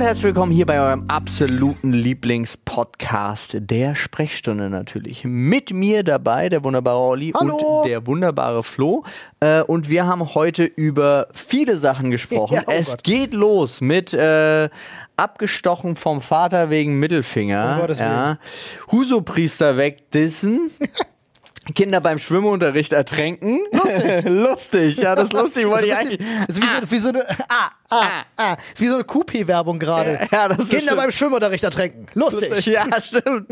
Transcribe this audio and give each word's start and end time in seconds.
und 0.00 0.06
herzlich 0.06 0.24
willkommen 0.24 0.50
hier 0.50 0.64
bei 0.64 0.80
eurem 0.80 1.04
absoluten 1.08 1.92
Lieblingspodcast 1.92 3.56
der 3.60 3.94
Sprechstunde 3.94 4.70
natürlich. 4.70 5.24
Mit 5.24 5.74
mir 5.74 6.02
dabei 6.02 6.48
der 6.48 6.64
wunderbare 6.64 6.98
Olli 6.98 7.32
Hallo. 7.38 7.56
und 7.56 7.86
der 7.86 8.06
wunderbare 8.06 8.62
Flo. 8.62 9.04
Äh, 9.40 9.60
und 9.60 9.90
wir 9.90 10.06
haben 10.06 10.34
heute 10.34 10.64
über 10.64 11.28
viele 11.34 11.76
Sachen 11.76 12.10
gesprochen. 12.10 12.54
Ja, 12.60 12.62
oh 12.66 12.72
es 12.72 12.88
Gott. 12.88 13.04
geht 13.04 13.34
los 13.34 13.82
mit 13.82 14.14
äh, 14.14 14.70
abgestochen 15.18 15.96
vom 15.96 16.22
Vater 16.22 16.70
wegen 16.70 16.98
Mittelfinger. 16.98 17.76
Gottes 17.78 17.98
ja. 17.98 18.38
Huso-Priester 18.90 19.76
wegdissen. 19.76 20.70
Kinder 21.74 22.00
beim 22.00 22.18
Schwimmunterricht 22.18 22.92
ertränken. 22.92 23.60
Lustig. 23.72 24.24
lustig, 24.24 24.96
ja, 24.98 25.14
das 25.14 25.24
ist 25.24 25.32
lustig, 25.32 25.66
wollte 25.66 25.86
ich 25.86 25.92
Das 25.92 26.00
eigentlich. 26.00 26.20
ist 26.48 26.60
wie 26.60 26.66
so, 26.66 26.90
wie 26.90 26.98
so 26.98 27.08
eine, 27.10 27.30
ah, 27.48 27.70
ah, 27.90 28.04
ah, 28.36 28.56
ist 28.72 28.80
wie 28.80 28.88
so 28.88 28.94
eine 28.94 29.04
QP-Werbung 29.04 29.78
gerade. 29.78 30.28
Ja, 30.30 30.48
das 30.48 30.58
ist 30.60 30.70
Kinder 30.70 30.96
beim 30.96 31.10
Schwimmunterricht 31.10 31.64
ertränken. 31.64 32.06
Lustig. 32.14 32.66
Ja, 32.66 32.86
stimmt. 33.00 33.48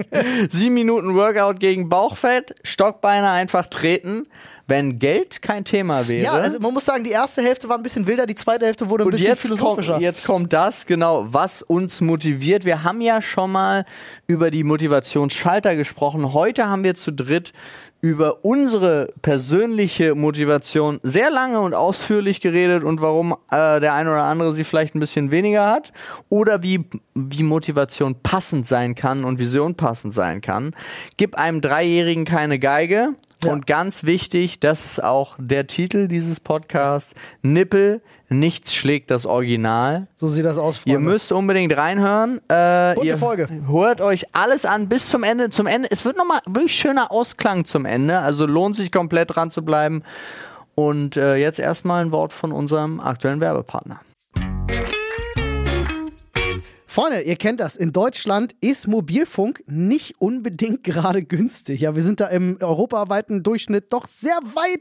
Sieben 0.48 0.74
Minuten 0.74 1.14
Workout 1.14 1.60
gegen 1.60 1.88
Bauchfett, 1.88 2.54
Stockbeine 2.62 3.30
einfach 3.30 3.66
treten, 3.66 4.26
wenn 4.68 4.98
Geld 4.98 5.40
kein 5.40 5.64
Thema 5.64 6.06
wäre. 6.08 6.24
Ja, 6.24 6.32
also 6.32 6.60
man 6.60 6.74
muss 6.74 6.84
sagen, 6.84 7.02
die 7.02 7.10
erste 7.10 7.42
Hälfte 7.42 7.68
war 7.70 7.78
ein 7.78 7.82
bisschen 7.82 8.06
wilder, 8.06 8.26
die 8.26 8.34
zweite 8.34 8.66
Hälfte 8.66 8.90
wurde 8.90 9.04
ein 9.04 9.06
und 9.06 9.12
bisschen 9.12 9.28
jetzt 9.28 9.40
philosophischer. 9.40 9.92
kommt, 9.94 10.02
jetzt 10.02 10.24
kommt 10.26 10.52
das, 10.52 10.84
genau, 10.84 11.26
was 11.30 11.62
uns 11.62 12.02
motiviert. 12.02 12.66
Wir 12.66 12.84
haben 12.84 13.00
ja 13.00 13.22
schon 13.22 13.50
mal 13.50 13.84
über 14.26 14.50
die 14.50 14.64
Motivationsschalter 14.64 15.74
gesprochen. 15.74 16.34
Heute 16.34 16.66
haben 16.66 16.84
wir 16.84 16.94
zu 16.94 17.12
dritt 17.12 17.54
über 18.00 18.44
unsere 18.44 19.12
persönliche 19.22 20.14
Motivation 20.14 21.00
sehr 21.02 21.30
lange 21.30 21.60
und 21.60 21.74
ausführlich 21.74 22.40
geredet 22.40 22.84
und 22.84 23.00
warum 23.00 23.32
äh, 23.50 23.80
der 23.80 23.94
eine 23.94 24.10
oder 24.10 24.22
andere 24.22 24.54
sie 24.54 24.64
vielleicht 24.64 24.94
ein 24.94 25.00
bisschen 25.00 25.30
weniger 25.32 25.68
hat 25.68 25.92
oder 26.28 26.62
wie, 26.62 26.84
wie 27.14 27.42
Motivation 27.42 28.14
passend 28.22 28.66
sein 28.66 28.94
kann 28.94 29.24
und 29.24 29.40
Vision 29.40 29.74
passend 29.74 30.14
sein 30.14 30.40
kann. 30.40 30.72
Gib 31.16 31.36
einem 31.36 31.60
Dreijährigen 31.60 32.24
keine 32.24 32.58
Geige. 32.60 33.14
Ja. 33.44 33.52
Und 33.52 33.66
ganz 33.66 34.04
wichtig, 34.04 34.58
das 34.58 34.84
ist 34.84 35.04
auch 35.04 35.36
der 35.38 35.66
Titel 35.66 36.08
dieses 36.08 36.40
Podcasts, 36.40 37.14
Nippel, 37.42 38.00
nichts 38.28 38.74
schlägt 38.74 39.10
das 39.10 39.26
Original. 39.26 40.08
so 40.16 40.26
sieht 40.26 40.44
das 40.44 40.58
aus, 40.58 40.78
Freunde. 40.78 40.98
Ihr 40.98 40.98
müsst 40.98 41.30
unbedingt 41.30 41.76
reinhören. 41.76 42.40
Äh, 42.48 42.94
Gute 42.94 43.06
ihr 43.06 43.16
Folge. 43.16 43.48
Hört 43.68 44.00
euch 44.00 44.26
alles 44.34 44.64
an 44.64 44.88
bis 44.88 45.08
zum 45.08 45.22
Ende. 45.22 45.50
Zum 45.50 45.66
Ende. 45.66 45.88
Es 45.90 46.04
wird 46.04 46.16
nochmal 46.16 46.40
wirklich 46.46 46.74
schöner 46.74 47.12
Ausklang 47.12 47.64
zum 47.64 47.84
Ende. 47.84 48.18
Also 48.18 48.44
lohnt 48.44 48.76
sich 48.76 48.90
komplett 48.90 49.34
dran 49.36 49.50
zu 49.50 49.64
bleiben. 49.64 50.02
Und 50.74 51.16
äh, 51.16 51.36
jetzt 51.36 51.58
erstmal 51.58 52.04
ein 52.04 52.12
Wort 52.12 52.32
von 52.32 52.52
unserem 52.52 53.00
aktuellen 53.00 53.40
Werbepartner. 53.40 54.00
Freunde, 56.98 57.20
ihr 57.20 57.36
kennt 57.36 57.60
das. 57.60 57.76
In 57.76 57.92
Deutschland 57.92 58.56
ist 58.60 58.88
Mobilfunk 58.88 59.62
nicht 59.68 60.20
unbedingt 60.20 60.82
gerade 60.82 61.22
günstig. 61.22 61.82
Ja, 61.82 61.94
wir 61.94 62.02
sind 62.02 62.18
da 62.18 62.26
im 62.26 62.58
europaweiten 62.60 63.44
Durchschnitt 63.44 63.92
doch 63.92 64.08
sehr 64.08 64.36
weit 64.42 64.80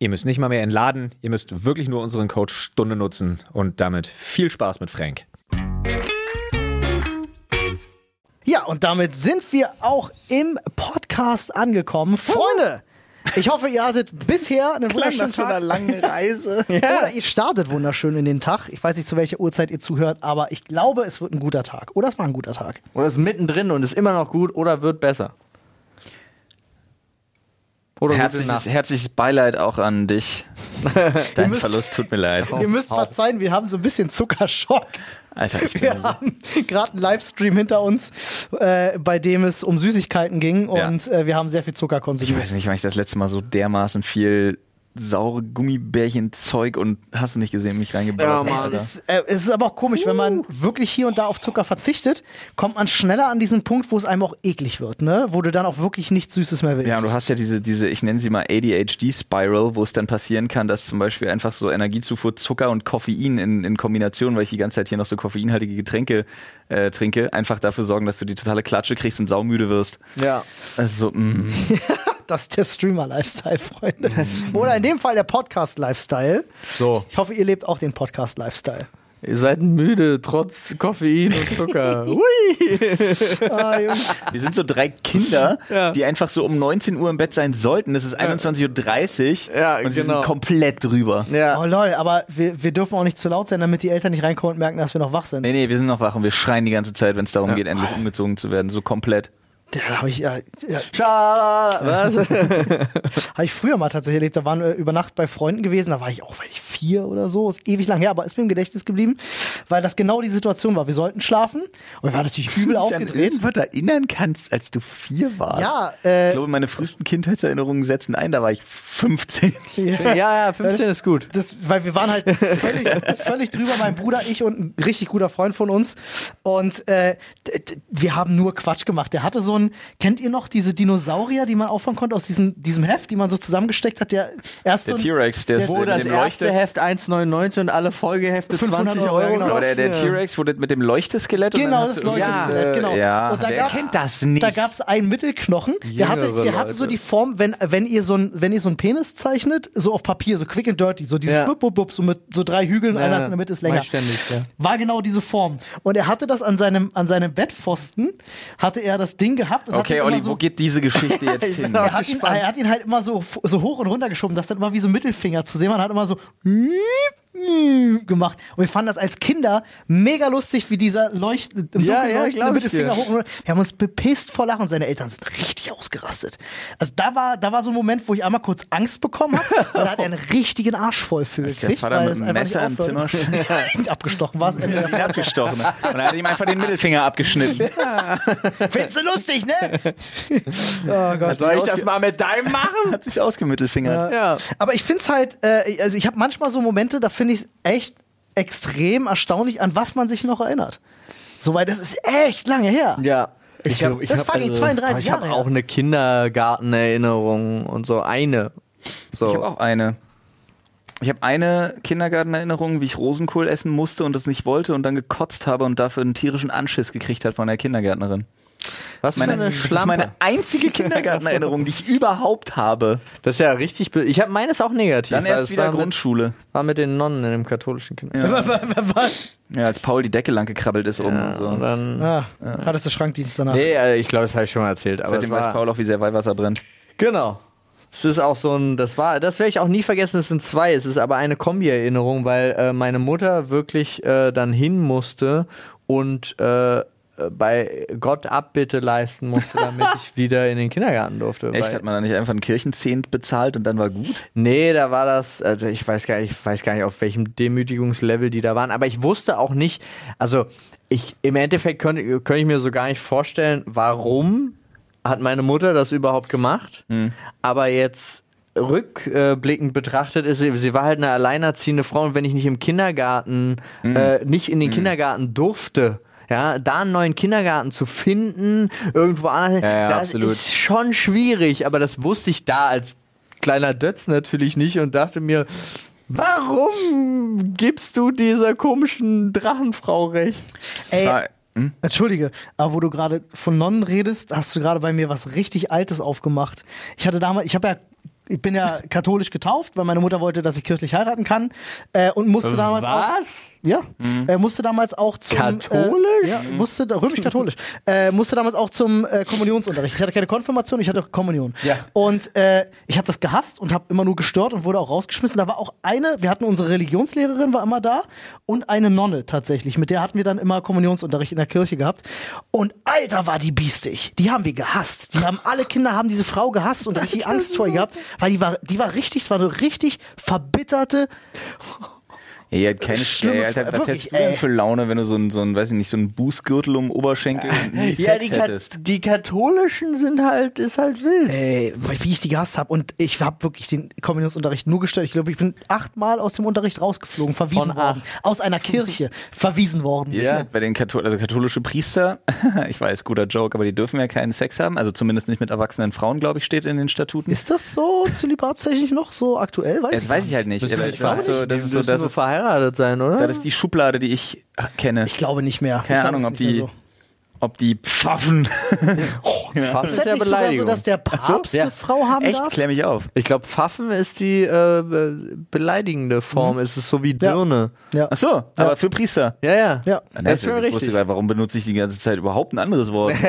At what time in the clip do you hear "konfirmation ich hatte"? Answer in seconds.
310.26-311.02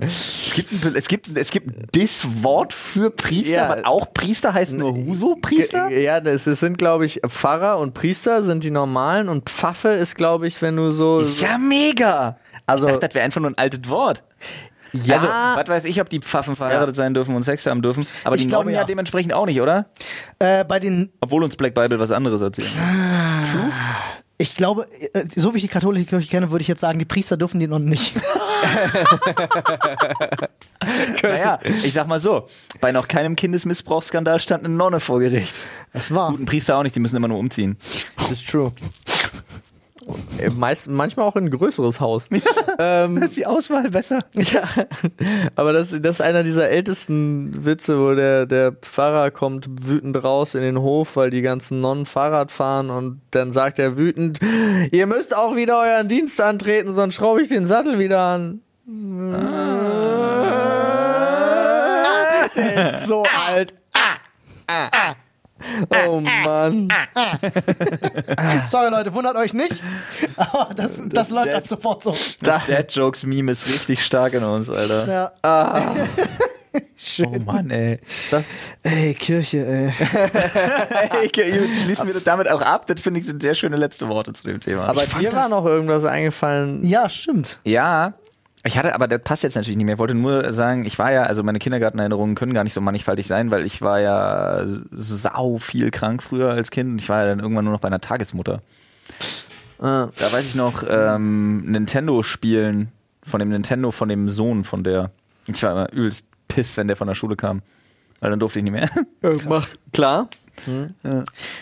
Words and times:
es, 0.00 0.52
gibt 0.54 0.72
ein, 0.84 0.94
es, 0.96 1.08
gibt, 1.08 1.28
es 1.36 1.50
gibt 1.50 1.96
das 1.96 2.26
Wort 2.42 2.72
für 2.72 3.10
Priester, 3.10 3.52
Ja. 3.52 3.68
was 3.68 3.84
auch 3.84 4.12
Priester 4.14 4.54
heißt 4.54 4.74
nur 4.74 4.94
Huso-Priester? 4.94 5.90
Ja, 5.90 6.20
das 6.20 6.46
es 6.46 6.60
sind, 6.60 6.78
glaube 6.78 7.06
ich, 7.06 7.20
Pfarrer 7.26 7.78
und 7.78 7.94
Priester 7.94 8.42
sind 8.42 8.62
die 8.64 8.70
normalen 8.70 9.28
und 9.28 9.48
Pfaffe 9.50 9.88
ist, 9.88 10.14
glaube 10.16 10.46
ich, 10.46 10.60
wenn 10.62 10.76
du 10.76 10.90
so. 10.92 11.20
Ist 11.20 11.40
ja 11.40 11.58
mega. 11.58 12.38
Also- 12.66 12.86
ich 12.86 12.92
dachte, 12.92 13.06
das 13.08 13.14
wäre 13.14 13.24
einfach 13.24 13.40
nur 13.40 13.50
ein 13.50 13.58
altes 13.58 13.88
Wort. 13.88 14.22
ja, 14.92 15.16
Also, 15.16 15.28
was 15.28 15.68
weiß 15.68 15.84
ich, 15.86 16.00
ob 16.00 16.08
die 16.10 16.20
Pfaffen 16.20 16.54
verheiratet 16.56 16.94
sein 16.96 17.12
dürfen 17.14 17.34
und 17.34 17.42
Sex 17.42 17.66
haben 17.66 17.82
dürfen. 17.82 18.06
Aber 18.24 18.36
Ich 18.36 18.42
die 18.42 18.48
glaube, 18.48 18.64
Nonnen 18.66 18.76
ja 18.76 18.84
dementsprechend 18.84 19.32
auch 19.32 19.46
nicht, 19.46 19.60
oder? 19.60 19.86
Äh, 20.38 20.64
bei 20.64 20.78
den, 20.80 21.10
Obwohl 21.20 21.42
uns 21.44 21.56
Black 21.56 21.74
Bible 21.74 21.98
was 21.98 22.12
anderes 22.12 22.40
erzählt. 22.40 22.68
Ich 24.38 24.54
glaube, 24.54 24.86
äh, 25.12 25.24
so 25.34 25.52
wie 25.52 25.58
ich 25.58 25.64
die 25.64 25.68
katholische 25.68 26.06
Kirche 26.06 26.28
kenne, 26.28 26.52
würde 26.52 26.62
ich 26.62 26.68
jetzt 26.68 26.80
sagen, 26.80 27.00
die 27.00 27.04
Priester 27.04 27.36
dürfen 27.36 27.58
die 27.58 27.66
noch 27.66 27.80
nicht. 27.80 28.14
naja, 31.22 31.58
ich 31.82 31.92
sag 31.92 32.06
mal 32.06 32.20
so, 32.20 32.48
bei 32.80 32.92
noch 32.92 33.08
keinem 33.08 33.34
Kindesmissbrauchsskandal 33.34 34.38
stand 34.38 34.64
eine 34.64 34.74
Nonne 34.74 35.00
vor 35.00 35.18
Gericht. 35.18 35.54
Das 35.92 36.14
war. 36.14 36.30
Guten 36.30 36.46
Priester 36.46 36.76
auch 36.76 36.84
nicht, 36.84 36.94
die 36.94 37.00
müssen 37.00 37.16
immer 37.16 37.26
nur 37.28 37.38
umziehen. 37.38 37.76
das 38.16 38.30
ist 38.30 38.48
true. 38.48 38.72
Äh, 40.38 40.50
Meist, 40.50 40.88
manchmal 40.88 41.26
auch 41.26 41.36
in 41.36 41.46
ein 41.46 41.50
größeres 41.50 42.00
Haus. 42.00 42.28
ähm, 42.78 43.18
Ist 43.18 43.36
die 43.36 43.46
Auswahl 43.46 43.90
besser? 43.90 44.20
ja, 44.34 44.62
aber 45.54 45.72
das, 45.72 45.90
das 45.90 46.16
ist 46.16 46.20
einer 46.20 46.42
dieser 46.42 46.68
ältesten 46.68 47.64
Witze, 47.64 47.98
wo 47.98 48.14
der, 48.14 48.46
der 48.46 48.72
Pfarrer 48.72 49.30
kommt 49.30 49.68
wütend 49.86 50.22
raus 50.22 50.54
in 50.54 50.62
den 50.62 50.80
Hof, 50.80 51.16
weil 51.16 51.30
die 51.30 51.42
ganzen 51.42 51.80
Nonnen 51.80 52.06
Fahrrad 52.06 52.50
fahren 52.50 52.90
und 52.90 53.20
dann 53.30 53.52
sagt 53.52 53.78
er 53.78 53.96
wütend, 53.96 54.40
ihr 54.90 55.06
müsst 55.06 55.36
auch 55.36 55.56
wieder 55.56 55.80
euren 55.80 56.08
Dienst 56.08 56.40
antreten, 56.40 56.94
sonst 56.94 57.14
schraube 57.14 57.42
ich 57.42 57.48
den 57.48 57.66
Sattel 57.66 57.98
wieder 57.98 58.20
an. 58.20 58.60
Der 62.56 62.92
ist 62.92 63.06
so 63.06 63.24
alt. 63.24 63.74
Oh 66.08 66.20
Mann. 66.20 66.88
Sorry, 68.70 68.90
Leute, 68.90 69.12
wundert 69.14 69.36
euch 69.36 69.52
nicht. 69.54 69.82
Aber 70.36 70.74
das, 70.74 71.00
das 71.08 71.30
läuft 71.30 71.54
ab 71.54 71.66
sofort 71.66 72.02
so. 72.02 72.14
Das 72.40 72.66
Dad-Jokes-Meme 72.66 73.52
ist 73.52 73.68
richtig 73.68 74.04
stark 74.04 74.34
in 74.34 74.42
uns, 74.44 74.70
Alter. 74.70 75.32
Ja. 75.44 75.94
Oh 77.24 77.38
Mann, 77.44 77.70
ey. 77.70 77.98
Das, 78.30 78.44
Ey, 78.82 79.14
Kirche, 79.14 79.64
ey. 79.66 79.90
Hey, 81.30 81.30
schließen 81.82 82.06
wir 82.08 82.14
das 82.14 82.24
damit 82.24 82.48
auch 82.50 82.60
ab. 82.60 82.86
Das 82.86 83.00
finde 83.00 83.20
ich 83.20 83.26
sind 83.26 83.40
sehr 83.42 83.54
schöne 83.54 83.76
letzte 83.76 84.08
Worte 84.08 84.32
zu 84.32 84.44
dem 84.44 84.60
Thema. 84.60 84.86
aber 84.86 85.02
dir 85.06 85.32
war 85.32 85.42
das- 85.42 85.48
noch 85.50 85.64
irgendwas 85.64 86.04
eingefallen. 86.04 86.84
Ja, 86.84 87.08
stimmt. 87.08 87.58
Ja, 87.64 88.14
ich 88.68 88.78
hatte, 88.78 88.94
aber 88.94 89.08
das 89.08 89.22
passt 89.22 89.42
jetzt 89.42 89.56
natürlich 89.56 89.76
nicht 89.76 89.86
mehr. 89.86 89.94
Ich 89.94 89.98
wollte 89.98 90.14
nur 90.14 90.52
sagen, 90.52 90.84
ich 90.84 90.98
war 90.98 91.10
ja, 91.10 91.24
also 91.24 91.42
meine 91.42 91.58
Kindergartenerinnerungen 91.58 92.34
können 92.34 92.54
gar 92.54 92.64
nicht 92.64 92.74
so 92.74 92.80
mannigfaltig 92.80 93.26
sein, 93.26 93.50
weil 93.50 93.64
ich 93.64 93.82
war 93.82 93.98
ja 93.98 94.62
sau 94.92 95.58
viel 95.58 95.90
krank 95.90 96.22
früher 96.22 96.50
als 96.50 96.70
Kind 96.70 96.90
und 96.90 97.00
ich 97.00 97.08
war 97.08 97.22
ja 97.22 97.26
dann 97.26 97.40
irgendwann 97.40 97.64
nur 97.64 97.72
noch 97.72 97.80
bei 97.80 97.88
einer 97.88 98.00
Tagesmutter. 98.00 98.62
Ah. 99.80 100.08
Da 100.18 100.32
weiß 100.32 100.46
ich 100.46 100.54
noch, 100.54 100.84
ähm, 100.88 101.64
Nintendo 101.64 102.22
spielen 102.22 102.92
von 103.22 103.40
dem 103.40 103.48
Nintendo, 103.48 103.90
von 103.90 104.08
dem 104.08 104.28
Sohn 104.28 104.64
von 104.64 104.84
der. 104.84 105.10
Ich 105.46 105.62
war 105.62 105.72
immer 105.72 105.92
übelst 105.92 106.26
piss, 106.48 106.76
wenn 106.76 106.88
der 106.88 106.96
von 106.96 107.08
der 107.08 107.14
Schule 107.14 107.36
kam. 107.36 107.62
Weil 108.20 108.30
dann 108.30 108.40
durfte 108.40 108.58
ich 108.58 108.64
nicht 108.64 108.72
mehr. 108.72 108.90
Mach, 109.48 109.68
klar. 109.92 110.28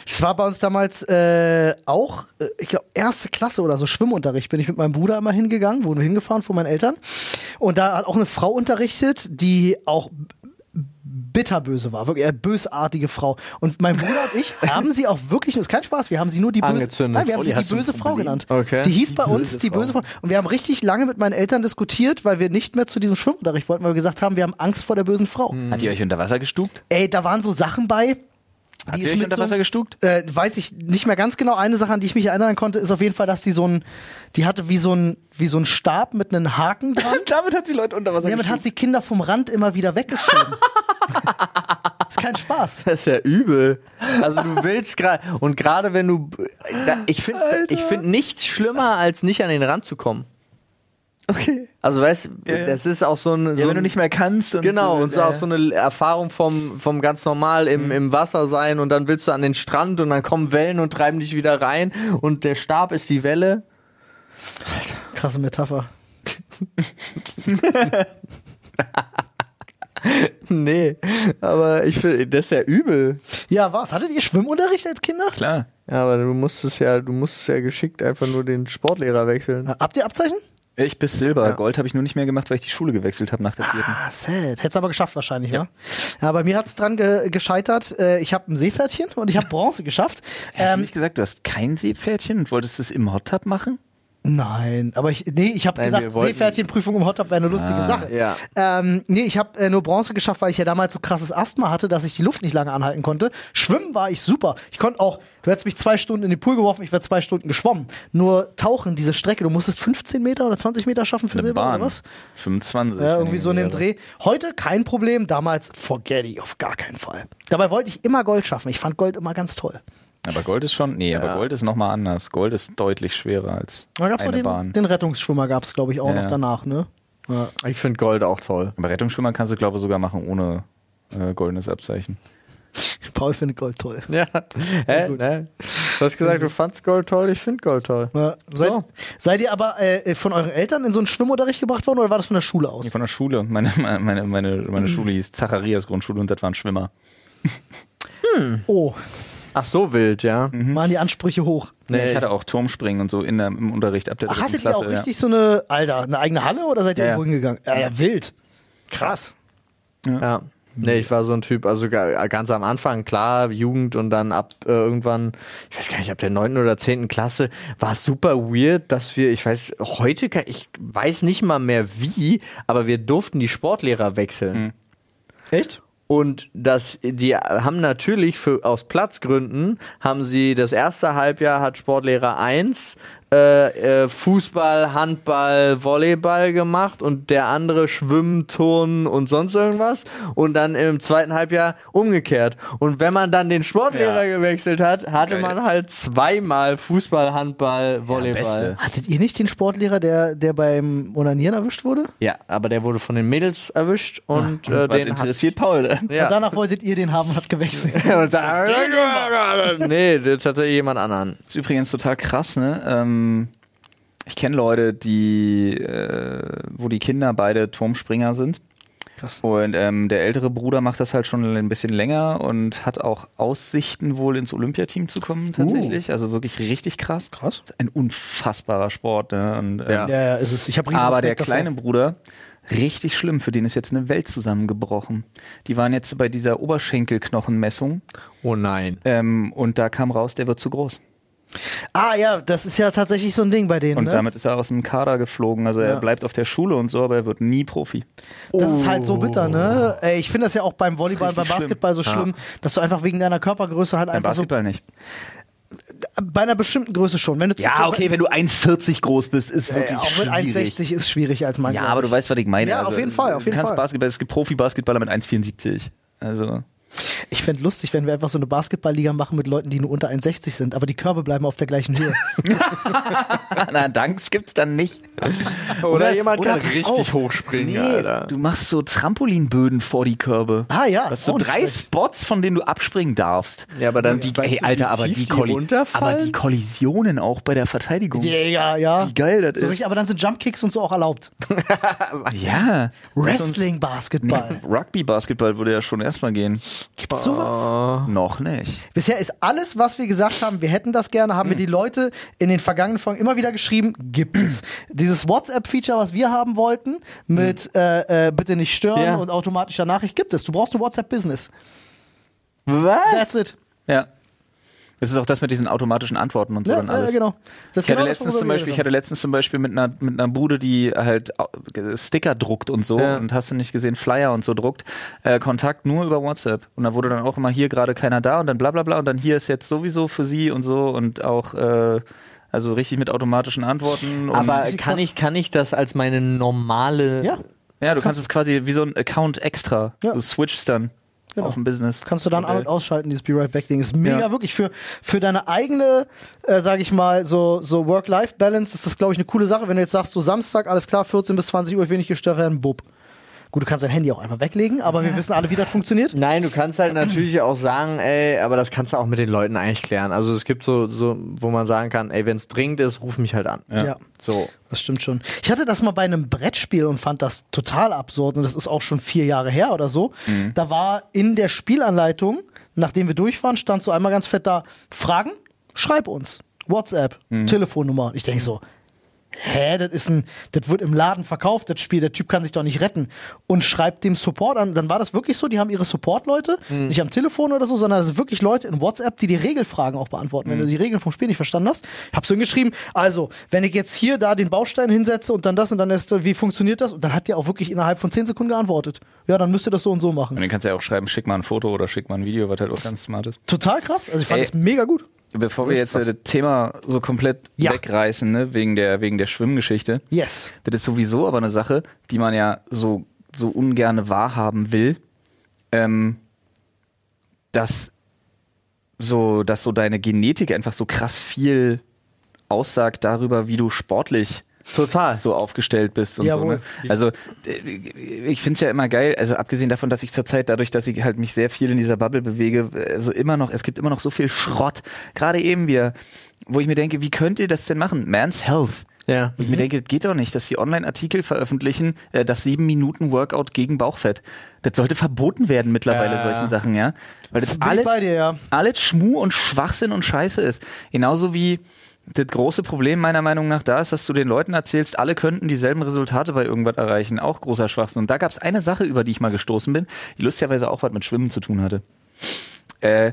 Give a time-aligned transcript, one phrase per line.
[0.06, 4.48] Es war bei uns damals äh, auch, äh, ich glaube, erste Klasse oder so, Schwimmunterricht.
[4.48, 6.96] Bin ich mit meinem Bruder immer hingegangen, wurden wir hingefahren von meinen Eltern.
[7.58, 10.10] Und da hat auch eine Frau unterrichtet, die auch
[11.36, 13.36] bitterböse war, wirklich eine bösartige Frau.
[13.60, 16.30] Und mein Bruder und ich haben sie auch wirklich, das ist kein Spaß, wir haben
[16.30, 18.46] sie nur die böse, nein, wir haben Olli, sie die böse Frau genannt.
[18.48, 18.82] Okay.
[18.84, 20.02] Die hieß Die bei uns die böse Frau.
[20.02, 20.18] Frau.
[20.22, 23.16] Und wir haben richtig lange mit meinen Eltern diskutiert, weil wir nicht mehr zu diesem
[23.16, 25.54] Schwimmunterricht wollten, weil wir gesagt haben, wir haben Angst vor der bösen Frau.
[25.70, 26.82] Hat die euch unter Wasser gestuckt?
[26.88, 28.16] Ey, da waren so Sachen bei.
[28.86, 30.02] Hat Die sie ist euch mit unter so, Wasser gestuckt?
[30.04, 31.54] äh, weiß ich nicht mehr ganz genau.
[31.56, 33.66] Eine Sache, an die ich mich erinnern konnte, ist auf jeden Fall, dass die so
[33.66, 33.84] ein,
[34.36, 37.18] die hatte wie so ein, wie so ein Stab mit einem Haken dran.
[37.28, 40.54] Damit hat sie Leute unter Wasser Damit hat sie Kinder vom Rand immer wieder weggeschoben.
[42.08, 42.84] ist kein Spaß.
[42.84, 43.82] Das ist ja übel.
[44.22, 46.30] Also du willst gerade und gerade wenn du
[47.06, 50.26] ich finde ich finde nichts schlimmer als nicht an den Rand zu kommen.
[51.28, 51.68] Okay.
[51.82, 52.66] Also weißt, ja.
[52.66, 54.54] das ist auch so ein Ja, so wenn du nicht mehr kannst.
[54.54, 58.12] Und Genau, und so äh, auch so eine Erfahrung vom, vom ganz normal im, im
[58.12, 61.18] Wasser sein und dann willst du an den Strand und dann kommen Wellen und treiben
[61.18, 63.64] dich wieder rein und der Stab ist die Welle.
[65.14, 65.86] Krasse Metapher.
[70.48, 70.96] Nee,
[71.40, 73.18] aber ich finde, das ist ja übel.
[73.48, 73.92] Ja, was?
[73.92, 75.26] Hattet ihr Schwimmunterricht als Kinder?
[75.32, 75.66] Klar.
[75.90, 79.68] Ja, aber du musstest ja, du musstest ja geschickt einfach nur den Sportlehrer wechseln.
[79.68, 80.36] Habt ihr Abzeichen?
[80.78, 81.48] Ich bis Silber.
[81.48, 81.54] Ja.
[81.54, 83.64] Gold habe ich nur nicht mehr gemacht, weil ich die Schule gewechselt habe nach der
[83.64, 83.90] vierten.
[83.90, 84.62] Ah, sad.
[84.62, 85.68] Hättest aber geschafft wahrscheinlich, ja.
[86.20, 87.98] Ja, bei mir hat's dran ge gescheitert.
[87.98, 90.22] Äh, ich habe ein Seepferdchen und ich habe Bronze geschafft.
[90.54, 93.46] Hast du Ähm, nicht gesagt, du hast kein Seepferdchen und wolltest es im Hot Tub
[93.46, 93.78] machen?
[94.28, 98.12] Nein, aber ich, nee, ich habe gesagt, Seepferdchenprüfung im Hottop wäre eine lustige Sache.
[98.12, 98.36] ja.
[98.56, 101.70] Ähm, nee, ich habe äh, nur Bronze geschafft, weil ich ja damals so krasses Asthma
[101.70, 103.30] hatte, dass ich die Luft nicht lange anhalten konnte.
[103.52, 104.56] Schwimmen war ich super.
[104.72, 107.20] Ich konnte auch, du hättest mich zwei Stunden in den Pool geworfen, ich wäre zwei
[107.20, 107.86] Stunden geschwommen.
[108.12, 111.62] Nur tauchen, diese Strecke, du musstest 15 Meter oder 20 Meter schaffen für Eine Silber
[111.62, 111.76] Bahn.
[111.76, 112.02] oder was?
[112.36, 113.00] 25.
[113.00, 113.70] Ja, irgendwie so in dem.
[113.70, 113.96] Dreh.
[114.24, 117.24] Heute kein Problem, damals forget it, auf gar keinen Fall.
[117.48, 118.68] Dabei wollte ich immer Gold schaffen.
[118.68, 119.80] Ich fand Gold immer ganz toll.
[120.28, 122.30] Aber Gold ist schon, nee, aber Gold ist nochmal anders.
[122.30, 124.72] Gold ist deutlich schwerer als Da gab's eine den, Bahn.
[124.72, 126.28] den Rettungsschwimmer, gab es, glaube ich, auch Ja, noch ja.
[126.28, 126.86] danach, ne?
[127.28, 127.48] Ja.
[127.66, 128.72] Ich finde Gold auch toll.
[128.76, 130.62] Aber Rettungsschwimmer kannst du, glaube ich, sogar machen ohne
[131.18, 132.16] äh, goldenes Abzeichen.
[133.14, 134.02] Paul findet Gold toll.
[134.08, 134.26] Ja.
[134.86, 135.08] Hä?
[135.08, 135.46] Ne?
[135.98, 138.10] Du hast gesagt, du fandst Gold toll, ich finde Gold toll.
[138.14, 138.84] Ja, seid, So.
[139.18, 142.18] seid ihr aber äh, von euren Eltern in so einen Schwimmunterricht gebracht worden oder war
[142.18, 142.84] das von der Schule aus?
[142.84, 143.42] Nee, Von der Schule.
[143.44, 146.90] Meine, meine, meine, meine Schule hieß Zacharias Grundschule und das waren Schwimmer.
[148.66, 148.92] Oh,
[149.58, 150.50] Ach so wild, ja.
[150.52, 151.72] waren die Ansprüche hoch.
[151.88, 154.40] Nee, Nee, ich hatte auch Turmspringen und so in der, im Unterricht ab der Ach,
[154.42, 154.84] hattet ihr Klasse.
[154.84, 157.60] auch richtig so eine, Alter, eine eigene Halle oder seid ihr Ja, irgendwo hingegangen?
[157.64, 158.34] Ja, ja, wild.
[158.90, 159.34] Krass.
[160.06, 160.42] Ja.
[160.78, 164.30] Nee, ich war so ein Typ, also ga- ganz am Anfang, klar, Jugend und dann
[164.30, 165.32] ab äh, irgendwann,
[165.70, 167.48] ich weiß gar nicht, ab der neunten oder zehnten Klasse,
[167.78, 171.86] war es super weird, dass wir, ich weiß, heute, kann, ich weiß nicht mal mehr
[171.98, 174.74] wie, aber wir durften die Sportlehrer wechseln.
[175.50, 175.80] Echt?
[176.06, 182.38] Und das, die haben natürlich für, aus Platzgründen, haben sie das erste Halbjahr hat Sportlehrer
[182.38, 182.96] 1
[183.32, 190.04] äh, äh, Fußball, Handball, Volleyball gemacht und der andere Schwimmen, Turnen und sonst irgendwas.
[190.36, 192.56] Und dann im zweiten Halbjahr umgekehrt.
[192.78, 194.36] Und wenn man dann den Sportlehrer Ja.
[194.36, 195.42] gewechselt hat, hatte Geil.
[195.42, 198.34] man halt zweimal Fußball, Handball, Volleyball.
[198.42, 198.76] beste.
[198.78, 202.04] Hattet ihr nicht den Sportlehrer, der, der beim Onanieren erwischt wurde?
[202.20, 205.82] Ja, aber der wurde von den Mädels erwischt und, äh, Was den hat, interessiert Paul
[205.82, 206.08] denn?
[206.10, 206.24] ja.
[206.24, 207.94] Und danach wolltet ihr den haben und hat gewechselt.
[208.06, 208.64] Und da,
[209.86, 211.36] nee, das hatte jemand anderen.
[211.46, 212.82] ist übrigens total krass, ne?
[212.86, 213.15] Ähm,
[214.26, 218.60] ich kenne Leute, die, äh, wo die Kinder beide Turmspringer sind.
[219.18, 219.40] Krass.
[219.40, 223.28] Und ähm, der ältere Bruder macht das halt schon ein bisschen länger und hat auch
[223.38, 226.10] Aussichten, wohl ins Olympiateam zu kommen, tatsächlich.
[226.10, 227.30] Also wirklich richtig krass.
[227.30, 227.62] Krass.
[227.78, 229.32] Ein unfassbarer Sport.
[229.32, 229.58] Ne?
[229.58, 230.06] Und, ähm, Ja.
[230.08, 230.68] Ja, ja, ist es.
[230.68, 232.16] Ich habe aber der kleine Bruder,
[232.70, 235.24] richtig schlimm, für den ist jetzt eine Welt zusammengebrochen.
[235.66, 238.02] Die waren jetzt bei dieser Oberschenkelknochenmessung
[238.42, 238.98] Oh nein.
[239.06, 241.00] ähm, und da kam raus, der wird zu groß.
[241.92, 243.98] Ah ja, das ist ja tatsächlich so ein Ding bei denen.
[243.98, 244.10] Und ne?
[244.10, 245.66] damit ist er aus dem Kader geflogen.
[245.66, 245.88] Also Ja.
[245.88, 248.04] er bleibt auf der Schule und so, aber er wird nie Profi.
[248.52, 249.96] Das ist halt so bitter, ne?
[250.00, 253.02] Ey, ich finde das ja auch beim Volleyball, beim Basketball so schlimm, dass du einfach
[253.02, 254.82] wegen deiner Körpergröße halt Beim einfach Basketball nicht.
[254.86, 254.92] so
[256.22, 257.40] bei einer bestimmten Größe schon.
[257.40, 260.74] Wenn du Ja, okay, wenn du 1,40 groß bist, ist äh, wirklich auch mit schwierig.
[260.78, 261.74] 1,60 ist schwierig als Mann.
[261.74, 262.70] Ja, aber du weißt, was ich meine.
[262.70, 263.76] Ja, also, auf jeden Fall, auf jeden du kannst Fall.
[263.76, 265.90] Basketball, es gibt Profi-Basketballer mit 1,74.
[266.20, 266.62] Also,
[267.30, 270.08] Ich fände lustig, wenn wir einfach so eine Basketballliga machen mit Leuten, die nur unter
[270.08, 272.12] 1,60 sind, aber die Körbe bleiben auf der gleichen Höhe.
[273.72, 275.00] na, Danks gibt's dann nicht.
[275.82, 277.12] Oder, jemand oder kann richtig auf.
[277.12, 278.26] hochspringen, Nee, Alter.
[278.28, 280.66] du machst so Trampolinböden vor die Körbe.
[280.68, 281.76] Ah ja, Du hast so nicht drei schlecht.
[281.86, 283.66] Spots, von denen du abspringen darfst.
[283.80, 285.56] Ja, aber dann, Die, weißt ey, du, Alter, aber die, Kolli
[285.92, 288.20] aber die Kollisionen auch bei der Verteidigung.
[288.22, 289.08] Digga, ja.
[289.08, 289.70] Wie geil das So ist.
[289.72, 291.30] richtig, aber dann sind Jumpkicks und so auch erlaubt.
[292.32, 292.90] Ja.
[293.14, 294.60] Wrestling, Basketball.
[294.68, 296.60] Rugby-Basketball würde ja schon erstmal gehen.
[297.08, 298.08] Gibt's sowas?
[298.08, 298.92] Noch nicht.
[298.94, 302.10] Bisher ist alles, was wir gesagt haben, wir hätten das gerne, haben mir die Leute
[302.38, 304.62] in den vergangenen Folgen immer wieder geschrieben, gibt es.
[304.90, 309.16] Dieses WhatsApp-Feature, was wir haben wollten, mit äh, äh, bitte nicht stören Ja.
[309.16, 310.44] und automatischer Nachricht, gibt es.
[310.44, 311.50] Du brauchst ein WhatsApp-Business.
[312.64, 312.98] Was?
[313.12, 313.56] That's it.
[313.86, 314.08] Ja.
[314.98, 317.12] Es ist auch das mit diesen automatischen Antworten und so Ja, dann alles.
[317.12, 317.34] ja, genau.
[317.74, 319.90] Das ist Ich hatte, genau letztens zum Beispiel, ich hatte letztens zum Beispiel mit einer,
[320.00, 321.48] mit einer Bude, die halt au-
[321.96, 323.18] Sticker druckt und so Ja.
[323.18, 324.84] und hast du nicht gesehen, Flyer und so druckt,
[325.22, 326.66] äh, Kontakt nur über WhatsApp.
[326.76, 328.98] Und da wurde dann auch immer hier gerade keiner da und dann bla bla bla
[328.98, 332.00] und dann hier ist jetzt sowieso für sie und so und auch äh,
[332.50, 334.30] also richtig mit automatischen Antworten.
[334.30, 337.22] Und Aber kann ich, kann ich das als meine normale.
[337.22, 337.38] Ja,
[337.82, 339.92] ja, du kannst es quasi wie so ein Account extra.
[340.02, 340.14] Ja.
[340.14, 340.90] Du switchst dann
[341.36, 341.46] Genau.
[341.48, 342.00] auf ein Business.
[342.04, 343.80] kannst du dann an- und ausschalten, dieses Be Right Back Ding.
[343.80, 344.30] Ist mega, Ja.
[344.32, 344.70] wirklich für,
[345.02, 346.06] für deine eigene,
[346.44, 349.68] äh, sag ich mal, so, so Work-Life-Balance ist das, glaube ich, eine coole Sache.
[349.68, 352.08] Wenn du jetzt sagst, so Samstag, alles klar, 14 bis 20 Uhr, ich will nicht
[352.08, 352.82] gestört werden, bub.
[353.56, 356.12] Gut, du kannst dein Handy auch einfach weglegen, aber wir wissen alle, wie das funktioniert.
[356.14, 359.30] Nein, du kannst halt natürlich auch sagen, ey, aber das kannst du auch mit den
[359.30, 360.12] Leuten eigentlich klären.
[360.12, 363.16] Also es gibt so, so wo man sagen kann, ey, wenn es dringend ist, ruf
[363.16, 363.62] mich halt an.
[363.70, 363.96] Ja.
[364.20, 364.50] So.
[364.68, 365.22] Das stimmt schon.
[365.42, 368.36] Ich hatte das mal bei einem Brettspiel und fand das total absurd.
[368.36, 370.12] Und das ist auch schon vier Jahre her oder so.
[370.52, 372.40] Da war in der Spielanleitung,
[372.74, 375.30] nachdem wir durch waren, stand so einmal ganz fett da: Fragen?
[375.72, 376.40] Schreib uns.
[376.66, 378.10] WhatsApp, Telefonnummer.
[378.12, 378.60] Ich denke so,
[379.42, 382.52] hä, das ist ein, das wird im Laden verkauft, das Spiel, der Typ kann sich
[382.52, 383.08] doch nicht retten.
[383.46, 384.74] Und schreibt dem Support an.
[384.74, 388.00] Dann war das wirklich so, die haben ihre Support-Leute, nicht am Telefon oder so, sondern
[388.00, 390.50] das sind wirklich Leute in WhatsApp, die die Regelfragen auch beantworten.
[390.50, 393.64] Wenn du die Regeln vom Spiel nicht verstanden hast, ich hab's so geschrieben, also, wenn
[393.64, 396.80] ich jetzt hier da den Baustein hinsetze und dann das und dann ist, wie funktioniert
[396.80, 396.92] das?
[396.92, 399.00] Und dann hat der auch wirklich innerhalb von 10 Sekunden geantwortet.
[399.26, 400.36] Ja, dann müsst ihr das so und so machen.
[400.36, 402.24] Und dann kannst du ja auch schreiben, schick mal ein Foto oder schick mal ein
[402.24, 403.40] Video, was halt auch ganz smart ist.
[403.46, 404.08] Total krass.
[404.08, 405.04] Also ich fand das mega gut.
[405.32, 407.72] Bevor wir jetzt äh, das Thema so komplett Ja.
[407.72, 410.50] wegreißen, ne, wegen der, wegen der Schwimmgeschichte, Yes.
[410.64, 414.96] das ist sowieso aber eine Sache, die man ja so, so ungerne wahrhaben will,
[415.72, 416.16] ähm,
[417.52, 417.92] dass
[418.98, 421.80] so, dass so deine Genetik einfach so krass viel
[422.48, 424.42] aussagt darüber, wie du sportlich
[424.74, 425.14] Total.
[425.14, 426.56] so aufgestellt bist und Jawohl.
[426.56, 426.86] so.
[426.86, 426.90] Ne?
[426.90, 427.08] Also
[427.46, 427.58] äh,
[428.26, 431.02] ich finde es ja immer geil, also abgesehen davon, dass ich zurzeit dadurch, dass ich
[431.04, 434.00] halt mich sehr viel in dieser Bubble bewege, also immer noch, es gibt immer noch
[434.00, 434.82] so viel Schrott.
[435.14, 435.92] Gerade eben wir,
[436.46, 438.10] wo ich mir denke, wie könnt ihr das denn machen?
[438.10, 438.84] Man's Health.
[439.06, 439.34] Ja.
[439.38, 443.12] Und ich mir denke, geht doch nicht, dass sie Online-Artikel veröffentlichen, äh, das sieben Minuten
[443.12, 444.20] Workout gegen Bauchfett.
[444.62, 446.48] Das sollte verboten werden mittlerweile, Ja, solchen.
[446.48, 446.92] Sachen, ja.
[447.30, 448.38] Weil das Bin alle, ich bei dir, ja.
[448.50, 450.60] alles Schmu und Schwachsinn und Scheiße ist.
[450.90, 451.60] Genauso wie
[452.12, 455.48] das große Problem meiner Meinung nach da ist, dass du den Leuten erzählst, alle könnten
[455.48, 457.18] dieselben Resultate bei irgendwas erreichen.
[457.18, 458.02] Auch großer Schwachsinn.
[458.02, 460.82] Und da gab es eine Sache, über die ich mal gestoßen bin, die lustigerweise auch
[460.82, 461.82] was mit Schwimmen zu tun hatte.
[462.80, 463.12] Äh,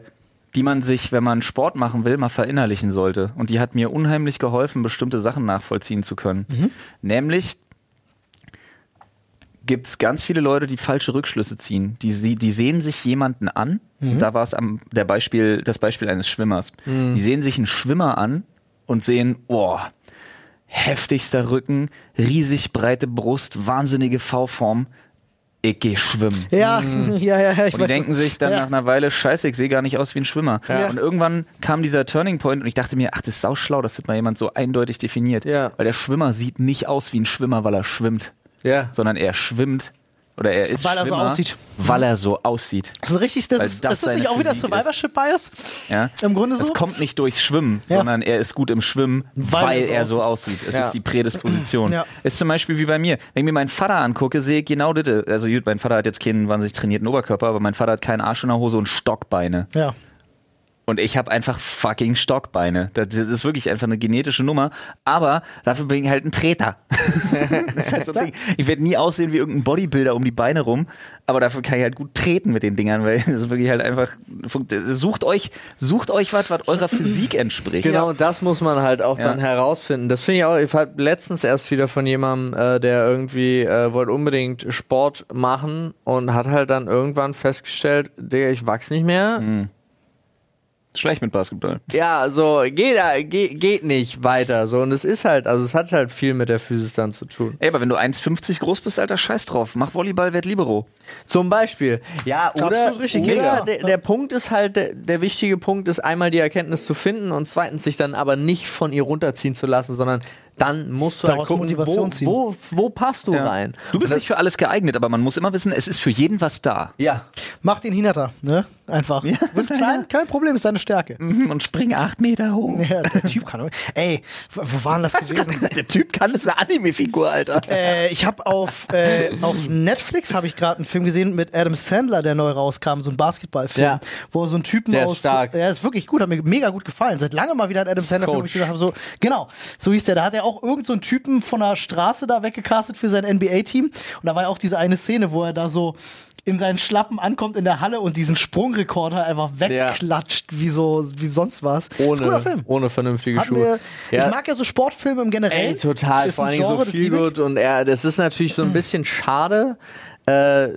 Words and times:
die 0.55 0.61
man 0.61 0.83
sich, 0.83 1.11
wenn 1.11 1.23
man 1.23 1.41
Sport 1.41 1.75
machen 1.75 2.05
will, 2.05 2.17
mal 2.17 2.29
verinnerlichen 2.29 2.91
sollte. 2.91 3.31
Und 3.35 3.49
die 3.49 3.59
hat 3.59 3.73
mir 3.73 3.91
unheimlich 3.91 4.37
geholfen, 4.37 4.83
bestimmte 4.83 5.17
Sachen 5.17 5.45
nachvollziehen 5.45 6.03
zu 6.03 6.15
können. 6.15 6.45
Nämlich 7.01 7.57
gibt 9.65 9.87
es 9.87 9.97
ganz 9.97 10.23
viele 10.23 10.41
Leute, 10.41 10.67
die 10.67 10.77
falsche 10.77 11.15
Rückschlüsse 11.15 11.57
ziehen. 11.57 11.97
Die, 12.03 12.35
die 12.35 12.51
sehen 12.51 12.81
sich 12.83 13.03
jemanden 13.03 13.47
an. 13.49 13.79
Da 14.19 14.35
war 14.35 14.43
es 14.43 14.53
am 14.53 14.79
der 14.91 15.05
Beispiel, 15.05 15.63
das 15.63 15.79
Beispiel 15.79 16.07
eines 16.07 16.27
Schwimmers. 16.27 16.73
Die 17.15 17.21
sehen 17.21 17.41
sich 17.41 17.57
einen 17.57 17.65
Schwimmer 17.65 18.19
an 18.19 18.43
und 18.93 19.03
sehen, 19.03 19.35
boah, 19.47 19.91
heftigster 20.65 21.49
Rücken, 21.51 21.89
riesig 22.17 22.71
breite 22.73 23.07
Brust, 23.07 23.67
wahnsinnige 23.67 24.19
V-Form. 24.19 24.87
Ich 25.65 25.79
geh 25.79 25.95
schwimmen. 25.95 26.45
Ja, 26.51 26.81
ja, 27.17 27.39
ja, 27.39 27.51
ja. 27.53 27.65
Ich 27.67 27.73
Und 27.75 27.79
die 27.79 27.79
weiß, 27.83 27.87
denken 27.87 28.09
das- 28.11 28.19
sich 28.19 28.37
dann 28.37 28.51
ja. 28.51 28.59
nach 28.61 28.67
einer 28.67 28.85
Weile, 28.85 29.09
scheiße, 29.11 29.47
ich 29.47 29.55
sehe 29.55 29.69
gar 29.69 29.81
nicht 29.81 29.97
aus 29.97 30.13
wie 30.13 30.19
ein 30.19 30.25
Schwimmer. 30.25 30.59
Ja. 30.67 30.89
Und 30.89 30.97
irgendwann 30.97 31.45
kam 31.61 31.83
dieser 31.83 32.05
Turning 32.05 32.37
Point 32.37 32.61
und 32.61 32.67
ich 32.67 32.73
dachte 32.73 32.95
mir, 32.97 33.09
ach, 33.13 33.21
das 33.21 33.35
ist 33.35 33.41
sauschlau, 33.41 33.81
dass 33.81 33.95
das 33.95 34.05
mal 34.07 34.15
jemand 34.15 34.37
so 34.37 34.53
eindeutig 34.53 34.97
definiert. 34.97 35.45
Ja. 35.45 35.71
Weil 35.77 35.85
der 35.85 35.93
Schwimmer 35.93 36.33
sieht 36.33 36.59
nicht 36.59 36.87
aus 36.87 37.13
wie 37.13 37.19
ein 37.21 37.25
Schwimmer, 37.25 37.63
weil 37.63 37.73
er 37.75 37.83
schwimmt, 37.85 38.33
Ja. 38.63 38.89
sondern 38.91 39.15
er 39.15 39.31
schwimmt, 39.33 39.93
Oder 40.35 40.51
er 40.51 40.67
ist 40.69 40.83
Weil 40.83 40.97
er 40.97 41.05
so 41.05 41.13
aussieht. 41.15 41.55
Weil 41.77 42.03
er 42.03 42.17
so 42.17 42.39
aussieht. 42.41 42.91
Das 43.01 43.11
ist 43.11 43.21
richtig, 43.21 43.47
das 43.49 43.63
ist, 43.63 43.85
das 43.85 43.93
ist 43.93 44.05
das 44.07 44.15
nicht 44.15 44.27
auch 44.27 44.39
wieder 44.39 44.51
Physik 44.55 44.69
Survivorship 44.71 45.13
Bias? 45.13 45.51
Ja? 45.89 46.09
Im 46.23 46.33
Grunde 46.33 46.55
so? 46.57 46.65
Es 46.65 46.73
kommt 46.73 46.99
nicht 46.99 47.19
durchs 47.19 47.41
Schwimmen, 47.41 47.83
Ja. 47.87 47.97
sondern 47.97 48.21
er 48.23 48.39
ist 48.39 48.55
gut 48.55 48.71
im 48.71 48.81
Schwimmen, 48.81 49.25
Weil 49.35 49.63
weil, 49.63 49.81
er 49.83 49.85
so 49.87 49.93
er 49.93 50.05
so 50.07 50.23
aussieht. 50.23 50.59
Es 50.67 50.73
Ja. 50.75 50.85
ist 50.85 50.91
die 50.91 51.01
Prädisposition. 51.01 51.91
Ja. 51.91 52.05
Ist 52.23 52.39
zum 52.39 52.47
Beispiel 52.47 52.77
wie 52.77 52.85
bei 52.85 52.97
mir. 52.97 53.17
Wenn 53.33 53.41
ich 53.41 53.45
mir 53.45 53.53
meinen 53.53 53.69
Vater 53.69 53.95
angucke, 53.95 54.41
sehe 54.41 54.59
ich 54.59 54.65
genau 54.65 54.91
das. 54.93 55.27
Also 55.27 55.47
gut, 55.47 55.65
mein 55.67 55.77
Vater 55.77 55.97
hat 55.97 56.05
jetzt 56.07 56.19
keinen 56.19 56.47
wahnsinnig 56.47 56.73
trainierten 56.73 57.07
Oberkörper, 57.07 57.47
aber 57.47 57.59
mein 57.59 57.75
Vater 57.75 57.91
hat 57.93 58.01
keinen 58.01 58.21
Arsch 58.21 58.43
in 58.43 58.49
der 58.49 58.57
Hose 58.57 58.77
und 58.77 58.87
Stockbeine. 58.87 59.67
Ja. 59.75 59.93
Und 60.85 60.99
ich 60.99 61.15
habe 61.17 61.31
einfach 61.31 61.59
fucking 61.59 62.15
Stockbeine. 62.15 62.91
Das 62.93 63.07
das 63.09 63.27
ist 63.27 63.45
wirklich 63.45 63.69
einfach 63.69 63.87
eine 63.87 63.97
genetische 63.97 64.43
Nummer. 64.43 64.71
Aber 65.05 65.41
dafür 65.63 65.85
bin 65.85 66.03
ich 66.03 66.09
halt 66.09 66.25
ein 66.25 66.31
Treter. 66.31 66.77
das 67.75 67.93
ist 67.93 68.15
halt. 68.15 68.33
Ich 68.57 68.67
werde 68.67 68.83
nie 68.83 68.97
aussehen 68.97 69.31
wie 69.33 69.37
irgendein 69.37 69.63
Bodybuilder 69.63 70.15
um 70.15 70.23
die 70.23 70.31
Beine 70.31 70.61
rum. 70.61 70.87
Aber 71.25 71.39
dafür 71.39 71.61
kann 71.61 71.77
ich 71.77 71.83
halt 71.83 71.95
gut 71.95 72.13
treten 72.15 72.51
mit 72.51 72.63
den 72.63 72.75
Dingern, 72.75 73.03
weil 73.03 73.17
das 73.25 73.27
ist 73.27 73.49
wirklich 73.49 73.69
halt 73.69 73.81
einfach. 73.81 74.11
Sucht 74.87 75.23
euch, 75.23 75.51
sucht 75.77 76.11
euch 76.11 76.33
was, 76.33 76.49
was 76.49 76.67
eurer 76.67 76.89
Physik 76.89 77.35
entspricht. 77.35 77.83
Genau, 77.83 78.13
das 78.13 78.41
muss 78.41 78.61
man 78.61 78.81
halt 78.81 79.01
auch 79.01 79.17
Ja. 79.17 79.25
dann 79.25 79.39
herausfinden. 79.39 80.09
Das 80.09 80.23
finde 80.23 80.39
ich 80.39 80.45
auch, 80.45 80.57
ich 80.57 80.73
hab 80.73 80.99
letztens 80.99 81.43
erst 81.43 81.71
wieder 81.71 81.87
von 81.87 82.05
jemandem, 82.05 82.59
äh, 82.59 82.79
der 82.79 83.05
irgendwie 83.07 83.61
äh, 83.61 83.93
wollte 83.93 84.11
unbedingt 84.11 84.65
Sport 84.69 85.25
machen 85.33 85.93
und 86.03 86.33
hat 86.33 86.47
halt 86.47 86.69
dann 86.69 86.87
irgendwann 86.87 87.33
festgestellt, 87.33 88.11
Digga, 88.17 88.49
ich 88.49 88.67
wachs 88.67 88.89
nicht 88.89 89.05
mehr. 89.05 89.41
Schlecht 90.95 91.21
mit 91.21 91.31
Basketball. 91.31 91.79
Ja, 91.91 92.29
so, 92.29 92.63
geht, 92.65 92.97
geht, 93.29 93.59
geht 93.59 93.83
nicht 93.83 94.23
weiter. 94.23 94.67
So, 94.67 94.81
und 94.81 94.91
es 94.91 95.03
ist 95.03 95.25
halt, 95.25 95.47
also 95.47 95.65
es 95.65 95.73
hat 95.73 95.91
halt 95.91 96.11
viel 96.11 96.33
mit 96.33 96.49
der 96.49 96.59
Physis 96.59 96.93
dann 96.93 97.13
zu 97.13 97.25
tun. 97.25 97.55
Ey, 97.59 97.69
aber 97.69 97.81
wenn 97.81 97.89
du 97.89 97.97
1,50 97.97 98.59
groß 98.59 98.81
bist, 98.81 98.99
Alter, 98.99 99.17
scheiß 99.17 99.45
drauf. 99.45 99.75
Mach 99.75 99.93
Volleyball, 99.93 100.33
werd 100.33 100.45
Libero. 100.45 100.87
Zum 101.25 101.49
Beispiel. 101.49 102.01
Ja, 102.25 102.49
ist 102.49 102.61
oder, 102.61 102.87
absolut 102.87 103.03
richtig, 103.03 103.23
oder 103.23 103.35
ja. 103.35 103.61
der, 103.61 103.83
der 103.83 103.97
Punkt 103.97 104.33
ist 104.33 104.51
halt, 104.51 104.75
der, 104.75 104.93
der 104.93 105.21
wichtige 105.21 105.57
Punkt 105.57 105.87
ist 105.87 105.99
einmal 105.99 106.31
die 106.31 106.37
Erkenntnis 106.37 106.85
zu 106.85 106.93
finden 106.93 107.31
und 107.31 107.47
zweitens 107.47 107.83
sich 107.83 107.97
dann 107.97 108.13
aber 108.13 108.35
nicht 108.35 108.67
von 108.67 108.93
ihr 108.93 109.03
runterziehen 109.03 109.55
zu 109.55 109.65
lassen, 109.65 109.95
sondern 109.95 110.21
dann 110.57 110.91
musst 110.91 111.23
du 111.23 111.27
Daraus 111.27 111.39
halt 111.39 111.47
gucken, 111.47 111.63
Motivation 111.65 112.05
wo, 112.05 112.09
ziehen. 112.09 112.27
wo, 112.27 112.55
wo 112.71 112.89
passt 112.89 113.27
du 113.27 113.33
rein. 113.33 113.73
Du 113.91 113.99
bist 113.99 114.13
nicht 114.13 114.27
für 114.27 114.37
alles 114.37 114.57
geeignet, 114.57 114.95
aber 114.95 115.09
man 115.09 115.21
muss 115.21 115.37
immer 115.37 115.51
wissen, 115.53 115.71
es 115.71 115.87
ist 115.87 115.99
für 115.99 116.09
jeden 116.09 116.41
was 116.41 116.61
da. 116.61 116.93
Ja. 116.97 117.25
Mach 117.61 117.79
den 117.79 117.93
Hinata, 117.93 118.31
ne? 118.41 118.65
Einfach. 118.85 119.23
Du 119.23 119.33
bist 119.55 119.71
klein, 119.71 120.07
kein 120.09 120.27
Problem, 120.27 120.55
ist 120.55 120.65
deine 120.65 120.77
Stärke. 120.79 121.15
Mhm, 121.17 121.49
Und 121.49 121.63
spring 121.63 121.93
acht 121.93 122.19
Meter 122.21 122.53
hoch. 122.53 122.77
Ja, 122.79 123.01
der 123.01 123.21
Typ 123.23 123.45
kann. 123.45 123.69
Ey, 123.93 124.21
wo 124.53 124.61
wo 124.63 124.83
war 124.85 124.95
denn 124.95 125.03
das 125.03 125.13
gewesen? 125.13 125.59
Der 125.75 125.87
Typ 125.87 126.11
kann, 126.11 126.33
das 126.33 126.43
ist 126.43 126.47
eine 126.49 126.59
Anime-Figur, 126.59 127.31
Alter. 127.31 127.61
Äh, 127.69 128.09
ich 128.09 128.25
habe 128.25 128.45
auf, 128.45 128.87
äh, 128.91 129.29
auf 129.41 129.55
Netflix 129.69 130.33
habe 130.33 130.47
ich 130.47 130.55
gerade 130.57 130.77
einen 130.77 130.85
Film 130.85 131.05
gesehen 131.05 131.33
mit 131.33 131.55
Adam 131.55 131.75
Sandler, 131.75 132.21
der 132.21 132.35
neu 132.35 132.51
rauskam, 132.51 132.99
so 133.01 133.09
ein 133.09 133.17
Basketballfilm, 133.17 133.85
Ja. 133.85 133.99
wo 134.31 134.45
so 134.47 134.57
ein 134.57 134.63
Typen 134.63 134.91
Der 134.91 135.03
ist 135.03 135.09
aus, 135.09 135.19
stark. 135.19 135.53
ja, 135.53 135.69
ist 135.69 135.83
wirklich 135.83 136.05
gut, 136.05 136.21
hat 136.21 136.27
mir 136.29 136.41
mega 136.43 136.69
gut 136.69 136.83
gefallen. 136.85 137.17
Seit 137.19 137.33
langem 137.33 137.55
mal 137.57 137.69
wieder 137.69 137.81
ein 137.81 137.87
Adam 137.87 138.03
Sandler 138.05 138.27
Film, 138.27 138.41
wo 138.41 138.45
ich 138.45 138.53
gesagt 138.53 138.69
habe, 138.69 138.77
so 138.77 138.93
genau, 139.21 139.47
so 139.77 139.93
hieß 139.93 140.03
der. 140.05 140.15
Da 140.15 140.25
hat 140.25 140.33
er 140.35 140.42
auch 140.43 140.61
irgend 140.63 140.85
so 140.85 140.93
einen 140.93 141.01
Typen 141.01 141.41
von 141.41 141.59
der 141.61 141.75
Straße 141.75 142.27
da 142.27 142.43
weggecastet 142.43 142.97
für 142.97 143.09
sein 143.09 143.23
NBA-Team 143.25 143.85
und 143.85 143.93
da 144.25 144.35
war 144.35 144.43
ja 144.43 144.47
auch 144.49 144.57
diese 144.57 144.77
eine 144.77 144.97
Szene, 144.97 145.31
wo 145.31 145.43
er 145.43 145.53
da 145.53 145.69
so 145.69 145.95
in 146.45 146.59
seinen 146.59 146.77
Schlappen 146.77 147.19
ankommt 147.19 147.55
in 147.55 147.63
der 147.63 147.79
Halle 147.79 148.01
und 148.01 148.17
diesen 148.17 148.35
Sprungrekorder 148.35 149.25
einfach 149.25 149.51
wegklatscht, 149.59 150.47
wie 150.51 150.67
so 150.67 151.01
wie 151.17 151.27
sonst 151.27 151.63
was. 151.63 151.87
ist 151.87 151.99
ein 152.01 152.07
guter 152.07 152.25
Ohne, 152.27 152.39
Film. 152.41 152.61
ohne 152.65 152.89
vernünftige 152.89 153.39
Hat 153.39 153.47
Schuhe. 153.47 153.79
mir, 154.11 154.17
Ja. 154.17 154.25
Ich 154.25 154.31
mag 154.31 154.45
ja 154.47 154.53
so 154.55 154.65
Sportfilme 154.65 155.21
im 155.21 155.31
Generell. 155.31 155.67
Ey, 155.69 155.75
total. 155.77 156.27
Ist 156.27 156.35
Vor 156.35 156.45
allen 156.45 156.57
Dingen 156.59 156.67
so 156.67 156.83
viel 156.83 157.09
gut 157.11 157.39
und 157.39 157.55
er, 157.55 157.85
das 157.85 158.03
ist 158.03 158.17
natürlich 158.17 158.55
so 158.55 158.63
ein 158.63 158.73
bisschen 158.73 159.05
schade. 159.05 159.77
Äh, 160.27 160.71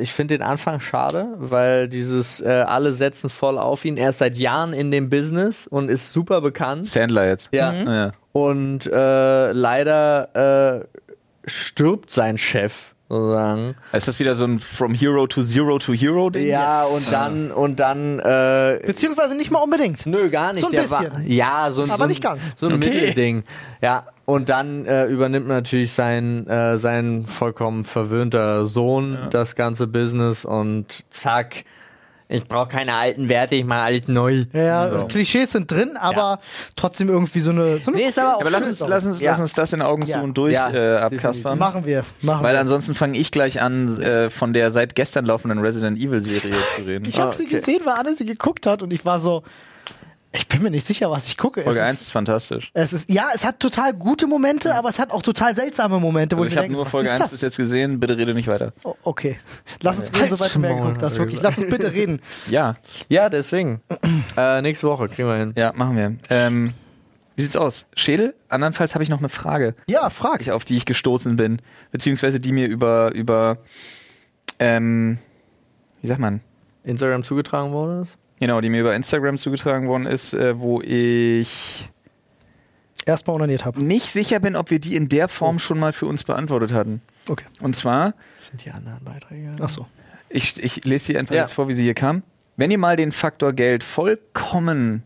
ich 0.00 0.12
finde 0.12 0.36
den 0.38 0.42
Anfang 0.46 0.80
schade, 0.80 1.28
weil 1.36 1.88
dieses 1.88 2.40
äh, 2.40 2.48
alle 2.66 2.92
setzen 2.92 3.30
voll 3.30 3.58
auf 3.58 3.84
ihn. 3.84 3.96
Er 3.96 4.10
ist 4.10 4.18
seit 4.18 4.36
Jahren 4.36 4.72
in 4.72 4.90
dem 4.90 5.10
Business 5.10 5.68
und 5.68 5.90
ist 5.90 6.12
super 6.12 6.40
bekannt. 6.40 6.86
Sandler 6.88 7.28
jetzt. 7.28 7.50
Ja. 7.52 7.72
Ja. 7.72 8.12
Und 8.34 8.86
äh, 8.92 9.52
leider 9.52 10.82
äh, 10.82 11.48
stirbt 11.48 12.10
sein 12.10 12.36
Chef 12.36 12.94
sozusagen. 13.08 13.76
Ist 13.92 14.08
das 14.08 14.18
wieder 14.18 14.34
so 14.34 14.44
ein 14.44 14.58
From 14.58 14.92
Hero 14.92 15.28
to 15.28 15.40
Zero 15.40 15.78
to 15.78 15.92
Hero 15.92 16.30
Ding? 16.30 16.48
Ja, 16.48 16.82
und 16.82 17.12
dann 17.12 17.52
und 17.52 17.78
dann 17.78 18.18
äh, 18.18 18.80
Beziehungsweise 18.84 19.36
nicht 19.36 19.52
mal 19.52 19.60
unbedingt. 19.60 20.04
Nö, 20.06 20.28
gar 20.30 20.52
nicht. 20.52 20.62
So 20.62 20.66
ein 20.66 20.72
der 20.72 20.80
bisschen. 20.80 21.12
War, 21.12 21.20
ja, 21.20 21.70
so 21.70 21.82
ein, 21.82 21.90
Aber 21.90 21.98
so 21.98 22.02
ein, 22.04 22.08
nicht 22.08 22.22
ganz. 22.22 22.54
So 22.56 22.66
ein 22.66 22.72
Okay. 22.74 22.90
Mittelding. 22.90 23.44
Ja, 23.80 24.04
und 24.24 24.48
dann 24.48 24.84
äh, 24.86 25.06
übernimmt 25.06 25.46
natürlich 25.46 25.92
sein, 25.92 26.48
äh, 26.48 26.76
sein 26.76 27.26
vollkommen 27.26 27.84
verwöhnter 27.84 28.66
Sohn 28.66 29.16
das 29.30 29.54
ganze 29.54 29.86
Business 29.86 30.44
und 30.44 31.04
zack, 31.10 31.64
ich 32.28 32.46
brauche 32.46 32.68
keine 32.68 32.94
alten 32.94 33.28
Werte, 33.28 33.54
ich 33.54 33.64
mache 33.64 33.82
alles 33.82 34.08
neu. 34.08 34.44
Ja, 34.52 34.98
So. 34.98 35.06
Klischees 35.06 35.52
sind 35.52 35.70
drin, 35.70 35.96
aber 35.96 36.40
trotzdem 36.76 37.08
irgendwie 37.08 37.40
so 37.40 37.50
eine. 37.50 37.78
So 37.78 37.90
eine 37.90 38.00
Nee, 38.00 38.08
ist 38.08 38.18
aber 38.18 38.36
auch 38.36 38.40
Aber 38.40 38.50
lass 38.50 38.66
uns, 38.66 38.80
lass 38.80 39.04
uns, 39.06 39.20
Ja. 39.20 39.32
lass 39.32 39.40
uns 39.40 39.52
das 39.52 39.72
in 39.72 39.82
Augen 39.82 40.06
Ja. 40.06 40.18
zu 40.18 40.24
und 40.24 40.38
durch 40.38 40.54
Ja, 40.54 40.70
äh, 40.72 40.96
abkaspern. 40.98 41.58
machen 41.58 41.84
wir. 41.84 42.04
Machen 42.22 42.42
Weil 42.42 42.54
wir. 42.54 42.60
ansonsten 42.60 42.94
fange 42.94 43.18
ich 43.18 43.30
gleich 43.30 43.60
an, 43.60 44.00
äh, 44.00 44.30
von 44.30 44.52
der 44.52 44.70
seit 44.70 44.94
gestern 44.94 45.26
laufenden 45.26 45.58
Resident 45.58 45.98
Evil 45.98 46.20
Serie 46.20 46.54
zu 46.76 46.82
reden. 46.82 47.04
Ich 47.08 47.20
habe 47.20 47.34
sie 47.34 47.44
okay. 47.44 47.56
gesehen, 47.56 47.80
weil 47.84 47.94
Anne 47.94 48.14
sie 48.14 48.26
geguckt 48.26 48.66
hat 48.66 48.82
und 48.82 48.92
ich 48.92 49.04
war 49.04 49.20
so. 49.20 49.42
Ich 50.36 50.48
bin 50.48 50.62
mir 50.62 50.70
nicht 50.70 50.86
sicher, 50.86 51.10
was 51.10 51.28
ich 51.28 51.36
gucke. 51.38 51.62
Folge 51.62 51.78
es 51.78 51.84
1 51.86 52.00
ist 52.02 52.10
fantastisch. 52.10 52.72
Ist, 52.74 52.92
es 52.92 52.92
ist, 52.92 53.10
ja, 53.10 53.28
es 53.32 53.44
hat 53.44 53.60
total 53.60 53.92
gute 53.94 54.26
Momente, 54.26 54.74
aber 54.74 54.88
es 54.88 54.98
hat 54.98 55.12
auch 55.12 55.22
total 55.22 55.54
seltsame 55.54 56.00
Momente, 56.00 56.36
wo 56.36 56.40
Also 56.40 56.48
ich 56.48 56.52
ich 56.52 56.56
mir 56.56 56.62
habe 56.62 56.68
denke, 56.68 56.76
nur 56.82 56.86
Folge 56.86 57.06
ist 57.06 57.12
1 57.12 57.20
das? 57.22 57.30
bis 57.32 57.40
jetzt 57.42 57.56
gesehen, 57.56 58.00
bitte 58.00 58.16
rede 58.16 58.34
nicht 58.34 58.48
weiter. 58.48 58.72
Oh, 58.82 58.94
okay. 59.04 59.38
Lass 59.80 59.98
uns 59.98 60.12
reden, 60.12 60.30
soweit 60.30 60.52
du 60.54 60.58
mehr 60.58 60.74
geguckt 60.74 61.02
hast, 61.02 61.18
wirklich. 61.18 61.40
Lass 61.40 61.56
uns 61.58 61.70
bitte 61.70 61.92
reden. 61.92 62.20
Ja, 62.48 62.74
Ja, 63.08 63.28
deswegen. 63.28 63.80
äh, 64.36 64.60
nächste 64.60 64.88
Woche 64.88 65.08
kriegen 65.08 65.28
wir 65.28 65.36
hin. 65.36 65.52
ja, 65.56 65.72
machen 65.72 65.96
wir. 65.96 66.16
Ähm, 66.30 66.74
wie 67.36 67.42
sieht's 67.42 67.56
aus? 67.56 67.86
Schädel? 67.94 68.34
Andernfalls 68.48 68.94
habe 68.94 69.04
ich 69.04 69.10
noch 69.10 69.18
eine 69.20 69.28
Frage, 69.28 69.74
Ja, 69.88 70.10
frag. 70.10 70.40
ich- 70.40 70.50
auf 70.52 70.64
die 70.64 70.76
ich 70.76 70.84
gestoßen 70.84 71.36
bin, 71.36 71.60
beziehungsweise 71.92 72.40
die 72.40 72.50
mir 72.52 72.66
über, 72.66 73.12
über, 73.14 73.58
ähm, 74.58 75.18
wie 76.00 76.08
sagt 76.08 76.20
man, 76.20 76.40
Instagram 76.82 77.24
zugetragen 77.24 77.72
worden 77.72 78.02
ist. 78.02 78.16
Genau, 78.40 78.60
die 78.60 78.68
mir 78.68 78.80
über 78.80 78.94
Instagram 78.94 79.38
zugetragen 79.38 79.88
worden 79.88 80.06
ist, 80.06 80.34
äh, 80.34 80.58
wo 80.58 80.80
ich 80.80 81.88
Erstmal 83.06 83.36
unaniert 83.36 83.64
habe. 83.64 83.82
nicht 83.82 84.06
sicher 84.10 84.40
bin, 84.40 84.56
ob 84.56 84.70
wir 84.70 84.78
die 84.78 84.96
in 84.96 85.08
der 85.08 85.28
Form 85.28 85.58
schon 85.58 85.78
mal 85.78 85.92
für 85.92 86.06
uns 86.06 86.24
beantwortet 86.24 86.72
hatten. 86.72 87.02
Okay. 87.28 87.44
Und 87.60 87.76
zwar, 87.76 88.14
Das 88.38 88.46
sind 88.48 88.64
die 88.64 88.70
anderen 88.70 89.04
Beiträge. 89.04 89.52
Ach 89.60 89.68
so. 89.68 89.86
ich, 90.28 90.62
ich 90.62 90.84
lese 90.84 91.06
sie 91.06 91.18
einfach 91.18 91.34
Ja. 91.34 91.42
jetzt 91.42 91.52
vor, 91.52 91.68
wie 91.68 91.72
sie 91.74 91.82
hier 91.84 91.94
kam. 91.94 92.22
Wenn 92.56 92.70
ihr 92.70 92.78
mal 92.78 92.96
den 92.96 93.12
Faktor 93.12 93.52
Geld 93.52 93.82
vollkommen 93.84 95.02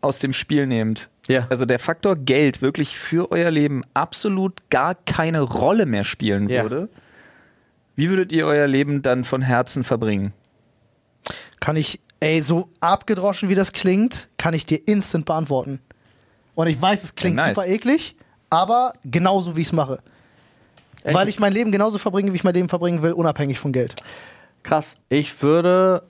aus 0.00 0.18
dem 0.18 0.32
Spiel 0.32 0.66
nehmt, 0.66 1.08
Ja. 1.28 1.46
also 1.50 1.64
der 1.66 1.78
Faktor 1.78 2.16
Geld 2.16 2.62
wirklich 2.62 2.96
für 2.96 3.30
euer 3.32 3.50
Leben 3.50 3.82
absolut 3.94 4.68
gar 4.70 4.94
keine 4.94 5.40
Rolle 5.42 5.84
mehr 5.86 6.04
spielen 6.04 6.48
Ja. 6.48 6.62
würde, 6.62 6.88
wie 7.96 8.08
würdet 8.08 8.32
ihr 8.32 8.46
euer 8.46 8.66
Leben 8.66 9.02
dann 9.02 9.24
von 9.24 9.42
Herzen 9.42 9.84
verbringen? 9.84 10.32
Kann 11.60 11.76
ich, 11.76 12.00
ey, 12.22 12.40
so 12.42 12.68
abgedroschen 12.80 13.48
wie 13.48 13.54
das 13.54 13.72
klingt, 13.72 14.28
kann 14.38 14.54
ich 14.54 14.64
dir 14.64 14.80
instant 14.86 15.26
beantworten. 15.26 15.80
Und 16.54 16.68
ich 16.68 16.80
weiß, 16.80 17.02
es 17.02 17.14
klingt 17.14 17.38
Ja, 17.38 17.48
nice. 17.48 17.56
super 17.56 17.66
eklig, 17.68 18.16
aber 18.50 18.92
genauso 19.04 19.56
wie 19.56 19.62
ich 19.62 19.68
es 19.68 19.72
mache. 19.72 20.00
Weil 21.04 21.28
ich 21.28 21.40
mein 21.40 21.52
Leben 21.52 21.72
genauso 21.72 21.98
verbringe, 21.98 22.32
wie 22.32 22.36
ich 22.36 22.44
mein 22.44 22.54
Leben 22.54 22.68
verbringen 22.68 23.02
will, 23.02 23.12
unabhängig 23.12 23.58
von 23.58 23.72
Geld. 23.72 23.96
Krass. 24.62 24.94
Ich 25.08 25.42
würde, 25.42 26.04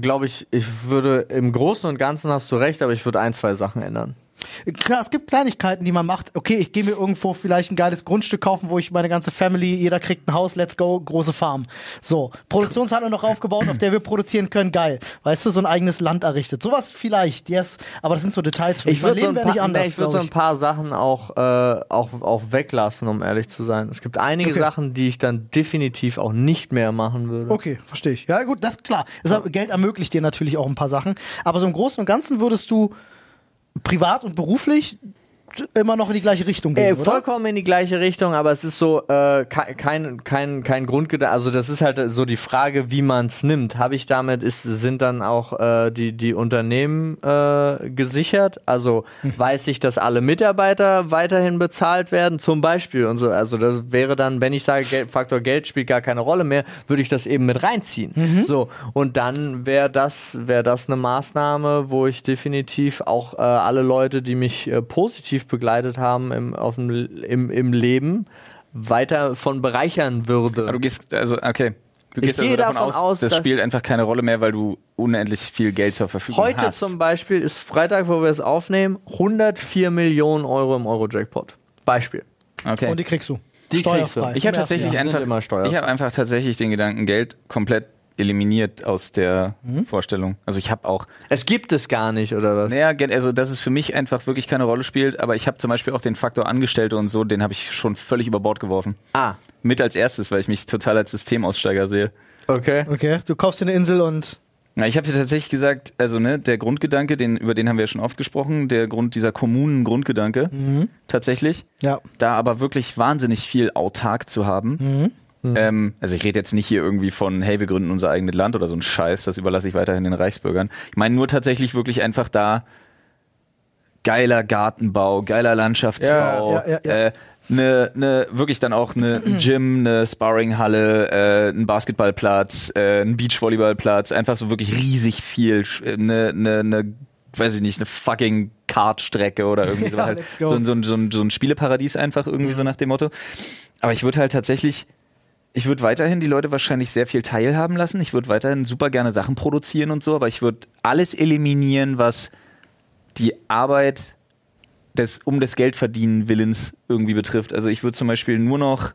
glaube 0.00 0.26
ich, 0.26 0.46
ich 0.50 0.66
würde 0.84 1.20
im 1.30 1.52
Großen 1.52 1.88
und 1.88 1.96
Ganzen 1.96 2.30
hast 2.30 2.52
du 2.52 2.56
recht, 2.56 2.82
aber 2.82 2.92
ich 2.92 3.04
würde 3.06 3.18
ein, 3.20 3.32
zwei 3.32 3.54
Sachen 3.54 3.80
ändern. 3.80 4.14
Klar, 4.78 5.00
es 5.02 5.10
gibt 5.10 5.28
Kleinigkeiten, 5.28 5.84
die 5.84 5.92
man 5.92 6.06
macht. 6.06 6.36
Okay, 6.36 6.56
ich 6.56 6.72
gehe 6.72 6.84
mir 6.84 6.92
irgendwo 6.92 7.34
vielleicht 7.34 7.70
ein 7.72 7.76
geiles 7.76 8.04
Grundstück 8.04 8.40
kaufen, 8.40 8.70
wo 8.70 8.78
ich 8.78 8.90
meine 8.90 9.08
ganze 9.08 9.30
Family, 9.30 9.74
jeder 9.74 10.00
kriegt 10.00 10.28
ein 10.28 10.34
Haus, 10.34 10.56
let's 10.56 10.76
go, 10.76 10.98
große 11.00 11.32
Farm. 11.32 11.66
So, 12.02 12.30
Produktionshalle 12.48 13.10
noch 13.10 13.24
aufgebaut, 13.24 13.68
auf 13.68 13.78
der 13.78 13.92
wir 13.92 14.00
produzieren 14.00 14.50
können, 14.50 14.72
geil. 14.72 14.98
Weißt 15.22 15.46
du, 15.46 15.50
so 15.50 15.60
ein 15.60 15.66
eigenes 15.66 16.00
Land 16.00 16.24
errichtet. 16.24 16.62
Sowas 16.62 16.90
vielleicht, 16.90 17.48
yes, 17.48 17.76
aber 18.02 18.14
das 18.14 18.22
sind 18.22 18.32
so 18.34 18.42
Details 18.42 18.82
für 18.82 18.88
mich. 18.88 18.98
Ich 18.98 19.02
würde 19.04 19.20
so, 19.20 19.28
ein 19.28 19.34
paar- 19.34 19.44
nicht 19.46 19.60
anders, 19.60 19.82
nee, 19.82 19.88
ich 19.88 19.98
würd 19.98 20.10
so 20.12 20.18
ein 20.18 20.28
paar 20.28 20.56
Sachen 20.56 20.92
auch, 20.92 21.36
äh, 21.36 21.80
auch, 21.88 22.08
auch 22.20 22.42
weglassen, 22.50 23.08
um 23.08 23.22
ehrlich 23.22 23.48
zu 23.48 23.62
sein. 23.62 23.88
Es 23.90 24.00
gibt 24.00 24.18
einige 24.18 24.50
Okay. 24.50 24.58
Sachen, 24.58 24.94
die 24.94 25.08
ich 25.08 25.18
dann 25.18 25.48
definitiv 25.54 26.18
auch 26.18 26.32
nicht 26.32 26.72
mehr 26.72 26.92
machen 26.92 27.28
würde. 27.28 27.50
Okay, 27.50 27.78
verstehe 27.86 28.12
ich. 28.12 28.26
Ja, 28.26 28.42
gut, 28.44 28.62
das 28.62 28.70
ist 28.72 28.84
klar. 28.84 29.04
Es, 29.22 29.34
Geld 29.46 29.70
ermöglicht 29.70 30.12
dir 30.14 30.20
natürlich 30.20 30.56
auch 30.56 30.66
ein 30.66 30.74
paar 30.74 30.88
Sachen. 30.88 31.14
Aber 31.44 31.60
so 31.60 31.66
im 31.66 31.72
Großen 31.72 32.00
und 32.00 32.06
Ganzen 32.06 32.40
würdest 32.40 32.70
du 32.70 32.94
privat 33.82 34.24
und 34.24 34.34
beruflich 34.34 34.98
immer 35.74 35.96
noch 35.96 36.08
in 36.08 36.14
die 36.14 36.20
gleiche 36.20 36.46
Richtung 36.46 36.72
Äh, 36.76 36.82
gehen, 36.90 36.94
oder? 36.94 37.04
vollkommen 37.04 37.46
in 37.46 37.56
die 37.56 37.64
gleiche 37.64 38.00
Richtung, 38.00 38.34
aber 38.34 38.52
es 38.52 38.64
ist 38.64 38.78
so 38.78 39.00
äh, 39.08 39.44
ke- 39.44 39.74
kein 39.76 40.22
kein 40.24 40.62
kein 40.62 40.86
Grundgedanke. 40.86 41.32
Also 41.32 41.50
das 41.50 41.68
ist 41.68 41.80
halt 41.82 41.98
so 42.12 42.24
die 42.24 42.36
Frage, 42.36 42.90
wie 42.90 43.02
man 43.02 43.26
es 43.26 43.42
nimmt. 43.42 43.76
Habe 43.78 43.94
ich 43.94 44.06
damit 44.06 44.42
ist 44.42 44.62
sind 44.62 45.02
dann 45.02 45.22
auch 45.22 45.58
äh, 45.58 45.90
die 45.90 46.12
die 46.12 46.34
Unternehmen 46.34 47.16
äh, 47.22 47.90
gesichert? 47.90 48.60
Also 48.66 49.04
weiß 49.36 49.66
ich, 49.68 49.80
dass 49.80 49.98
alle 49.98 50.20
Mitarbeiter 50.20 51.10
weiterhin 51.10 51.58
bezahlt 51.58 52.12
werden, 52.12 52.38
zum 52.38 52.60
Beispiel 52.60 53.06
und 53.06 53.18
so. 53.18 53.30
Also 53.30 53.56
das 53.56 53.90
wäre 53.92 54.16
dann, 54.16 54.40
wenn 54.40 54.52
ich 54.52 54.64
sage, 54.64 54.84
Gel 54.84 55.06
Faktor 55.08 55.40
Geld 55.40 55.66
spielt 55.66 55.86
gar 55.88 56.00
keine 56.00 56.20
Rolle 56.20 56.44
mehr, 56.44 56.64
würde 56.86 57.02
ich 57.02 57.08
das 57.08 57.26
eben 57.26 57.46
mit 57.46 57.62
reinziehen. 57.62 58.44
So 58.46 58.68
und 58.92 59.16
dann 59.16 59.66
wäre 59.66 59.90
das 59.90 60.38
wäre 60.40 60.62
das 60.62 60.88
eine 60.88 60.96
Maßnahme, 60.96 61.90
wo 61.90 62.06
ich 62.06 62.22
definitiv 62.22 63.00
auch 63.02 63.34
äh, 63.34 63.42
alle 63.42 63.82
Leute, 63.82 64.22
die 64.22 64.34
mich 64.34 64.68
äh, 64.70 64.82
positiv 65.40 65.48
begleitet 65.48 65.98
haben 65.98 66.32
im, 66.32 66.54
auf 66.54 66.76
dem, 66.76 66.90
im, 67.24 67.50
im 67.50 67.72
Leben, 67.72 68.26
weiter 68.72 69.34
von 69.34 69.62
bereichern 69.62 70.28
würde. 70.28 70.62
Aber 70.62 70.72
du 70.72 70.80
gehst, 70.80 71.12
also, 71.12 71.36
okay. 71.42 71.74
Du 72.14 72.20
Ich 72.22 72.26
gehst 72.26 72.40
also 72.40 72.48
gehe 72.48 72.56
davon, 72.56 72.74
davon 72.74 72.88
aus, 72.88 72.96
aus, 72.96 73.20
das 73.20 73.30
dass- 73.30 73.38
spielt 73.38 73.60
einfach 73.60 73.82
keine 73.82 74.02
Rolle 74.02 74.22
mehr, 74.22 74.40
weil 74.40 74.50
du 74.50 74.78
unendlich 74.96 75.40
viel 75.40 75.70
Geld 75.72 75.94
zur 75.94 76.08
Verfügung 76.08 76.42
Heute 76.42 76.62
hast. 76.62 76.78
zum 76.78 76.98
Beispiel 76.98 77.40
ist 77.40 77.58
Freitag, 77.60 78.08
wo 78.08 78.20
wir 78.20 78.30
es 78.30 78.40
aufnehmen, 78.40 78.98
104 79.12 79.90
Millionen 79.92 80.44
Euro 80.44 80.74
im 80.74 80.86
Euro-Jackpot. 80.86 81.56
Beispiel. 81.84 82.24
okay. 82.64 82.90
Und 82.90 82.98
die 82.98 83.04
kriegst 83.04 83.28
du. 83.28 83.38
Die 83.70 83.78
Steuerfrei. 83.78 84.20
kriegst 84.22 84.34
du. 84.34 84.38
Ich 84.38 84.46
habe 84.48 84.56
tatsächlich 84.56 84.98
einfach, 84.98 85.20
immer 85.20 85.40
steuerfrei. 85.40 85.70
ich 85.70 85.76
habe 85.76 85.86
einfach 85.86 86.10
tatsächlich 86.10 86.56
den 86.56 86.70
Gedanken 86.70 87.06
Geld 87.06 87.36
komplett 87.46 87.86
eliminiert 88.20 88.84
aus 88.84 89.10
der 89.12 89.54
Mhm. 89.62 89.86
Vorstellung. 89.86 90.36
Also 90.46 90.58
ich 90.58 90.70
habe 90.70 90.86
auch, 90.86 91.06
Es 91.28 91.46
gibt 91.46 91.72
es 91.72 91.88
gar 91.88 92.12
nicht, 92.12 92.34
oder 92.34 92.56
was? 92.56 92.70
naja, 92.72 92.92
also 93.12 93.32
dass 93.32 93.50
es 93.50 93.58
für 93.58 93.70
mich 93.70 93.94
einfach 93.94 94.26
wirklich 94.26 94.46
keine 94.46 94.64
Rolle 94.64 94.84
spielt, 94.84 95.18
aber 95.18 95.34
ich 95.34 95.46
habe 95.46 95.58
zum 95.58 95.68
Beispiel 95.70 95.92
auch 95.94 96.00
den 96.00 96.14
Faktor 96.14 96.46
Angestellte 96.46 96.96
und 96.96 97.08
so, 97.08 97.24
den 97.24 97.42
habe 97.42 97.52
ich 97.52 97.72
schon 97.74 97.96
völlig 97.96 98.26
über 98.26 98.38
Bord 98.40 98.60
geworfen. 98.60 98.94
Ah, 99.14 99.34
Mit 99.62 99.80
als 99.80 99.96
erstes, 99.96 100.30
weil 100.30 100.40
ich 100.40 100.48
mich 100.48 100.66
total 100.66 100.96
als 100.96 101.10
Systemaussteiger 101.10 101.86
sehe. 101.88 102.12
okay. 102.46 102.84
Okay, 102.90 103.20
du 103.26 103.34
kaufst 103.34 103.60
dir 103.60 103.64
eine 103.66 103.72
Insel 103.74 104.00
und 104.00 104.38
Na, 104.76 104.86
ich 104.86 104.96
habe 104.96 105.08
ja 105.08 105.14
tatsächlich 105.14 105.50
gesagt, 105.50 105.92
also 105.98 106.18
ne, 106.20 106.38
der 106.38 106.56
Grundgedanke, 106.56 107.16
den, 107.16 107.36
über 107.36 107.54
den 107.54 107.68
haben 107.68 107.76
wir 107.76 107.82
ja 107.82 107.86
schon 107.88 108.00
oft 108.00 108.16
gesprochen, 108.16 108.68
der 108.68 108.86
Grund 108.86 109.14
dieser 109.16 109.32
kommunen 109.32 109.82
Grundgedanke, 109.84 110.48
tatsächlich, 111.08 111.64
ja. 111.80 112.00
da 112.18 112.34
aber 112.34 112.60
wirklich 112.60 112.96
wahnsinnig 112.96 113.40
viel 113.40 113.70
autark 113.74 114.30
zu 114.30 114.46
haben. 114.46 115.12
Ähm, 115.42 115.94
also 116.00 116.14
ich 116.16 116.22
rede 116.24 116.38
jetzt 116.38 116.52
nicht 116.52 116.66
hier 116.66 116.82
irgendwie 116.82 117.10
von, 117.10 117.40
hey, 117.42 117.60
wir 117.60 117.66
gründen 117.66 117.90
unser 117.90 118.10
eigenes 118.10 118.34
Land 118.34 118.56
oder 118.56 118.66
so 118.66 118.74
ein 118.74 118.82
Scheiß, 118.82 119.24
das 119.24 119.38
überlasse 119.38 119.68
ich 119.68 119.74
weiterhin 119.74 120.04
den 120.04 120.12
Reichsbürgern. 120.12 120.68
Ich 120.90 120.96
meine 120.96 121.14
nur 121.14 121.28
tatsächlich 121.28 121.74
wirklich 121.74 122.02
einfach 122.02 122.28
da 122.28 122.64
geiler 124.04 124.42
Gartenbau, 124.42 125.22
geiler 125.22 125.54
Landschaftsbau, 125.54 126.52
Ja, 126.54 126.66
ja, 126.66 126.80
ja. 126.84 127.06
Äh, 127.06 127.12
ne, 127.48 127.90
ne, 127.94 128.26
wirklich 128.30 128.58
dann 128.60 128.72
auch 128.72 128.96
eine 128.96 129.16
ein 129.24 129.38
Gym, 129.38 129.80
eine 129.80 130.06
Sparringhalle, 130.06 131.10
äh, 131.10 131.50
ein 131.50 131.66
Basketballplatz, 131.66 132.72
äh, 132.74 133.02
ein 133.02 133.16
Beachvolleyballplatz, 133.16 134.12
einfach 134.12 134.36
so 134.36 134.48
wirklich 134.50 134.76
riesig 134.76 135.22
viel, 135.22 135.60
sch- 135.62 135.84
äh, 135.84 135.96
ne, 135.96 136.32
ne, 136.34 136.64
ne, 136.64 136.94
weiß 137.36 137.54
ich 137.56 137.60
nicht, 137.60 137.78
eine 137.78 137.86
fucking 137.86 138.50
Kartstrecke 138.66 139.46
oder 139.46 139.66
irgendwie 139.66 139.88
so, 139.90 139.98
Ja, 139.98 140.06
halt, 140.06 140.20
so, 140.38 140.62
so, 140.64 140.82
so, 140.82 140.98
so 141.10 141.22
ein 141.22 141.30
Spieleparadies 141.30 141.96
einfach 141.96 142.26
irgendwie 142.26 142.52
so 142.52 142.62
nach 142.62 142.76
dem 142.76 142.88
Motto. 142.88 143.10
Aber 143.80 143.92
ich 143.92 144.02
würde 144.02 144.18
halt 144.18 144.32
tatsächlich, 144.32 144.86
ich 145.52 145.66
würde 145.66 145.82
weiterhin 145.82 146.20
die 146.20 146.26
Leute 146.26 146.52
wahrscheinlich 146.52 146.90
sehr 146.90 147.06
viel 147.06 147.22
teilhaben 147.22 147.76
lassen. 147.76 148.00
Ich 148.00 148.12
würde 148.12 148.28
weiterhin 148.28 148.64
super 148.64 148.90
gerne 148.90 149.12
Sachen 149.12 149.34
produzieren 149.34 149.90
und 149.90 150.02
so, 150.04 150.14
aber 150.14 150.28
ich 150.28 150.42
würde 150.42 150.68
alles 150.82 151.14
eliminieren, 151.14 151.98
was 151.98 152.30
die 153.18 153.34
Arbeit 153.48 154.14
des, 154.94 155.20
um 155.24 155.40
des 155.40 155.56
Geldverdienen 155.56 156.28
Willens 156.28 156.76
irgendwie 156.88 157.14
betrifft. 157.14 157.52
Also 157.52 157.68
ich 157.68 157.82
würde 157.82 157.96
zum 157.96 158.08
Beispiel 158.08 158.38
nur 158.38 158.58
noch 158.58 158.92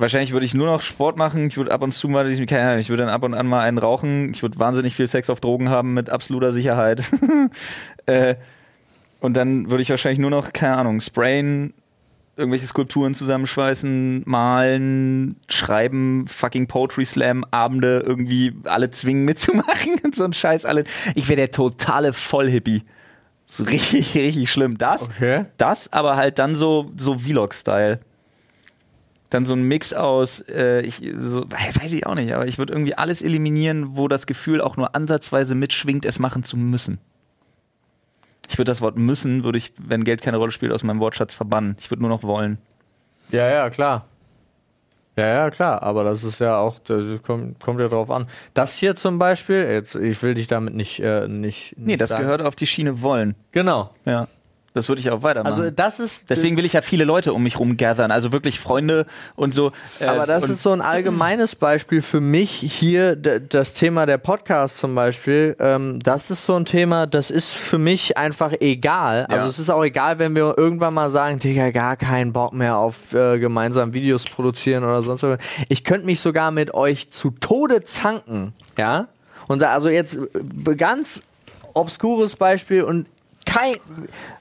Wahrscheinlich 0.00 0.32
würde 0.32 0.46
ich 0.46 0.54
nur 0.54 0.66
noch 0.66 0.80
Sport 0.80 1.18
machen. 1.18 1.48
Ich 1.48 1.58
würde 1.58 1.72
ab 1.72 1.82
und 1.82 1.92
zu 1.92 2.08
mal, 2.08 2.24
keine 2.46 2.62
Ahnung, 2.62 2.78
ich 2.78 2.88
würde 2.88 3.02
dann 3.02 3.12
ab 3.12 3.22
und 3.22 3.34
an 3.34 3.46
mal 3.46 3.60
einen 3.60 3.76
rauchen. 3.76 4.32
Ich 4.32 4.40
würde 4.40 4.58
wahnsinnig 4.58 4.96
viel 4.96 5.06
Sex 5.06 5.28
auf 5.28 5.40
Drogen 5.40 5.68
haben 5.68 5.92
mit 5.92 6.08
absoluter 6.08 6.52
Sicherheit. 6.52 7.02
äh, 8.06 8.36
und 9.20 9.36
dann 9.36 9.70
würde 9.70 9.82
ich 9.82 9.90
wahrscheinlich 9.90 10.18
nur 10.18 10.30
noch, 10.30 10.54
keine 10.54 10.78
Ahnung, 10.78 11.02
sprayen, 11.02 11.74
irgendwelche 12.40 12.66
Skulpturen 12.66 13.14
zusammenschweißen, 13.14 14.22
malen, 14.26 15.36
schreiben, 15.48 16.26
fucking 16.26 16.66
Poetry 16.66 17.04
Slam, 17.04 17.44
Abende 17.50 18.02
irgendwie 18.04 18.54
alle 18.64 18.90
zwingen 18.90 19.24
mitzumachen 19.24 19.94
und 20.02 20.16
so 20.16 20.24
ein 20.24 20.32
Scheiß. 20.32 20.64
Alle. 20.64 20.84
Ich 21.14 21.28
wäre 21.28 21.36
der 21.36 21.50
totale 21.52 22.12
Vollhippie. 22.12 22.82
So 23.46 23.64
richtig, 23.64 24.14
richtig 24.14 24.50
schlimm. 24.50 24.78
Das, 24.78 25.04
Okay. 25.04 25.44
das, 25.56 25.92
aber 25.92 26.16
halt 26.16 26.38
dann 26.38 26.56
so, 26.56 26.90
so 26.96 27.18
Vlog-Style. 27.18 28.00
Dann 29.28 29.46
so 29.46 29.54
ein 29.54 29.62
Mix 29.62 29.92
aus, 29.92 30.40
äh, 30.48 30.80
ich, 30.80 31.00
so, 31.22 31.44
weiß 31.48 31.92
ich 31.92 32.06
auch 32.06 32.16
nicht, 32.16 32.32
aber 32.32 32.48
ich 32.48 32.58
würde 32.58 32.72
irgendwie 32.72 32.94
alles 32.94 33.22
eliminieren, 33.22 33.96
wo 33.96 34.08
das 34.08 34.26
Gefühl 34.26 34.60
auch 34.60 34.76
nur 34.76 34.96
ansatzweise 34.96 35.54
mitschwingt, 35.54 36.04
es 36.04 36.18
machen 36.18 36.42
zu 36.42 36.56
müssen. 36.56 36.98
Ich 38.50 38.58
würde 38.58 38.68
das 38.70 38.80
Wort 38.80 38.96
müssen, 38.98 39.44
würde 39.44 39.58
ich, 39.58 39.72
wenn 39.78 40.02
Geld 40.02 40.22
keine 40.22 40.36
Rolle 40.36 40.50
spielt, 40.50 40.72
aus 40.72 40.82
meinem 40.82 40.98
Wortschatz 40.98 41.34
verbannen. 41.34 41.76
Ich 41.78 41.88
würde 41.90 42.02
nur 42.02 42.10
noch 42.10 42.24
wollen. 42.24 42.58
Ja, 43.30 43.48
ja, 43.48 43.70
klar. 43.70 44.06
Ja, 45.16 45.26
ja, 45.26 45.50
klar, 45.50 45.82
aber 45.84 46.02
das 46.02 46.24
ist 46.24 46.40
ja 46.40 46.56
auch, 46.58 46.78
das 46.80 47.04
kommt, 47.22 47.60
kommt 47.60 47.78
ja 47.78 47.88
drauf 47.88 48.10
an. 48.10 48.26
Das 48.54 48.76
hier 48.76 48.94
zum 48.96 49.18
Beispiel, 49.18 49.64
jetzt, 49.70 49.94
ich 49.94 50.20
will 50.22 50.34
dich 50.34 50.46
damit 50.48 50.74
nicht, 50.74 51.00
äh, 51.00 51.28
nicht, 51.28 51.74
Nee, 51.76 51.92
nicht 51.92 52.00
das 52.00 52.08
sagen. 52.10 52.22
gehört 52.24 52.42
auf 52.42 52.56
die 52.56 52.66
Schiene 52.66 53.02
wollen. 53.02 53.34
Genau. 53.52 53.94
Ja. 54.04 54.26
Das 54.72 54.88
würde 54.88 55.00
ich 55.00 55.10
auch 55.10 55.24
weitermachen. 55.24 55.52
Also 55.52 55.70
das 55.70 55.98
ist 55.98 56.30
Deswegen 56.30 56.56
will 56.56 56.64
ich 56.64 56.74
ja 56.74 56.82
viele 56.82 57.04
Leute 57.04 57.32
um 57.32 57.42
mich 57.42 57.58
rum 57.58 57.76
gathern, 57.76 58.12
also 58.12 58.30
wirklich 58.30 58.60
Freunde 58.60 59.04
und 59.34 59.52
so. 59.52 59.72
Äh, 59.98 60.04
Aber 60.04 60.26
das 60.26 60.48
ist 60.48 60.62
so 60.62 60.70
ein 60.70 60.80
allgemeines 60.80 61.56
Beispiel 61.56 62.02
für 62.02 62.20
mich 62.20 62.50
hier, 62.52 63.16
das 63.16 63.74
Thema 63.74 64.06
der 64.06 64.18
Podcast 64.18 64.78
zum 64.78 64.94
Beispiel. 64.94 65.56
Ähm, 65.58 65.98
das 66.00 66.30
ist 66.30 66.46
so 66.46 66.54
ein 66.54 66.66
Thema, 66.66 67.08
das 67.08 67.32
ist 67.32 67.52
für 67.52 67.78
mich 67.78 68.16
einfach 68.16 68.52
egal. 68.60 69.26
Also 69.26 69.44
Ja. 69.46 69.50
es 69.50 69.58
ist 69.58 69.70
auch 69.70 69.82
egal, 69.82 70.20
wenn 70.20 70.36
wir 70.36 70.54
irgendwann 70.56 70.94
mal 70.94 71.10
sagen, 71.10 71.40
Digga, 71.40 71.70
gar 71.72 71.96
keinen 71.96 72.32
Bock 72.32 72.52
mehr 72.52 72.76
auf 72.76 73.12
äh, 73.12 73.40
gemeinsam 73.40 73.92
Videos 73.92 74.24
produzieren 74.24 74.84
oder 74.84 75.02
sonst 75.02 75.24
was. 75.24 75.38
Ich 75.68 75.82
könnte 75.82 76.06
mich 76.06 76.20
sogar 76.20 76.52
mit 76.52 76.74
euch 76.74 77.10
zu 77.10 77.30
Tode 77.40 77.82
zanken, 77.82 78.52
ja? 78.78 79.08
Und 79.48 79.62
da, 79.62 79.72
also 79.72 79.88
jetzt 79.88 80.16
äh, 80.16 80.76
ganz 80.76 81.24
obskures 81.74 82.36
Beispiel 82.36 82.82
und 82.84 83.06
kein, 83.46 83.76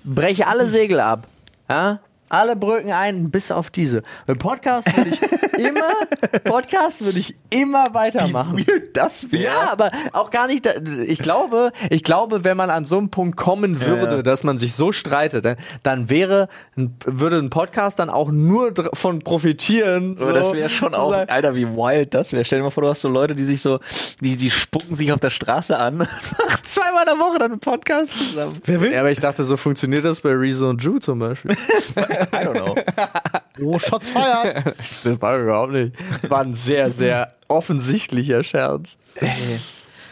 breche 0.03 0.47
alle 0.47 0.67
Segel 0.67 0.99
ab, 0.99 1.27
ja? 1.69 1.99
Alle 2.31 2.55
Brücken 2.55 2.91
ein, 2.91 3.31
bis 3.31 3.49
auf 3.49 3.71
diese. 3.71 4.03
Beim 4.27 4.37
Podcast 4.37 4.95
würde 4.95 5.09
ich 5.09 5.21
immer, 5.57 5.91
Podcast 6.43 7.03
würde 7.03 7.17
ich 7.17 7.35
immer 7.49 7.87
weitermachen. 7.93 8.63
das 8.93 9.31
wäre. 9.31 9.45
Ja, 9.45 9.71
aber 9.71 9.89
auch 10.13 10.29
gar 10.29 10.45
nicht. 10.45 10.63
Ich 11.07 11.17
glaube, 11.17 11.71
ich 11.89 12.03
glaube, 12.03 12.43
wenn 12.43 12.55
man 12.55 12.69
an 12.69 12.85
so 12.85 12.99
einen 12.99 13.09
Punkt 13.09 13.35
kommen 13.35 13.81
würde, 13.81 14.17
ja. 14.17 14.21
dass 14.21 14.43
man 14.43 14.59
sich 14.59 14.75
so 14.75 14.91
streitet, 14.91 15.57
dann, 15.81 16.09
wäre, 16.11 16.49
würde 16.75 17.37
ein 17.37 17.49
Podcast 17.49 17.97
dann 17.97 18.11
auch 18.11 18.29
nur 18.29 18.73
dr- 18.73 18.95
von 18.95 19.19
profitieren. 19.23 20.15
Aber 20.19 20.27
so. 20.27 20.33
das 20.33 20.53
wäre 20.53 20.69
schon 20.69 20.93
auch, 20.93 21.11
Alter, 21.11 21.55
wie 21.55 21.67
wild 21.67 22.13
das 22.13 22.31
wäre. 22.31 22.45
Stell 22.45 22.59
dir 22.59 22.63
mal 22.65 22.69
vor, 22.69 22.83
du 22.83 22.89
hast 22.89 23.01
so 23.01 23.09
Leute, 23.09 23.33
die 23.33 23.43
sich 23.43 23.63
so, 23.63 23.79
die, 24.21 24.37
die 24.37 24.51
spucken 24.51 24.95
sich 24.95 25.11
auf 25.11 25.19
der 25.19 25.31
Straße 25.31 25.75
an. 25.75 26.07
Zweimal 26.69 27.01
in 27.01 27.17
der 27.17 27.25
Woche 27.25 27.39
dann 27.39 27.51
einen 27.51 27.59
Podcast 27.59 28.11
zusammen. 28.13 28.59
Wer 28.65 28.79
will? 28.81 28.91
Ja, 28.93 28.99
aber 28.99 29.11
ich 29.11 29.19
dachte, 29.19 29.43
so 29.43 29.57
funktioniert 29.57 30.05
das 30.05 30.19
bei 30.21 30.29
Rezo 30.33 30.69
und 30.69 30.83
Ju 30.83 30.99
zum 30.99 31.17
Beispiel. 31.19 31.51
I 31.95 32.45
don't 32.45 32.51
know. 32.53 32.75
Oh, 33.63 33.79
Shots 33.79 34.11
feiert. 34.11 34.75
Das 35.03 35.21
war 35.21 35.37
überhaupt 35.39 35.71
nicht. 35.73 35.95
Das 36.21 36.29
war 36.29 36.41
ein 36.41 36.53
sehr, 36.53 36.91
sehr 36.91 37.29
offensichtlicher 37.47 38.43
Scherz. 38.43 38.97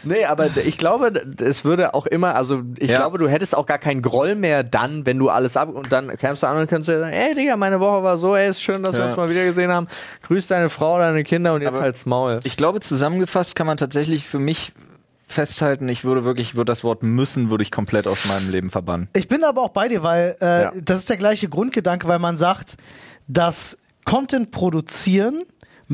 Nee, 0.04 0.24
aber 0.24 0.56
ich 0.64 0.78
glaube, 0.78 1.12
es 1.40 1.64
würde 1.64 1.92
auch 1.92 2.06
immer, 2.06 2.34
also 2.36 2.62
ich 2.78 2.90
Ja. 2.90 2.98
glaube, 2.98 3.18
du 3.18 3.28
hättest 3.28 3.56
auch 3.56 3.66
gar 3.66 3.78
keinen 3.78 4.00
Groll 4.00 4.36
mehr 4.36 4.62
dann, 4.62 5.04
wenn 5.06 5.18
du 5.18 5.28
alles 5.28 5.56
ab 5.56 5.68
und 5.70 5.92
dann 5.92 6.16
kämst 6.16 6.42
du 6.44 6.46
an 6.46 6.56
und 6.56 6.68
könntest 6.68 6.88
dir 6.88 7.00
sagen, 7.00 7.12
ey 7.12 7.34
Digga, 7.34 7.56
meine 7.56 7.80
Woche 7.80 8.02
war 8.04 8.16
so, 8.16 8.36
ey, 8.36 8.48
ist 8.48 8.62
schön, 8.62 8.82
dass 8.84 8.94
wir 8.94 9.00
Ja. 9.00 9.06
uns 9.06 9.16
mal 9.16 9.28
wieder 9.28 9.44
gesehen 9.44 9.72
haben. 9.72 9.88
Grüß 10.22 10.46
deine 10.46 10.70
Frau, 10.70 10.98
deine 10.98 11.24
Kinder 11.24 11.52
und 11.54 11.62
jetzt 11.62 11.74
Aber- 11.74 11.80
halt's 11.82 12.06
Maul. 12.06 12.38
Ich 12.44 12.56
glaube, 12.56 12.78
zusammengefasst 12.80 13.56
kann 13.56 13.66
man 13.66 13.76
tatsächlich 13.76 14.24
für 14.24 14.38
mich 14.38 14.72
festhalten, 15.28 15.88
ich 15.88 16.04
würde 16.04 16.24
wirklich, 16.24 16.54
würde 16.56 16.70
das 16.72 16.82
Wort 16.84 17.02
müssen, 17.02 17.50
würde 17.50 17.62
ich 17.62 17.70
komplett 17.70 18.06
aus 18.08 18.24
meinem 18.24 18.50
Leben 18.50 18.70
verbannen. 18.70 19.08
Ich 19.14 19.28
bin 19.28 19.44
aber 19.44 19.62
auch 19.62 19.68
bei 19.70 19.86
dir, 19.88 20.02
weil 20.02 20.36
äh, 20.40 20.62
Ja. 20.62 20.72
das 20.82 21.00
ist 21.00 21.10
der 21.10 21.18
gleiche 21.18 21.48
Grundgedanke, 21.48 22.08
weil 22.08 22.18
man 22.18 22.36
sagt, 22.38 22.76
dass 23.28 23.76
Content 24.06 24.50
produzieren 24.50 25.42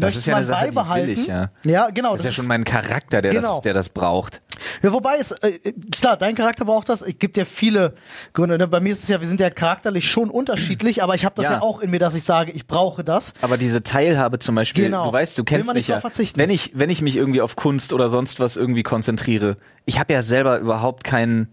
möchte 0.02 0.18
ist 0.18 0.26
ja 0.26 0.32
man 0.32 0.36
eine 0.38 0.46
Sache, 0.46 0.62
will 0.66 0.72
beibehalten. 0.72 1.10
ich, 1.10 1.26
ja. 1.26 1.50
ja, 1.64 1.90
genau. 1.90 2.12
Das 2.12 2.20
ist 2.20 2.26
ja 2.26 2.32
schon 2.32 2.46
mein 2.46 2.64
Charakter, 2.64 3.22
der, 3.22 3.32
Genau. 3.32 3.54
das, 3.56 3.62
der 3.62 3.74
das 3.74 3.88
braucht. 3.88 4.40
Ja, 4.82 4.92
wobei 4.92 5.16
es, 5.18 5.32
äh, 5.32 5.72
klar, 5.92 6.16
dein 6.16 6.34
Charakter 6.34 6.64
braucht 6.64 6.88
das. 6.88 7.02
Es 7.02 7.18
gibt 7.18 7.36
ja 7.36 7.44
viele 7.44 7.94
Gründe. 8.32 8.56
Ne? 8.58 8.68
Bei 8.68 8.80
mir 8.80 8.92
ist 8.92 9.02
es 9.02 9.08
ja, 9.08 9.20
wir 9.20 9.28
sind 9.28 9.40
ja 9.40 9.50
charakterlich 9.50 10.10
schon 10.10 10.30
unterschiedlich, 10.30 11.02
aber 11.02 11.14
ich 11.14 11.24
habe 11.24 11.34
das 11.36 11.46
ja. 11.46 11.52
Ja. 11.54 11.62
auch 11.62 11.80
in 11.80 11.90
mir, 11.90 11.98
dass 11.98 12.14
ich 12.14 12.22
sage, 12.24 12.52
ich 12.52 12.66
brauche 12.66 13.04
das. 13.04 13.34
Aber 13.42 13.56
diese 13.56 13.82
Teilhabe 13.82 14.38
zum 14.38 14.54
Beispiel, 14.54 14.84
Genau. 14.84 15.06
du 15.06 15.12
weißt, 15.12 15.36
du 15.38 15.40
Will 15.40 15.44
kennst 15.46 15.66
man 15.66 15.74
mich 15.74 15.88
nicht 15.88 16.02
ja. 16.02 16.02
Wenn 16.36 16.50
ich, 16.50 16.72
wenn 16.74 16.90
ich 16.90 17.02
mich 17.02 17.16
irgendwie 17.16 17.40
auf 17.40 17.56
Kunst 17.56 17.92
oder 17.92 18.08
sonst 18.08 18.40
was 18.40 18.56
irgendwie 18.56 18.82
konzentriere, 18.82 19.56
ich 19.86 19.98
habe 19.98 20.12
ja 20.12 20.22
selber 20.22 20.58
überhaupt 20.58 21.04
keinen 21.04 21.48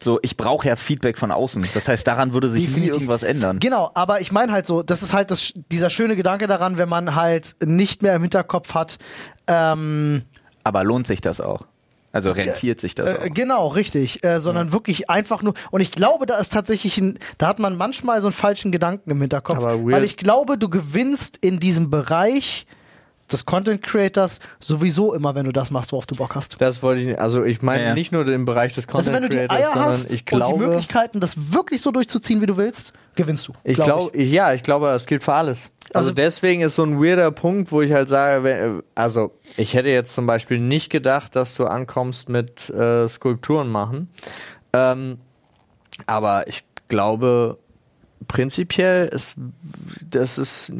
So, 0.00 0.18
ich 0.22 0.36
brauche 0.36 0.68
ja 0.68 0.76
Feedback 0.76 1.16
von 1.18 1.30
außen. 1.30 1.66
Das 1.74 1.88
heißt, 1.88 2.06
daran 2.06 2.32
würde 2.34 2.48
sich 2.50 2.60
nie 2.62 2.66
Definitiv. 2.66 2.94
irgendwas 2.94 3.22
ändern. 3.22 3.58
Genau, 3.58 3.90
aber 3.94 4.20
ich 4.20 4.30
meine 4.30 4.52
halt 4.52 4.66
so, 4.66 4.82
das 4.82 5.02
ist 5.02 5.14
halt 5.14 5.30
das, 5.30 5.52
dieser 5.72 5.88
schöne 5.90 6.16
Gedanke 6.16 6.46
daran, 6.46 6.76
wenn 6.78 6.88
man 6.88 7.14
halt 7.14 7.56
nicht 7.64 8.02
mehr 8.02 8.14
im 8.14 8.22
Hinterkopf 8.22 8.74
hat, 8.74 8.98
ähm, 9.46 10.22
Aber 10.64 10.84
lohnt 10.84 11.06
sich 11.06 11.20
das 11.20 11.40
auch? 11.40 11.62
Also 12.12 12.30
rentiert 12.32 12.80
sich 12.80 12.94
das 12.94 13.12
Äh, 13.12 13.16
auch? 13.16 13.34
genau, 13.34 13.68
richtig. 13.68 14.24
Äh, 14.24 14.40
sondern 14.40 14.72
wirklich 14.72 15.10
einfach 15.10 15.42
nur. 15.42 15.52
Und 15.70 15.80
ich 15.82 15.90
glaube, 15.92 16.24
da 16.26 16.38
ist 16.38 16.52
tatsächlich 16.52 16.96
ein, 16.98 17.18
da 17.38 17.46
hat 17.46 17.58
man 17.58 17.76
manchmal 17.76 18.20
so 18.22 18.28
einen 18.28 18.32
falschen 18.32 18.72
Gedanken 18.72 19.10
im 19.10 19.20
Hinterkopf. 19.20 19.58
Aber 19.58 19.74
weird. 19.80 19.92
Weil 19.92 20.04
ich 20.04 20.16
glaube, 20.16 20.56
du 20.58 20.68
gewinnst 20.70 21.36
in 21.40 21.60
diesem 21.60 21.90
Bereich 21.90 22.66
des 23.30 23.44
Content 23.44 23.82
Creators 23.82 24.38
sowieso 24.60 25.14
immer, 25.14 25.34
wenn 25.34 25.44
du 25.46 25.52
das 25.52 25.70
machst, 25.70 25.92
worauf 25.92 26.06
du 26.06 26.14
Bock 26.14 26.34
hast. 26.34 26.56
Das 26.60 26.82
wollte 26.82 27.00
ich 27.00 27.06
nicht. 27.08 27.18
Also 27.18 27.44
ich 27.44 27.60
meine 27.62 27.82
Ja, 27.82 27.88
ja. 27.88 27.94
nicht 27.94 28.12
nur 28.12 28.24
den 28.24 28.44
Bereich 28.44 28.74
des 28.74 28.86
Also 28.88 29.10
Content 29.10 29.14
wenn 29.14 29.22
du 29.22 29.28
die 29.28 29.36
Creators, 29.36 29.58
Eier 29.58 29.72
sondern 29.72 29.90
hast 29.92 30.04
ich 30.06 30.20
und 30.20 30.20
die 30.20 30.24
glaube, 30.36 30.66
Möglichkeiten, 30.66 31.20
das 31.20 31.52
wirklich 31.52 31.82
so 31.82 31.90
durchzuziehen, 31.90 32.40
wie 32.40 32.46
du 32.46 32.56
willst, 32.56 32.92
gewinnst 33.16 33.48
du. 33.48 33.52
ich 33.64 33.74
glaub 33.74 33.86
glaube, 34.12 34.22
ja, 34.22 34.52
ich 34.54 34.62
glaube, 34.62 34.86
das 34.86 35.06
gilt 35.06 35.22
für 35.24 35.32
alles. 35.34 35.70
Also, 35.92 36.08
Also- 36.08 36.10
deswegen 36.12 36.62
ist 36.62 36.74
so 36.76 36.82
ein 36.84 37.02
weirder 37.02 37.30
Punkt, 37.30 37.70
wo 37.72 37.80
ich 37.80 37.92
halt 37.92 38.08
sage, 38.08 38.42
wenn, 38.44 38.82
also 38.94 39.32
ich 39.56 39.74
hätte 39.74 39.88
jetzt 39.88 40.12
zum 40.14 40.26
Beispiel 40.26 40.58
nicht 40.58 40.90
gedacht, 40.90 41.34
dass 41.36 41.54
du 41.54 41.66
ankommst 41.66 42.28
mit 42.28 42.70
äh, 42.70 43.08
Skulpturen 43.08 43.68
machen. 43.68 44.10
Ähm, 44.72 45.18
aber 46.06 46.46
ich 46.48 46.64
glaube, 46.88 47.58
prinzipiell 48.28 49.06
ist, 49.08 49.34
das 50.10 50.38
ist, 50.38 50.72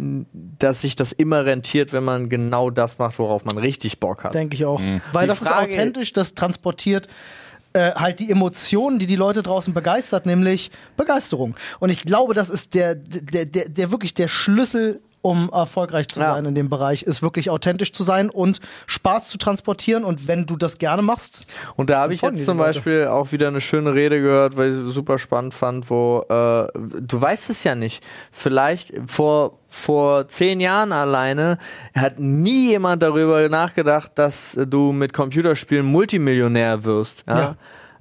dass 0.59 0.81
sich 0.81 0.97
das 0.97 1.13
immer 1.13 1.45
rentiert, 1.45 1.93
wenn 1.93 2.05
man 2.05 2.29
genau 2.29 2.71
das 2.71 2.99
macht, 2.99 3.19
worauf 3.19 3.45
man 3.45 3.59
richtig 3.59 4.01
Bock 4.01 4.25
hat. 4.25 4.35
Denke 4.35 4.57
ich 4.57 4.65
auch. 4.65 4.81
Weil 4.81 4.89
Mhm. 4.97 5.01
Die 5.23 5.27
das 5.29 5.39
Frage- 5.39 5.71
ist 5.71 5.77
authentisch, 5.79 6.13
das 6.13 6.35
transportiert 6.35 7.09
äh, 7.73 7.93
halt 7.95 8.21
die 8.21 8.31
Emotionen, 8.31 8.99
die 8.99 9.07
die 9.07 9.17
Leute 9.17 9.43
draußen 9.43 9.75
begeistert, 9.75 10.25
nämlich 10.25 10.71
Begeisterung. 10.97 11.57
Und 11.79 11.91
ich 11.91 12.01
glaube, 12.01 12.33
das 12.33 12.49
ist 12.49 12.75
der, 12.75 12.95
der, 12.95 13.45
der, 13.45 13.69
der 13.69 13.91
wirklich 13.91 14.15
der 14.15 14.29
Schlüssel, 14.29 15.01
um 15.23 15.51
erfolgreich 15.53 16.09
zu 16.09 16.21
Ja. 16.21 16.35
sein 16.35 16.45
in 16.45 16.55
dem 16.55 16.69
Bereich, 16.69 17.03
ist 17.03 17.21
wirklich 17.23 17.51
authentisch 17.51 17.93
zu 17.93 18.05
sein 18.05 18.31
und 18.31 18.61
Spaß 18.87 19.29
zu 19.29 19.39
transportieren. 19.39 20.05
Und 20.05 20.29
wenn 20.29 20.47
du 20.47 20.57
das 20.57 20.79
gerne 20.79 21.03
machst, 21.03 21.47
Und 21.77 21.91
da 21.91 21.99
habe 22.03 22.15
ich 22.15 22.23
jetzt 22.23 22.45
zum 22.45 22.57
die 22.59 22.63
Leute. 22.63 22.75
Beispiel 22.75 23.07
auch 23.09 23.33
wieder 23.33 23.49
eine 23.49 23.61
schöne 23.61 23.93
Rede 23.95 24.21
gehört, 24.21 24.57
weil 24.57 24.71
ich 24.73 24.81
es 24.87 24.95
super 24.95 25.19
spannend 25.19 25.55
fand, 25.55 25.91
wo 25.91 26.21
äh, 26.29 26.67
du 27.01 27.21
weißt 27.21 27.51
es 27.51 27.65
ja 27.65 27.75
nicht. 27.75 28.03
Vielleicht 28.33 28.93
vor 29.07 29.59
vor 29.69 30.27
zehn 30.29 30.61
Jahren 30.61 30.93
alleine 30.93 31.59
hat 31.95 32.19
nie 32.19 32.71
jemand 32.71 33.03
darüber 33.03 33.47
nachgedacht, 33.49 34.13
dass 34.15 34.57
du 34.67 34.93
mit 34.93 35.13
Computerspielen 35.13 35.85
Multimillionär 35.85 36.85
wirst. 36.85 37.25
Ja. 37.29 37.57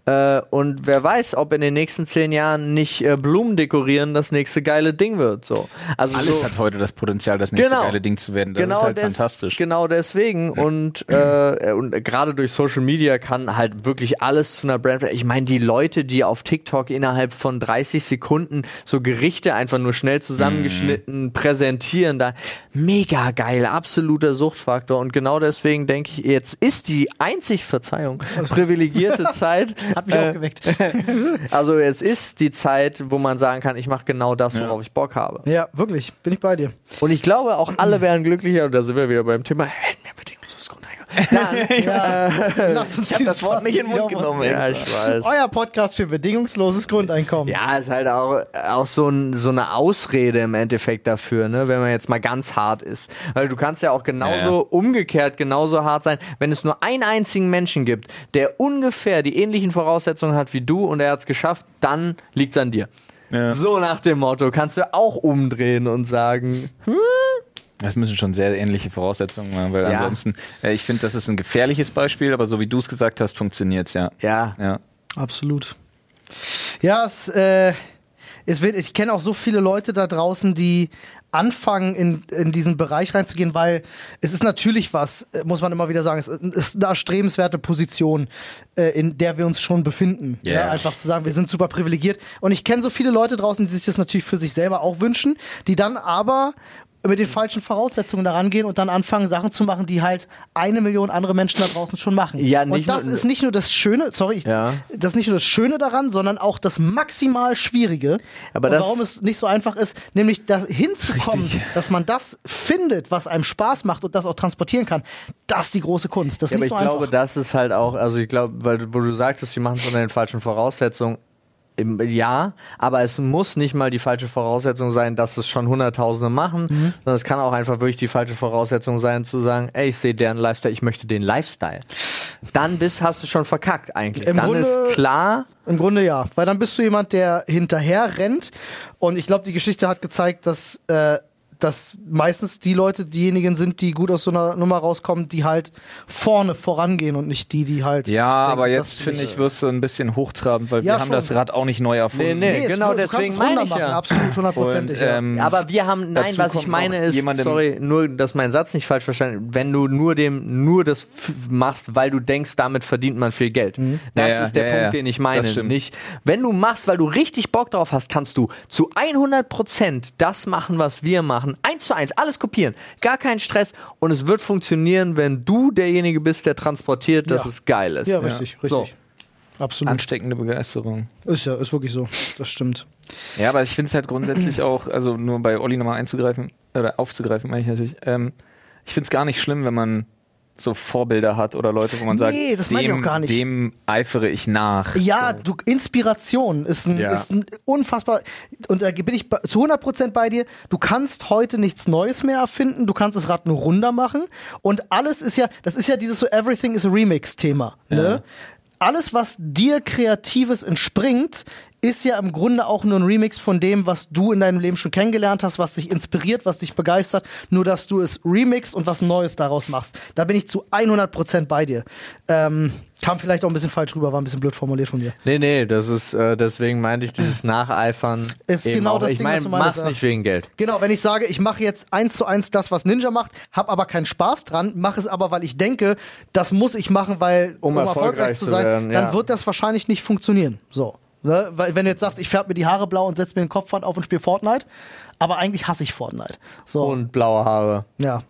Äh, 0.07 0.41
und 0.51 0.85
wer 0.85 1.03
weiß, 1.03 1.35
ob 1.35 1.51
in 1.53 1.61
den 1.61 1.73
nächsten 1.73 2.05
zehn 2.05 2.31
Jahren 2.31 2.73
nicht 2.75 3.03
äh, 3.03 3.17
Blumen 3.17 3.55
dekorieren 3.57 4.13
das 4.13 4.31
nächste 4.31 4.61
geile 4.61 4.93
Ding 4.93 5.17
wird. 5.17 5.45
So. 5.45 5.67
Also 5.97 6.15
Alles 6.15 6.39
so, 6.39 6.43
hat 6.45 6.57
heute 6.59 6.77
das 6.77 6.91
Potenzial, 6.91 7.37
das 7.39 7.51
nächste 7.51 7.71
Genau. 7.71 7.83
geile 7.83 8.01
Ding 8.01 8.17
zu 8.17 8.33
werden. 8.35 8.53
Das 8.53 8.67
ist 8.67 8.81
halt 8.81 8.97
des- 8.97 9.03
fantastisch. 9.03 9.57
Genau 9.57 9.87
deswegen. 9.87 10.51
Und, 10.51 11.05
äh, 11.09 11.71
und 11.73 11.91
gerade 12.03 12.35
durch 12.35 12.51
Social 12.51 12.83
Media 12.83 13.17
kann 13.17 13.57
halt 13.57 13.85
wirklich 13.85 14.21
alles 14.21 14.57
zu 14.57 14.67
einer 14.67 14.77
Brand. 14.77 15.03
Ich 15.11 15.23
meine, 15.25 15.45
die 15.45 15.57
Leute, 15.57 16.05
die 16.05 16.23
auf 16.23 16.43
TikTok 16.43 16.91
innerhalb 16.91 17.33
von 17.33 17.59
30 17.59 18.03
Sekunden 18.03 18.61
so 18.85 19.01
Gerichte 19.01 19.55
einfach 19.55 19.79
nur 19.79 19.93
schnell 19.93 20.21
zusammengeschnitten 20.21 21.33
präsentieren, 21.33 22.19
da 22.19 22.33
mega 22.73 23.31
geil, 23.31 23.65
absoluter 23.65 24.35
Suchtfaktor. 24.35 24.99
Und 24.99 25.13
genau 25.13 25.39
deswegen 25.39 25.87
denke 25.87 26.11
ich, 26.11 26.17
jetzt 26.25 26.53
ist 26.63 26.87
die 26.89 27.09
einzig, 27.17 27.65
Verzeihung, 27.65 28.19
privilegierte 28.49 29.23
Zeit. 29.33 29.73
hat 29.95 30.07
mich 30.07 30.15
äh, 30.15 30.27
aufgeweckt. 30.27 30.61
Also 31.51 31.79
jetzt 31.79 32.01
ist 32.01 32.39
die 32.39 32.51
Zeit, 32.51 33.03
wo 33.09 33.17
man 33.17 33.37
sagen 33.37 33.61
kann, 33.61 33.77
ich 33.77 33.87
mache 33.87 34.05
genau 34.05 34.35
das, 34.35 34.59
worauf 34.59 34.81
ich 34.81 34.91
Bock 34.91 35.15
habe. 35.15 35.49
ja, 35.49 35.67
wirklich, 35.73 36.13
bin 36.23 36.33
ich 36.33 36.39
bei 36.39 36.55
dir. 36.55 36.71
Und 36.99 37.11
ich 37.11 37.21
glaube, 37.21 37.57
auch 37.57 37.73
alle 37.77 38.01
wären 38.01 38.23
glücklicher, 38.23 38.65
und 38.65 38.73
da 38.73 38.83
sind 38.83 38.95
wir 38.95 39.09
wieder 39.09 39.23
beim 39.23 39.43
Thema, 39.43 39.65
hätten 39.65 40.03
wir 40.03 40.15
Grundeinkommen. 40.15 40.34
Dann, 41.31 41.55
Ja, 41.83 42.29
Lass 42.73 42.97
uns 42.97 43.11
Ich 43.11 43.17
dieses 43.17 43.39
das 43.39 43.43
Wort 43.43 43.63
nicht 43.63 43.77
in 43.77 43.87
den 43.87 43.97
Mund 43.97 44.09
genommen, 44.09 44.43
ja, 44.43 44.69
ich 44.69 44.79
weiß. 44.79 45.25
Euer 45.25 45.47
Podcast 45.47 45.95
für 45.95 46.07
bedingungsloses 46.07 46.87
Grundeinkommen. 46.87 47.53
Ja, 47.53 47.77
ist 47.77 47.89
halt 47.89 48.07
auch, 48.07 48.41
auch 48.67 48.85
so, 48.85 49.09
ein, 49.09 49.33
so 49.33 49.49
eine 49.49 49.73
Ausrede 49.73 50.39
im 50.39 50.53
Endeffekt 50.53 51.07
dafür, 51.07 51.47
ne, 51.49 51.67
wenn 51.67 51.79
man 51.79 51.91
jetzt 51.91 52.09
mal 52.09 52.19
ganz 52.19 52.55
hart 52.55 52.81
ist. 52.81 53.11
Weil 53.33 53.47
du 53.47 53.55
kannst 53.55 53.81
ja 53.83 53.91
auch 53.91 54.03
genauso 54.03 54.35
Ja, 54.35 54.45
ja. 54.45 54.65
umgekehrt 54.69 55.37
genauso 55.37 55.83
hart 55.83 56.03
sein, 56.03 56.17
wenn 56.39 56.51
es 56.51 56.63
nur 56.63 56.81
einen 56.83 57.03
einzigen 57.03 57.49
Menschen 57.49 57.85
gibt, 57.85 58.11
der 58.33 58.59
ungefähr 58.59 59.21
die 59.23 59.37
ähnlichen 59.37 59.71
Voraussetzungen 59.71 60.35
hat 60.35 60.53
wie 60.53 60.61
du 60.61 60.85
und 60.85 60.99
er 60.99 61.11
hat 61.11 61.19
es 61.19 61.25
geschafft, 61.25 61.65
dann 61.81 62.15
liegt's 62.33 62.57
an 62.57 62.71
dir. 62.71 62.87
Ja. 63.31 63.53
So 63.53 63.79
nach 63.79 63.99
dem 63.99 64.19
Motto 64.19 64.51
kannst 64.51 64.77
du 64.77 64.93
auch 64.93 65.15
umdrehen 65.15 65.87
und 65.87 66.05
sagen, 66.05 66.69
Das 67.79 67.95
müssen 67.95 68.15
schon 68.15 68.33
sehr 68.33 68.57
ähnliche 68.57 68.89
Voraussetzungen 68.89 69.51
sein, 69.53 69.73
weil 69.73 69.83
Ja. 69.83 69.89
ansonsten, 69.97 70.33
äh, 70.63 70.73
ich 70.73 70.83
finde, 70.83 71.01
das 71.01 71.13
ist 71.15 71.27
ein 71.27 71.35
gefährliches 71.37 71.91
Beispiel, 71.91 72.33
aber 72.33 72.45
so 72.47 72.59
wie 72.59 72.67
du 72.67 72.79
es 72.79 72.87
gesagt 72.87 73.19
hast, 73.21 73.37
funktioniert's 73.37 73.93
ja. 73.93 74.11
ja, 74.21 74.55
Ja. 74.59 74.79
Absolut. 75.15 75.75
Ja, 76.81 77.05
es, 77.05 77.27
äh, 77.29 77.73
es 78.45 78.61
wird, 78.61 78.75
ich 78.75 78.93
kenne 78.93 79.13
auch 79.13 79.19
so 79.19 79.33
viele 79.33 79.59
Leute 79.59 79.93
da 79.93 80.07
draußen, 80.07 80.53
die 80.53 80.89
anfangen, 81.31 81.95
in, 81.95 82.23
in 82.31 82.51
diesen 82.53 82.77
Bereich 82.77 83.13
reinzugehen, 83.13 83.53
weil 83.53 83.81
es 84.21 84.31
ist 84.31 84.41
natürlich 84.43 84.93
was, 84.93 85.27
äh, 85.33 85.43
muss 85.43 85.59
man 85.61 85.71
immer 85.73 85.89
wieder 85.89 86.01
sagen, 86.01 86.17
es 86.17 86.27
ist 86.29 86.75
eine 86.77 86.85
erstrebenswerte 86.85 87.57
Position, 87.57 88.29
äh, 88.77 88.97
in 88.97 89.17
der 89.17 89.37
wir 89.37 89.45
uns 89.45 89.59
schon 89.59 89.83
befinden. 89.83 90.39
Ja. 90.43 90.53
Ja, 90.53 90.71
einfach 90.71 90.95
zu 90.95 91.07
sagen, 91.07 91.25
wir 91.25 91.33
sind 91.33 91.49
super 91.49 91.67
privilegiert. 91.67 92.19
Und 92.39 92.53
ich 92.53 92.63
kenne 92.63 92.81
so 92.81 92.89
viele 92.89 93.11
Leute 93.11 93.35
draußen, 93.35 93.65
die 93.65 93.71
sich 93.73 93.83
das 93.83 93.97
natürlich 93.97 94.23
für 94.23 94.37
sich 94.37 94.53
selber 94.53 94.79
auch 94.81 95.01
wünschen, 95.01 95.37
die 95.67 95.75
dann 95.75 95.97
aber 95.97 96.53
mit 97.07 97.19
den 97.19 97.27
falschen 97.27 97.61
Voraussetzungen 97.61 98.23
daran 98.25 98.49
gehen 98.49 98.65
und 98.65 98.77
dann 98.77 98.89
anfangen, 98.89 99.27
Sachen 99.27 99.51
zu 99.51 99.63
machen, 99.63 99.85
die 99.85 100.01
halt 100.01 100.27
eine 100.53 100.81
Million 100.81 101.09
andere 101.09 101.33
Menschen 101.33 101.59
da 101.61 101.67
draußen 101.67 101.97
schon 101.97 102.15
machen. 102.15 102.39
Ja, 102.43 102.65
nicht 102.65 102.73
und 102.73 102.87
das 102.89 103.03
ist 103.03 103.25
nicht 103.25 103.41
nur 103.43 103.51
das 103.51 103.71
Schöne, 103.71 104.09
sorry, 104.11 104.35
ich, 104.35 104.43
Ja. 104.45 104.73
das 104.93 105.11
ist 105.11 105.15
nicht 105.15 105.27
nur 105.27 105.35
das 105.35 105.43
Schöne 105.43 105.77
daran, 105.77 106.11
sondern 106.11 106.37
auch 106.37 106.59
das 106.59 106.79
maximal 106.79 107.55
Schwierige. 107.55 108.17
Aber 108.53 108.69
das- 108.69 108.81
warum 108.81 109.01
es 109.01 109.21
nicht 109.21 109.37
so 109.37 109.47
einfach 109.47 109.75
ist, 109.75 109.95
nämlich 110.13 110.45
da 110.45 110.65
hinzukommen, 110.65 111.43
Richtig. 111.45 111.61
dass 111.73 111.89
man 111.89 112.05
das 112.05 112.39
findet, 112.45 113.11
was 113.11 113.27
einem 113.27 113.43
Spaß 113.43 113.83
macht 113.85 114.03
und 114.03 114.15
das 114.15 114.25
auch 114.25 114.33
transportieren 114.35 114.85
kann. 114.85 115.03
Das 115.47 115.67
ist 115.67 115.75
die 115.75 115.81
große 115.81 116.09
Kunst. 116.09 116.41
Das 116.41 116.51
ist 116.51 116.53
Ja, 116.53 116.57
aber 116.57 116.63
nicht 116.65 116.71
ich 116.73 116.77
so 116.79 116.83
glaube, 116.83 117.05
einfach. 117.05 117.11
das 117.11 117.37
ist 117.37 117.53
halt 117.53 117.71
auch, 117.71 117.93
also 117.95 118.17
ich 118.17 118.27
glaube, 118.27 118.53
weil 118.63 118.77
du- 118.79 118.87
wo 118.93 118.99
du 118.99 119.11
sagtest, 119.13 119.55
die 119.55 119.59
machen 119.59 119.77
es 119.77 119.85
unter 119.85 119.99
den 119.99 120.09
falschen 120.09 120.41
Voraussetzungen. 120.41 121.17
Im, 121.77 121.99
ja, 122.01 122.53
aber 122.77 123.01
es 123.01 123.17
muss 123.17 123.55
nicht 123.57 123.73
mal 123.73 123.89
die 123.91 123.99
falsche 123.99 124.27
Voraussetzung 124.27 124.91
sein, 124.91 125.15
dass 125.15 125.35
es 125.37 125.47
schon 125.47 125.67
Hunderttausende 125.67 126.29
machen, 126.29 126.63
Mhm. 126.69 126.93
sondern 127.03 127.15
es 127.15 127.23
kann 127.23 127.39
auch 127.39 127.51
einfach 127.51 127.79
wirklich 127.79 127.97
die 127.97 128.07
falsche 128.07 128.33
Voraussetzung 128.35 128.99
sein, 128.99 129.25
zu 129.25 129.41
sagen, 129.41 129.69
ey, 129.73 129.89
ich 129.89 129.97
sehe 129.97 130.13
deren 130.15 130.37
Lifestyle, 130.37 130.71
ich 130.71 130.81
möchte 130.81 131.05
den 131.07 131.21
Lifestyle. 131.21 131.81
Dann 132.53 132.77
bist, 132.77 133.01
hast 133.01 133.23
du 133.23 133.27
schon 133.27 133.43
verkackt 133.45 133.95
eigentlich. 133.95 134.27
Im 134.27 134.37
Dann 134.37 134.45
Grunde- 134.45 134.61
ist 134.61 134.93
klar, 134.93 135.45
Im 135.65 135.77
Grunde 135.77 136.03
ja, 136.03 136.25
weil 136.35 136.45
dann 136.45 136.59
bist 136.59 136.77
du 136.77 136.83
jemand, 136.83 137.11
der 137.11 137.43
hinterher 137.47 138.17
rennt 138.19 138.51
und 138.99 139.17
ich 139.17 139.25
glaube, 139.25 139.43
die 139.45 139.51
Geschichte 139.53 139.87
hat 139.87 140.01
gezeigt, 140.01 140.45
dass 140.45 140.79
äh, 140.87 141.17
dass 141.59 141.97
meistens 142.07 142.59
die 142.59 142.73
Leute 142.73 143.05
diejenigen 143.05 143.55
sind, 143.55 143.81
die 143.81 143.91
gut 143.91 144.11
aus 144.11 144.23
so 144.23 144.31
einer 144.31 144.55
Nummer 144.55 144.77
rauskommen, 144.77 145.27
die 145.27 145.43
halt 145.43 145.71
vorne 146.07 146.55
vorangehen 146.55 147.15
und 147.15 147.27
nicht 147.27 147.51
die, 147.51 147.65
die 147.65 147.83
halt. 147.83 148.07
Ja, 148.07 148.47
denken, 148.47 148.51
aber 148.59 148.67
jetzt 148.67 149.01
finde 149.01 149.23
ich, 149.23 149.37
wirst 149.37 149.61
du 149.61 149.67
ein 149.67 149.81
bisschen 149.81 150.15
hochtrabend, 150.15 150.71
weil 150.71 150.79
Ja, 150.83 150.95
wir 150.95 150.99
haben 150.99 151.07
schon. 151.07 151.11
das 151.13 151.33
Rad 151.33 151.51
auch 151.51 151.65
nicht 151.65 151.79
neu 151.79 151.97
erfunden. 151.97 152.39
Nee, 152.39 152.51
nee. 152.51 152.65
es 152.65 152.73
genau 152.73 152.93
deswegen 152.93 153.33
es 153.33 153.37
meine 153.39 153.63
ich 153.63 153.69
machen, 153.69 153.79
ja. 153.79 153.97
Absolut, 153.97 154.35
hundertprozentig. 154.35 154.97
Und, 154.97 155.03
ja. 155.05 155.17
ähm, 155.17 155.39
Aber 155.39 155.69
wir 155.69 155.85
haben, 155.85 156.13
nein, 156.13 156.33
was 156.37 156.55
ich 156.55 156.67
meine 156.67 156.97
ist, 157.05 157.21
sorry, 157.43 157.77
nur, 157.79 158.07
dass 158.07 158.35
mein 158.35 158.51
Satz 158.51 158.73
nicht 158.73 158.87
falsch 158.87 159.03
verstanden, 159.03 159.49
wenn 159.53 159.71
du 159.71 159.87
nur 159.87 160.15
dem, 160.15 160.63
nur 160.65 160.83
das 160.83 161.07
machst, 161.49 161.95
weil 161.95 162.09
du 162.09 162.19
denkst, 162.19 162.55
damit 162.55 162.83
verdient 162.83 163.17
man 163.17 163.31
viel 163.31 163.51
Geld. 163.51 163.77
Das 163.77 163.87
Ja, 164.15 164.27
ja, 164.27 164.43
ist 164.43 164.55
der 164.55 164.65
ja, 164.65 164.71
Punkt, 164.71 164.83
ja. 164.85 164.89
den 164.91 165.05
ich 165.05 165.19
meine. 165.19 165.41
Das 165.41 165.51
stimmt. 165.51 165.69
Nicht, 165.69 165.95
wenn 166.23 166.41
du 166.41 166.51
machst, 166.51 166.87
weil 166.87 166.97
du 166.97 167.05
richtig 167.05 167.51
Bock 167.51 167.71
drauf 167.71 167.91
hast, 167.91 168.09
kannst 168.09 168.37
du 168.37 168.47
zu 168.67 168.89
100 168.95 169.47
Prozent 169.47 170.13
das 170.17 170.45
machen, 170.47 170.77
was 170.77 171.03
wir 171.03 171.21
machen. 171.21 171.44
Eins 171.61 171.85
zu 171.85 171.93
eins, 171.95 172.11
alles 172.13 172.39
kopieren. 172.39 172.75
Gar 173.01 173.17
kein 173.17 173.39
Stress. 173.39 173.73
Und 173.99 174.11
es 174.11 174.25
wird 174.27 174.41
funktionieren, 174.41 175.17
wenn 175.17 175.45
du 175.45 175.71
derjenige 175.71 176.19
bist, 176.19 176.45
der 176.45 176.55
transportiert, 176.55 177.29
dass 177.29 177.43
Ja. 177.43 177.49
es 177.49 177.65
geil 177.65 177.95
ist. 177.97 178.07
Ja, 178.07 178.19
richtig, 178.19 178.53
richtig. 178.55 178.69
So. 178.69 178.87
Absolut. 179.57 179.91
Ansteckende 179.91 180.35
Begeisterung. 180.35 181.07
Ist 181.23 181.45
ja, 181.45 181.55
ist 181.55 181.71
wirklich 181.71 181.91
so. 181.91 182.09
Das 182.37 182.49
stimmt. 182.49 182.85
Ja, 183.37 183.49
aber 183.49 183.63
ich 183.63 183.69
finde 183.69 183.87
es 183.87 183.93
halt 183.95 184.07
grundsätzlich 184.07 184.61
auch, 184.61 184.87
also 184.87 185.15
nur 185.15 185.39
bei 185.39 185.57
Olli 185.59 185.77
nochmal 185.77 185.97
einzugreifen, 185.97 186.51
oder 186.73 186.99
aufzugreifen, 186.99 187.49
meine 187.49 187.61
ich 187.61 187.67
natürlich. 187.67 187.95
Ähm, 188.01 188.33
ich 188.85 188.93
finde 188.93 189.05
es 189.05 189.09
gar 189.11 189.23
nicht 189.23 189.39
schlimm, 189.41 189.63
wenn 189.63 189.73
man 189.73 190.05
so 190.57 190.73
Vorbilder 190.73 191.35
hat 191.35 191.55
oder 191.55 191.73
Leute, 191.73 191.99
wo 191.99 192.05
man 192.05 192.17
sagt, 192.17 192.33
Nee, 192.33 192.53
ich 192.53 192.67
dem, 192.67 192.99
auch 192.99 193.01
gar 193.01 193.19
nicht. 193.19 193.29
dem 193.29 193.73
eifere 193.85 194.29
ich 194.29 194.47
nach. 194.47 194.95
Ja, 194.95 195.33
du, 195.33 195.55
Inspiration 195.65 196.65
ist 196.65 196.87
ein, 196.87 196.97
Ja. 196.97 197.11
ist 197.11 197.31
ein 197.31 197.45
unfassbar, 197.65 198.21
und 198.69 198.81
da 198.81 198.91
bin 198.91 199.13
ich 199.13 199.27
zu 199.47 199.63
100% 199.65 200.11
bei 200.11 200.29
dir, 200.29 200.45
du 200.69 200.77
kannst 200.77 201.29
heute 201.29 201.57
nichts 201.57 201.87
Neues 201.87 202.23
mehr 202.23 202.39
erfinden, 202.39 202.85
du 202.87 202.93
kannst 202.93 203.17
das 203.17 203.27
Rad 203.27 203.45
nur 203.45 203.57
runder 203.57 203.91
machen 203.91 204.23
und 204.61 204.91
alles 204.91 205.21
ist 205.21 205.37
ja, 205.37 205.47
das 205.63 205.75
ist 205.75 205.87
ja 205.87 205.97
dieses 205.97 206.19
so 206.19 206.27
Everything 206.27 206.73
is 206.73 206.85
a 206.85 206.89
Remix 206.89 207.35
Thema, 207.35 207.75
ne? 207.89 208.23
alles, 208.79 209.13
was 209.13 209.35
dir 209.39 209.81
Kreatives 209.81 210.61
entspringt, 210.61 211.45
ist 211.85 212.03
ja 212.03 212.17
im 212.17 212.31
Grunde 212.31 212.65
auch 212.65 212.83
nur 212.83 212.99
ein 212.99 213.03
Remix 213.03 213.37
von 213.37 213.59
dem, 213.59 213.85
was 213.85 214.09
du 214.09 214.31
in 214.31 214.39
deinem 214.39 214.59
Leben 214.59 214.75
schon 214.75 214.89
kennengelernt 214.89 215.43
hast, 215.43 215.59
was 215.59 215.75
dich 215.75 215.91
inspiriert, 215.91 216.43
was 216.43 216.57
dich 216.57 216.73
begeistert, 216.73 217.25
nur 217.51 217.63
dass 217.63 217.85
du 217.85 218.01
es 218.01 218.19
remixst 218.25 218.73
und 218.73 218.87
was 218.87 219.03
Neues 219.03 219.35
daraus 219.35 219.69
machst. 219.69 219.97
Da 220.15 220.25
bin 220.25 220.35
ich 220.35 220.47
zu 220.47 220.65
100% 220.71 221.45
bei 221.45 221.65
dir. 221.67 221.83
Ähm, 222.27 222.71
kam 223.03 223.19
vielleicht 223.19 223.45
auch 223.45 223.49
ein 223.49 223.53
bisschen 223.53 223.69
falsch 223.69 223.95
rüber, 223.95 224.11
war 224.11 224.19
ein 224.19 224.23
bisschen 224.23 224.39
blöd 224.39 224.55
formuliert 224.55 224.89
von 224.89 224.99
dir. 224.99 225.13
Nee, 225.25 225.37
nee, 225.37 225.67
das 225.67 225.87
ist, 225.87 226.15
äh, 226.15 226.35
deswegen 226.35 226.81
meinte 226.81 227.05
ich 227.05 227.13
dieses 227.13 227.43
Nacheifern. 227.43 228.25
Ist 228.47 228.63
genau 228.63 228.95
auch. 228.95 228.99
das 228.99 229.11
ich 229.11 229.17
Ding, 229.17 229.27
was 229.27 229.31
meine, 229.33 229.43
du 229.43 229.49
meinst, 229.49 229.65
mach's 229.65 229.77
ja. 229.77 229.87
nicht 229.87 230.01
wegen 230.01 230.23
Geld. 230.23 230.49
Genau, 230.57 230.81
wenn 230.81 230.89
ich 230.89 231.01
sage, 231.01 231.25
ich 231.25 231.39
mache 231.39 231.61
jetzt 231.61 231.85
eins 231.91 232.17
zu 232.17 232.25
eins 232.25 232.49
das, 232.49 232.71
was 232.71 232.83
Ninja 232.85 233.11
macht, 233.11 233.31
habe 233.51 233.69
aber 233.69 233.85
keinen 233.85 234.07
Spaß 234.07 234.45
dran, 234.45 234.73
mache 234.75 234.99
es 234.99 235.05
aber, 235.05 235.29
weil 235.29 235.43
ich 235.43 235.55
denke, 235.55 235.97
das 236.33 236.51
muss 236.51 236.73
ich 236.73 236.89
machen, 236.89 237.17
weil 237.19 237.57
Um 237.61 237.77
erfolgreich 237.77 238.39
zu 238.39 238.47
werden, 238.51 238.91
dann 238.91 239.03
ja. 239.07 239.13
wird 239.13 239.29
das 239.29 239.45
wahrscheinlich 239.45 239.87
nicht 239.87 240.01
funktionieren. 240.01 240.59
So. 240.71 240.95
Ne? 241.25 241.51
Weil 241.55 241.75
wenn 241.75 241.85
du 241.85 241.91
jetzt 241.91 242.01
sagst, 242.01 242.19
ich 242.19 242.29
färbe 242.29 242.49
mir 242.49 242.53
die 242.53 242.65
Haare 242.65 242.87
blau 242.87 243.07
und 243.07 243.17
setze 243.17 243.33
mir 243.35 243.41
den 243.43 243.49
Kopfband 243.49 243.83
auf 243.83 243.97
und 243.97 244.03
spiele 244.03 244.19
Fortnite, 244.21 244.65
aber 245.19 245.37
eigentlich 245.37 245.67
hasse 245.67 245.83
ich 245.83 245.93
Fortnite. 245.93 246.35
So. 246.65 246.85
Und 246.85 247.11
blaue 247.11 247.43
Haare. 247.45 247.85
ja. 247.97 248.21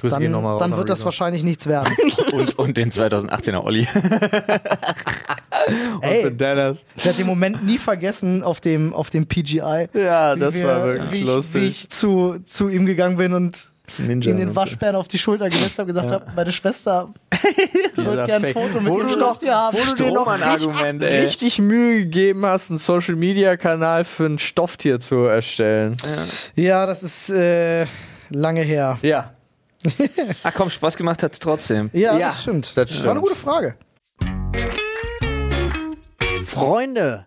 Grüße 0.00 0.18
Dann, 0.20 0.30
nochmal 0.32 0.52
raus 0.54 0.58
dann 0.60 0.72
an 0.72 0.78
wird 0.78 0.90
das 0.90 0.98
Rezo. 0.98 1.04
wahrscheinlich 1.06 1.44
nichts 1.44 1.66
werden. 1.66 1.94
Und, 2.32 2.58
und 2.58 2.76
den 2.76 2.90
2018er 2.90 3.64
Olli. 3.64 3.86
Ey, 6.02 6.22
Für 6.24 6.30
Dennis. 6.32 6.84
ich 6.96 7.04
werde 7.04 7.18
den 7.18 7.26
Moment 7.26 7.64
nie 7.64 7.78
vergessen 7.78 8.42
auf 8.42 8.60
dem, 8.60 8.92
auf 8.92 9.08
dem 9.10 9.26
PGI. 9.26 9.88
Ja, 9.94 10.36
das 10.36 10.54
wir- 10.56 10.66
war 10.66 10.84
wirklich 10.84 11.12
wie 11.12 11.18
ich, 11.20 11.24
lustig. 11.26 11.62
Wie 11.62 11.66
ich 11.68 11.88
zu, 11.90 12.38
zu 12.44 12.68
ihm 12.68 12.84
gegangen 12.86 13.16
bin 13.16 13.32
und 13.32 13.70
ihm 13.98 14.20
den? 14.20 14.54
Waschbären 14.56 14.96
auf 14.96 15.08
die 15.08 15.18
Schulter 15.18 15.48
gesetzt 15.48 15.78
habe, 15.78 15.86
gesagt 15.88 16.10
habe, 16.10 16.26
meine 16.36 16.52
Schwester 16.52 17.08
Dieser 17.96 18.12
wird 18.12 18.26
gerne 18.26 18.46
ein. 18.48 18.52
Foto 18.52 18.80
mit 18.80 18.92
Wo 18.92 18.98
du 18.98 19.04
noch- 19.04 19.10
Stofftier 19.12 19.54
haben. 19.54 19.76
Wo 19.76 19.84
du 19.84 19.94
dir 19.94 20.10
noch 20.12 20.22
Strohmann-Argument, 20.22 21.02
richtig, 21.02 21.14
ey. 21.18 21.24
richtig 21.24 21.58
Mühe 21.60 21.98
gegeben 22.00 22.46
hast, 22.46 22.70
einen 22.70 22.78
Social 22.78 23.16
Media 23.16 23.56
Kanal 23.56 24.04
für 24.04 24.26
ein 24.26 24.38
Stofftier 24.38 25.00
zu 25.00 25.24
erstellen. 25.24 25.96
Ja, 26.54 26.86
das 26.86 27.02
ist 27.02 27.30
äh, 27.30 27.86
lange 28.30 28.62
her. 28.62 28.98
Ja. 29.02 29.32
Ach 30.42 30.52
komm, 30.54 30.70
Spaß 30.70 30.96
gemacht 30.96 31.22
hat's 31.22 31.38
trotzdem. 31.38 31.90
Ja, 31.92 32.16
Ja, 32.18 32.26
das 32.28 32.42
stimmt. 32.42 32.76
das 32.76 33.04
War 33.04 33.10
eine 33.12 33.20
stimmt. 33.20 33.20
gute 33.20 33.34
Frage. 33.34 33.74
Freunde, 36.44 37.26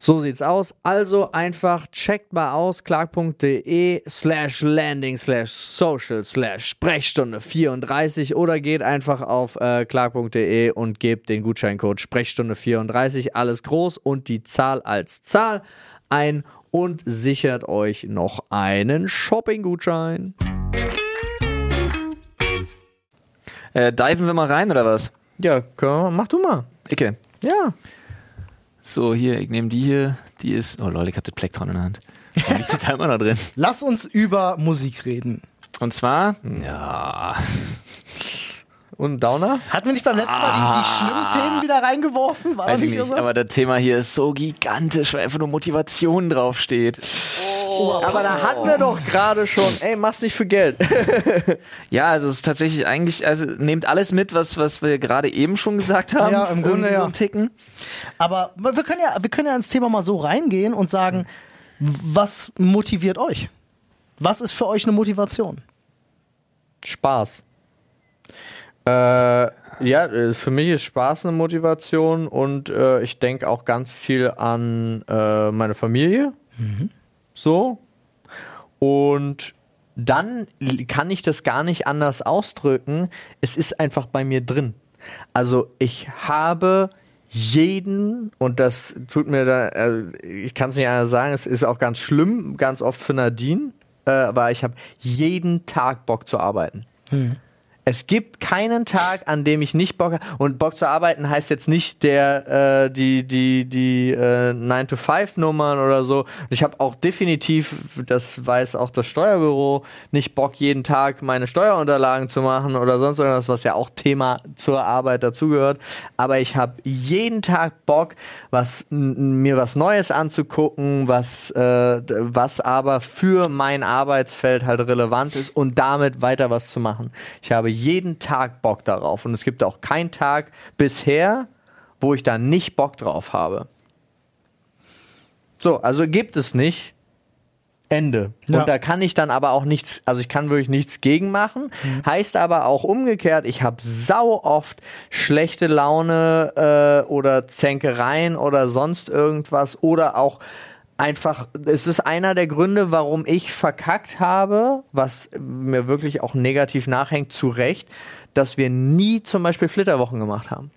So 0.00 0.20
sieht's 0.20 0.42
aus. 0.42 0.74
Also 0.84 1.32
einfach 1.32 1.88
checkt 1.88 2.32
mal 2.32 2.52
aus 2.52 2.84
clark.de 2.84 4.00
slash 4.08 4.62
landing 4.62 5.16
slash 5.16 5.50
social 5.50 6.22
slash 6.22 6.66
Sprechstunde 6.66 7.40
34 7.40 8.36
oder 8.36 8.60
geht 8.60 8.80
einfach 8.80 9.20
auf 9.22 9.56
äh, 9.56 9.84
clark.de 9.86 10.70
und 10.70 11.00
gebt 11.00 11.28
den 11.28 11.42
Gutscheincode 11.42 12.00
Sprechstunde 12.00 12.54
34 12.54 13.34
alles 13.34 13.64
groß 13.64 13.98
und 13.98 14.28
die 14.28 14.44
Zahl 14.44 14.80
als 14.82 15.22
Zahl 15.22 15.62
ein 16.08 16.44
und 16.70 17.02
sichert 17.04 17.66
euch 17.68 18.04
noch 18.04 18.44
einen 18.50 19.08
Shopping-Gutschein. 19.08 20.34
Äh, 23.74 23.92
diven 23.92 24.26
wir 24.26 24.34
mal 24.34 24.46
rein 24.46 24.70
oder 24.70 24.84
was? 24.84 25.10
Ja, 25.38 25.62
wir- 25.76 26.10
mach 26.10 26.28
du 26.28 26.38
mal. 26.40 26.64
Icke. 26.88 27.16
Ja. 27.42 27.72
So, 28.90 29.12
hier, 29.12 29.38
ich 29.38 29.50
nehme 29.50 29.68
die 29.68 29.80
hier. 29.80 30.16
Die 30.40 30.54
ist. 30.54 30.80
Oh 30.80 30.88
lol, 30.88 31.06
ich 31.10 31.16
hab 31.18 31.24
das 31.24 31.34
Plektron 31.34 31.68
in 31.68 31.74
der 31.74 31.82
Hand. 31.82 32.00
Warum 32.34 32.56
liegt 32.56 32.72
das 32.72 32.80
da 32.80 32.94
immer 32.94 33.06
noch 33.06 33.18
drin? 33.18 33.36
Lass 33.54 33.82
uns 33.82 34.06
über 34.06 34.56
Musik 34.56 35.04
reden. 35.04 35.42
Und 35.78 35.92
zwar, 35.92 36.36
ja, 36.64 37.36
Und 38.98 39.20
Downer? 39.20 39.60
Hatten 39.70 39.86
wir 39.86 39.92
nicht 39.92 40.04
beim 40.04 40.16
letzten 40.16 40.32
Mal 40.32 40.72
die, 40.72 40.78
die 40.80 40.84
schlimmen 40.84 41.30
Themen 41.30 41.62
wieder 41.62 41.80
reingeworfen? 41.80 42.58
War 42.58 42.66
das 42.66 42.74
weiß 42.74 42.80
ich 42.80 42.84
nicht 42.86 42.90
nicht, 42.94 42.98
irgendwas? 42.98 43.20
aber 43.20 43.32
das 43.32 43.46
Thema 43.46 43.76
hier 43.76 43.96
ist 43.96 44.12
so 44.12 44.32
gigantisch, 44.32 45.14
weil 45.14 45.20
einfach 45.22 45.38
nur 45.38 45.46
Motivation 45.46 46.28
draufsteht. 46.28 47.00
Aber 48.02 48.24
da 48.24 48.42
hatten 48.42 48.66
wir 48.66 48.76
doch 48.76 49.00
gerade 49.04 49.46
schon, 49.46 49.72
ey, 49.80 49.94
mach's 49.94 50.20
nicht 50.20 50.34
für 50.34 50.46
Geld. 50.46 50.76
Ja, 51.90 52.10
also 52.10 52.28
es 52.28 52.34
ist 52.34 52.44
tatsächlich 52.44 52.86
eigentlich, 52.86 53.26
also 53.26 53.46
nehmt 53.46 53.86
alles 53.86 54.10
mit, 54.12 54.32
was, 54.34 54.56
was 54.56 54.82
wir 54.82 54.98
gerade 54.98 55.32
eben 55.32 55.56
schon 55.56 55.78
gesagt 55.78 56.14
haben. 56.14 56.32
Ja, 56.32 56.46
im 56.46 56.62
Grunde 56.62 56.90
ja. 56.90 57.04
So 57.04 57.10
Ticken. 57.10 57.50
Aber 58.18 58.52
wir 58.56 58.72
können, 58.82 59.00
ja, 59.00 59.16
wir 59.20 59.30
können 59.30 59.46
ja 59.46 59.56
ins 59.56 59.68
Thema 59.68 59.88
mal 59.88 60.02
so 60.02 60.16
reingehen 60.16 60.74
und 60.74 60.90
sagen, 60.90 61.26
was 61.78 62.52
motiviert 62.58 63.16
euch? 63.16 63.48
Was 64.18 64.40
ist 64.40 64.52
für 64.52 64.66
euch 64.66 64.84
eine 64.84 64.92
Motivation? 64.92 65.58
Spaß. 66.84 67.44
Äh, 68.88 69.50
ja, 69.80 70.06
äh, 70.06 70.34
für 70.34 70.50
mich 70.50 70.68
ist 70.68 70.82
Spaß 70.82 71.26
eine 71.26 71.36
Motivation 71.36 72.26
und 72.26 72.68
äh, 72.68 73.02
ich 73.02 73.18
denke 73.18 73.48
auch 73.48 73.64
ganz 73.64 73.92
viel 73.92 74.30
an 74.30 75.04
äh, 75.08 75.50
meine 75.50 75.74
Familie. 75.74 76.32
So. 77.34 77.78
Und 78.78 79.54
dann 79.96 80.46
kann 80.86 81.10
ich 81.10 81.22
das 81.22 81.42
gar 81.42 81.64
nicht 81.64 81.86
anders 81.86 82.22
ausdrücken. 82.22 83.10
Es 83.40 83.56
ist 83.56 83.80
einfach 83.80 84.06
bei 84.06 84.24
mir 84.24 84.40
drin. 84.40 84.74
Also 85.32 85.70
ich 85.78 86.08
habe 86.08 86.90
jeden, 87.30 88.32
und 88.38 88.58
das 88.58 88.94
tut 89.08 89.28
mir 89.28 89.44
da, 89.44 89.68
äh, 89.68 90.16
ich 90.22 90.54
kann 90.54 90.70
es 90.70 90.76
nicht 90.76 90.88
anders 90.88 91.10
sagen, 91.10 91.34
es 91.34 91.46
ist 91.46 91.64
auch 91.64 91.78
ganz 91.78 91.98
schlimm, 91.98 92.56
ganz 92.56 92.80
oft 92.80 93.00
für 93.00 93.12
Nadine, 93.12 93.72
äh, 94.06 94.10
aber 94.10 94.50
ich 94.50 94.64
habe 94.64 94.74
jeden 94.98 95.66
Tag 95.66 96.06
Bock 96.06 96.26
zu 96.26 96.38
arbeiten. 96.38 96.86
Es 97.88 98.06
gibt 98.06 98.38
keinen 98.38 98.84
Tag, 98.84 99.22
an 99.28 99.44
dem 99.44 99.62
ich 99.62 99.72
nicht 99.72 99.96
Bock 99.96 100.12
habe. 100.12 100.24
Und 100.36 100.58
Bock 100.58 100.76
zu 100.76 100.86
arbeiten 100.86 101.30
heißt 101.30 101.48
jetzt 101.48 101.68
nicht 101.68 102.02
der, 102.02 102.84
äh, 102.84 102.90
die, 102.90 103.26
die, 103.26 103.64
die 103.64 104.10
äh, 104.10 104.50
9-to-5-Nummern 104.50 105.78
oder 105.78 106.04
so. 106.04 106.26
Ich 106.50 106.62
habe 106.62 106.80
auch 106.80 106.94
definitiv, 106.94 107.76
das 108.04 108.44
weiß 108.44 108.74
auch 108.76 108.90
das 108.90 109.06
Steuerbüro, 109.06 109.86
nicht 110.10 110.34
Bock, 110.34 110.56
jeden 110.56 110.84
Tag 110.84 111.22
meine 111.22 111.46
Steuerunterlagen 111.46 112.28
zu 112.28 112.42
machen 112.42 112.76
oder 112.76 112.98
sonst 112.98 113.20
irgendwas, 113.20 113.48
was 113.48 113.62
ja 113.62 113.72
auch 113.72 113.88
Thema 113.88 114.42
zur 114.54 114.84
Arbeit 114.84 115.22
dazugehört. 115.22 115.80
Aber 116.18 116.40
ich 116.40 116.56
habe 116.56 116.74
jeden 116.84 117.40
Tag 117.40 117.86
Bock, 117.86 118.16
was, 118.50 118.84
mir 118.90 119.56
was 119.56 119.76
Neues 119.76 120.10
anzugucken, 120.10 121.08
was, 121.08 121.50
äh, 121.52 122.02
was 122.06 122.60
aber 122.60 123.00
für 123.00 123.48
mein 123.48 123.82
Arbeitsfeld 123.82 124.66
halt 124.66 124.80
relevant 124.80 125.36
ist 125.36 125.56
und 125.56 125.78
damit 125.78 126.20
weiter 126.20 126.50
was 126.50 126.68
zu 126.68 126.80
machen. 126.80 127.12
Ich 127.40 127.50
habe 127.50 127.77
jeden 127.78 128.18
Tag 128.18 128.62
Bock 128.62 128.84
darauf 128.84 129.24
und 129.24 129.34
es 129.34 129.44
gibt 129.44 129.62
auch 129.62 129.80
keinen 129.80 130.10
Tag 130.10 130.52
bisher, 130.76 131.48
wo 132.00 132.14
ich 132.14 132.22
da 132.22 132.38
nicht 132.38 132.76
Bock 132.76 132.96
drauf 132.96 133.32
habe. 133.32 133.68
So, 135.58 135.80
also 135.82 136.06
gibt 136.06 136.36
es 136.36 136.54
nicht. 136.54 136.94
Ende. 137.90 138.32
Ja. 138.46 138.60
Und 138.60 138.68
da 138.68 138.78
kann 138.78 139.00
ich 139.00 139.14
dann 139.14 139.30
aber 139.30 139.52
auch 139.52 139.64
nichts, 139.64 140.02
also 140.04 140.20
ich 140.20 140.28
kann 140.28 140.50
wirklich 140.50 140.68
nichts 140.68 141.00
gegen 141.00 141.30
machen. 141.30 141.70
Heißt 142.04 142.36
aber 142.36 142.66
auch 142.66 142.84
umgekehrt, 142.84 143.46
ich 143.46 143.62
habe 143.62 143.76
sau 143.80 144.44
oft 144.44 144.82
schlechte 145.08 145.68
Laune 145.68 146.52
äh, 147.06 147.08
oder 147.10 147.48
Zänkereien 147.48 148.36
oder 148.36 148.68
sonst 148.68 149.08
irgendwas 149.08 149.82
oder 149.82 150.18
auch 150.18 150.38
einfach, 150.98 151.48
es 151.64 151.86
ist 151.86 152.00
einer 152.00 152.34
der 152.34 152.46
Gründe, 152.46 152.90
warum 152.90 153.24
ich 153.26 153.52
verkackt 153.52 154.20
habe, 154.20 154.82
was 154.92 155.30
mir 155.38 155.86
wirklich 155.86 156.22
auch 156.22 156.34
negativ 156.34 156.86
nachhängt, 156.86 157.32
zu 157.32 157.48
Recht, 157.48 157.88
dass 158.34 158.56
wir 158.56 158.68
nie 158.68 159.22
zum 159.22 159.42
Beispiel 159.42 159.68
Flitterwochen 159.68 160.18
gemacht 160.20 160.50
haben. 160.50 160.70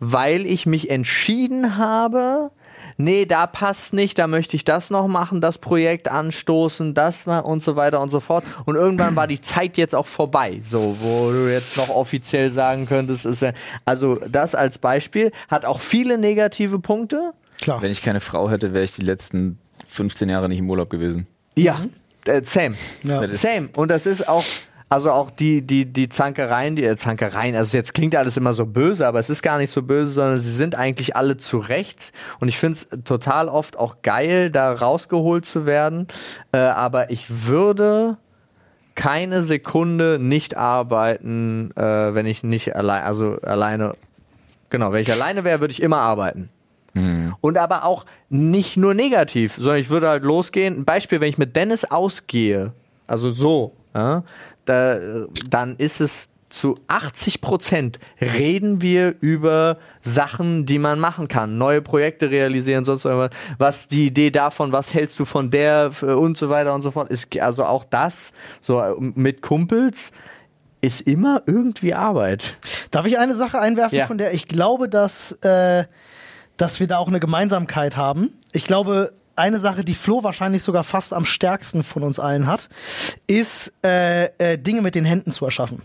Weil 0.00 0.46
ich 0.46 0.66
mich 0.66 0.90
entschieden 0.90 1.76
habe, 1.76 2.50
nee, 2.96 3.26
da 3.26 3.46
passt 3.46 3.92
nicht, 3.92 4.18
da 4.18 4.26
möchte 4.26 4.56
ich 4.56 4.64
das 4.64 4.90
noch 4.90 5.06
machen, 5.08 5.40
das 5.40 5.58
Projekt 5.58 6.08
anstoßen, 6.08 6.94
das 6.94 7.26
und 7.26 7.62
so 7.62 7.76
weiter 7.76 8.00
und 8.00 8.10
so 8.10 8.20
fort. 8.20 8.44
Und 8.64 8.76
irgendwann 8.76 9.16
war 9.16 9.26
die 9.26 9.40
Zeit 9.40 9.76
jetzt 9.76 9.94
auch 9.94 10.06
vorbei, 10.06 10.58
so, 10.62 10.96
wo 11.00 11.30
du 11.30 11.50
jetzt 11.50 11.76
noch 11.76 11.88
offiziell 11.88 12.52
sagen 12.52 12.86
könntest, 12.86 13.24
es 13.24 13.40
wäre, 13.40 13.54
also 13.84 14.16
das 14.28 14.54
als 14.54 14.78
Beispiel 14.78 15.32
hat 15.48 15.64
auch 15.64 15.80
viele 15.80 16.18
negative 16.18 16.78
Punkte. 16.78 17.32
Klar. 17.62 17.80
Wenn 17.80 17.90
ich 17.90 18.02
keine 18.02 18.20
Frau 18.20 18.50
hätte, 18.50 18.74
wäre 18.74 18.84
ich 18.84 18.92
die 18.92 19.02
letzten 19.02 19.58
15 19.86 20.28
Jahre 20.28 20.48
nicht 20.48 20.58
im 20.58 20.68
Urlaub 20.68 20.90
gewesen. 20.90 21.26
Ja, 21.56 21.80
äh, 22.26 22.42
same. 22.44 22.74
Ja. 23.02 23.26
Same. 23.34 23.68
Und 23.74 23.88
das 23.90 24.06
ist 24.06 24.28
auch, 24.28 24.44
also 24.88 25.10
auch 25.10 25.30
die, 25.30 25.62
die, 25.62 25.86
die 25.86 26.08
Zankereien, 26.08 26.76
die 26.76 26.84
äh, 26.84 26.96
Zankereien, 26.96 27.56
also 27.56 27.76
jetzt 27.76 27.94
klingt 27.94 28.14
alles 28.14 28.36
immer 28.36 28.52
so 28.52 28.66
böse, 28.66 29.06
aber 29.06 29.20
es 29.20 29.30
ist 29.30 29.42
gar 29.42 29.58
nicht 29.58 29.70
so 29.70 29.82
böse, 29.82 30.12
sondern 30.12 30.38
sie 30.40 30.52
sind 30.52 30.74
eigentlich 30.74 31.16
alle 31.16 31.36
zurecht. 31.36 32.12
Und 32.40 32.48
ich 32.48 32.58
finde 32.58 32.78
es 32.78 33.04
total 33.04 33.48
oft 33.48 33.78
auch 33.78 34.02
geil, 34.02 34.50
da 34.50 34.72
rausgeholt 34.72 35.46
zu 35.46 35.66
werden. 35.66 36.08
Äh, 36.52 36.58
aber 36.58 37.10
ich 37.10 37.46
würde 37.46 38.18
keine 38.94 39.42
Sekunde 39.42 40.18
nicht 40.20 40.56
arbeiten, 40.56 41.70
äh, 41.76 42.14
wenn 42.14 42.26
ich 42.26 42.42
nicht 42.42 42.76
allein, 42.76 43.04
also 43.04 43.38
alleine, 43.42 43.94
genau, 44.68 44.92
wenn 44.92 45.02
ich 45.02 45.10
alleine 45.10 45.44
wäre, 45.44 45.60
würde 45.60 45.72
ich 45.72 45.82
immer 45.82 45.98
arbeiten. 45.98 46.50
Und 47.40 47.56
aber 47.58 47.84
auch 47.84 48.04
nicht 48.28 48.76
nur 48.76 48.92
negativ, 48.94 49.54
sondern 49.56 49.78
ich 49.78 49.88
würde 49.90 50.08
halt 50.08 50.24
losgehen. 50.24 50.78
Ein 50.80 50.84
Beispiel, 50.84 51.20
wenn 51.20 51.28
ich 51.28 51.38
mit 51.38 51.56
Dennis 51.56 51.84
ausgehe, 51.84 52.72
also 53.06 53.30
so, 53.30 53.74
ja, 53.94 54.24
da, 54.66 54.98
dann 55.48 55.76
ist 55.76 56.00
es 56.00 56.28
zu 56.50 56.78
80 56.88 57.40
Prozent 57.40 57.98
reden 58.20 58.82
wir 58.82 59.14
über 59.20 59.78
Sachen, 60.02 60.66
die 60.66 60.78
man 60.78 61.00
machen 61.00 61.26
kann, 61.28 61.56
neue 61.56 61.80
Projekte 61.80 62.30
realisieren, 62.30 62.84
sonst 62.84 63.06
irgendwas. 63.06 63.30
Was 63.56 63.88
die 63.88 64.06
Idee 64.06 64.30
davon, 64.30 64.70
was 64.70 64.92
hältst 64.92 65.18
du 65.18 65.24
von 65.24 65.50
der 65.50 65.92
und 66.02 66.36
so 66.36 66.50
weiter 66.50 66.74
und 66.74 66.82
so 66.82 66.90
fort. 66.90 67.10
Ist 67.10 67.34
also 67.40 67.64
auch 67.64 67.84
das 67.84 68.32
so 68.60 68.82
mit 68.98 69.40
Kumpels 69.40 70.12
ist 70.82 71.02
immer 71.02 71.42
irgendwie 71.46 71.94
Arbeit. 71.94 72.56
Darf 72.90 73.06
ich 73.06 73.16
eine 73.18 73.34
Sache 73.36 73.60
einwerfen, 73.60 73.98
Ja. 73.98 74.06
von 74.06 74.18
der 74.18 74.34
ich 74.34 74.48
glaube, 74.48 74.88
dass, 74.88 75.32
äh, 75.42 75.84
dass 76.56 76.80
wir 76.80 76.86
da 76.86 76.98
auch 76.98 77.08
eine 77.08 77.20
Gemeinsamkeit 77.20 77.96
haben? 77.96 78.38
Ich 78.52 78.64
glaube, 78.64 79.12
eine 79.36 79.58
Sache, 79.58 79.84
die 79.84 79.94
Flo 79.94 80.22
wahrscheinlich 80.22 80.62
sogar 80.62 80.84
fast 80.84 81.12
am 81.12 81.24
stärksten 81.24 81.82
von 81.82 82.02
uns 82.02 82.18
allen 82.18 82.46
hat, 82.46 82.68
ist 83.26 83.72
äh, 83.84 84.26
äh, 84.38 84.58
Dinge 84.58 84.82
mit 84.82 84.94
den 84.94 85.04
Händen 85.04 85.32
zu 85.32 85.44
erschaffen. 85.44 85.82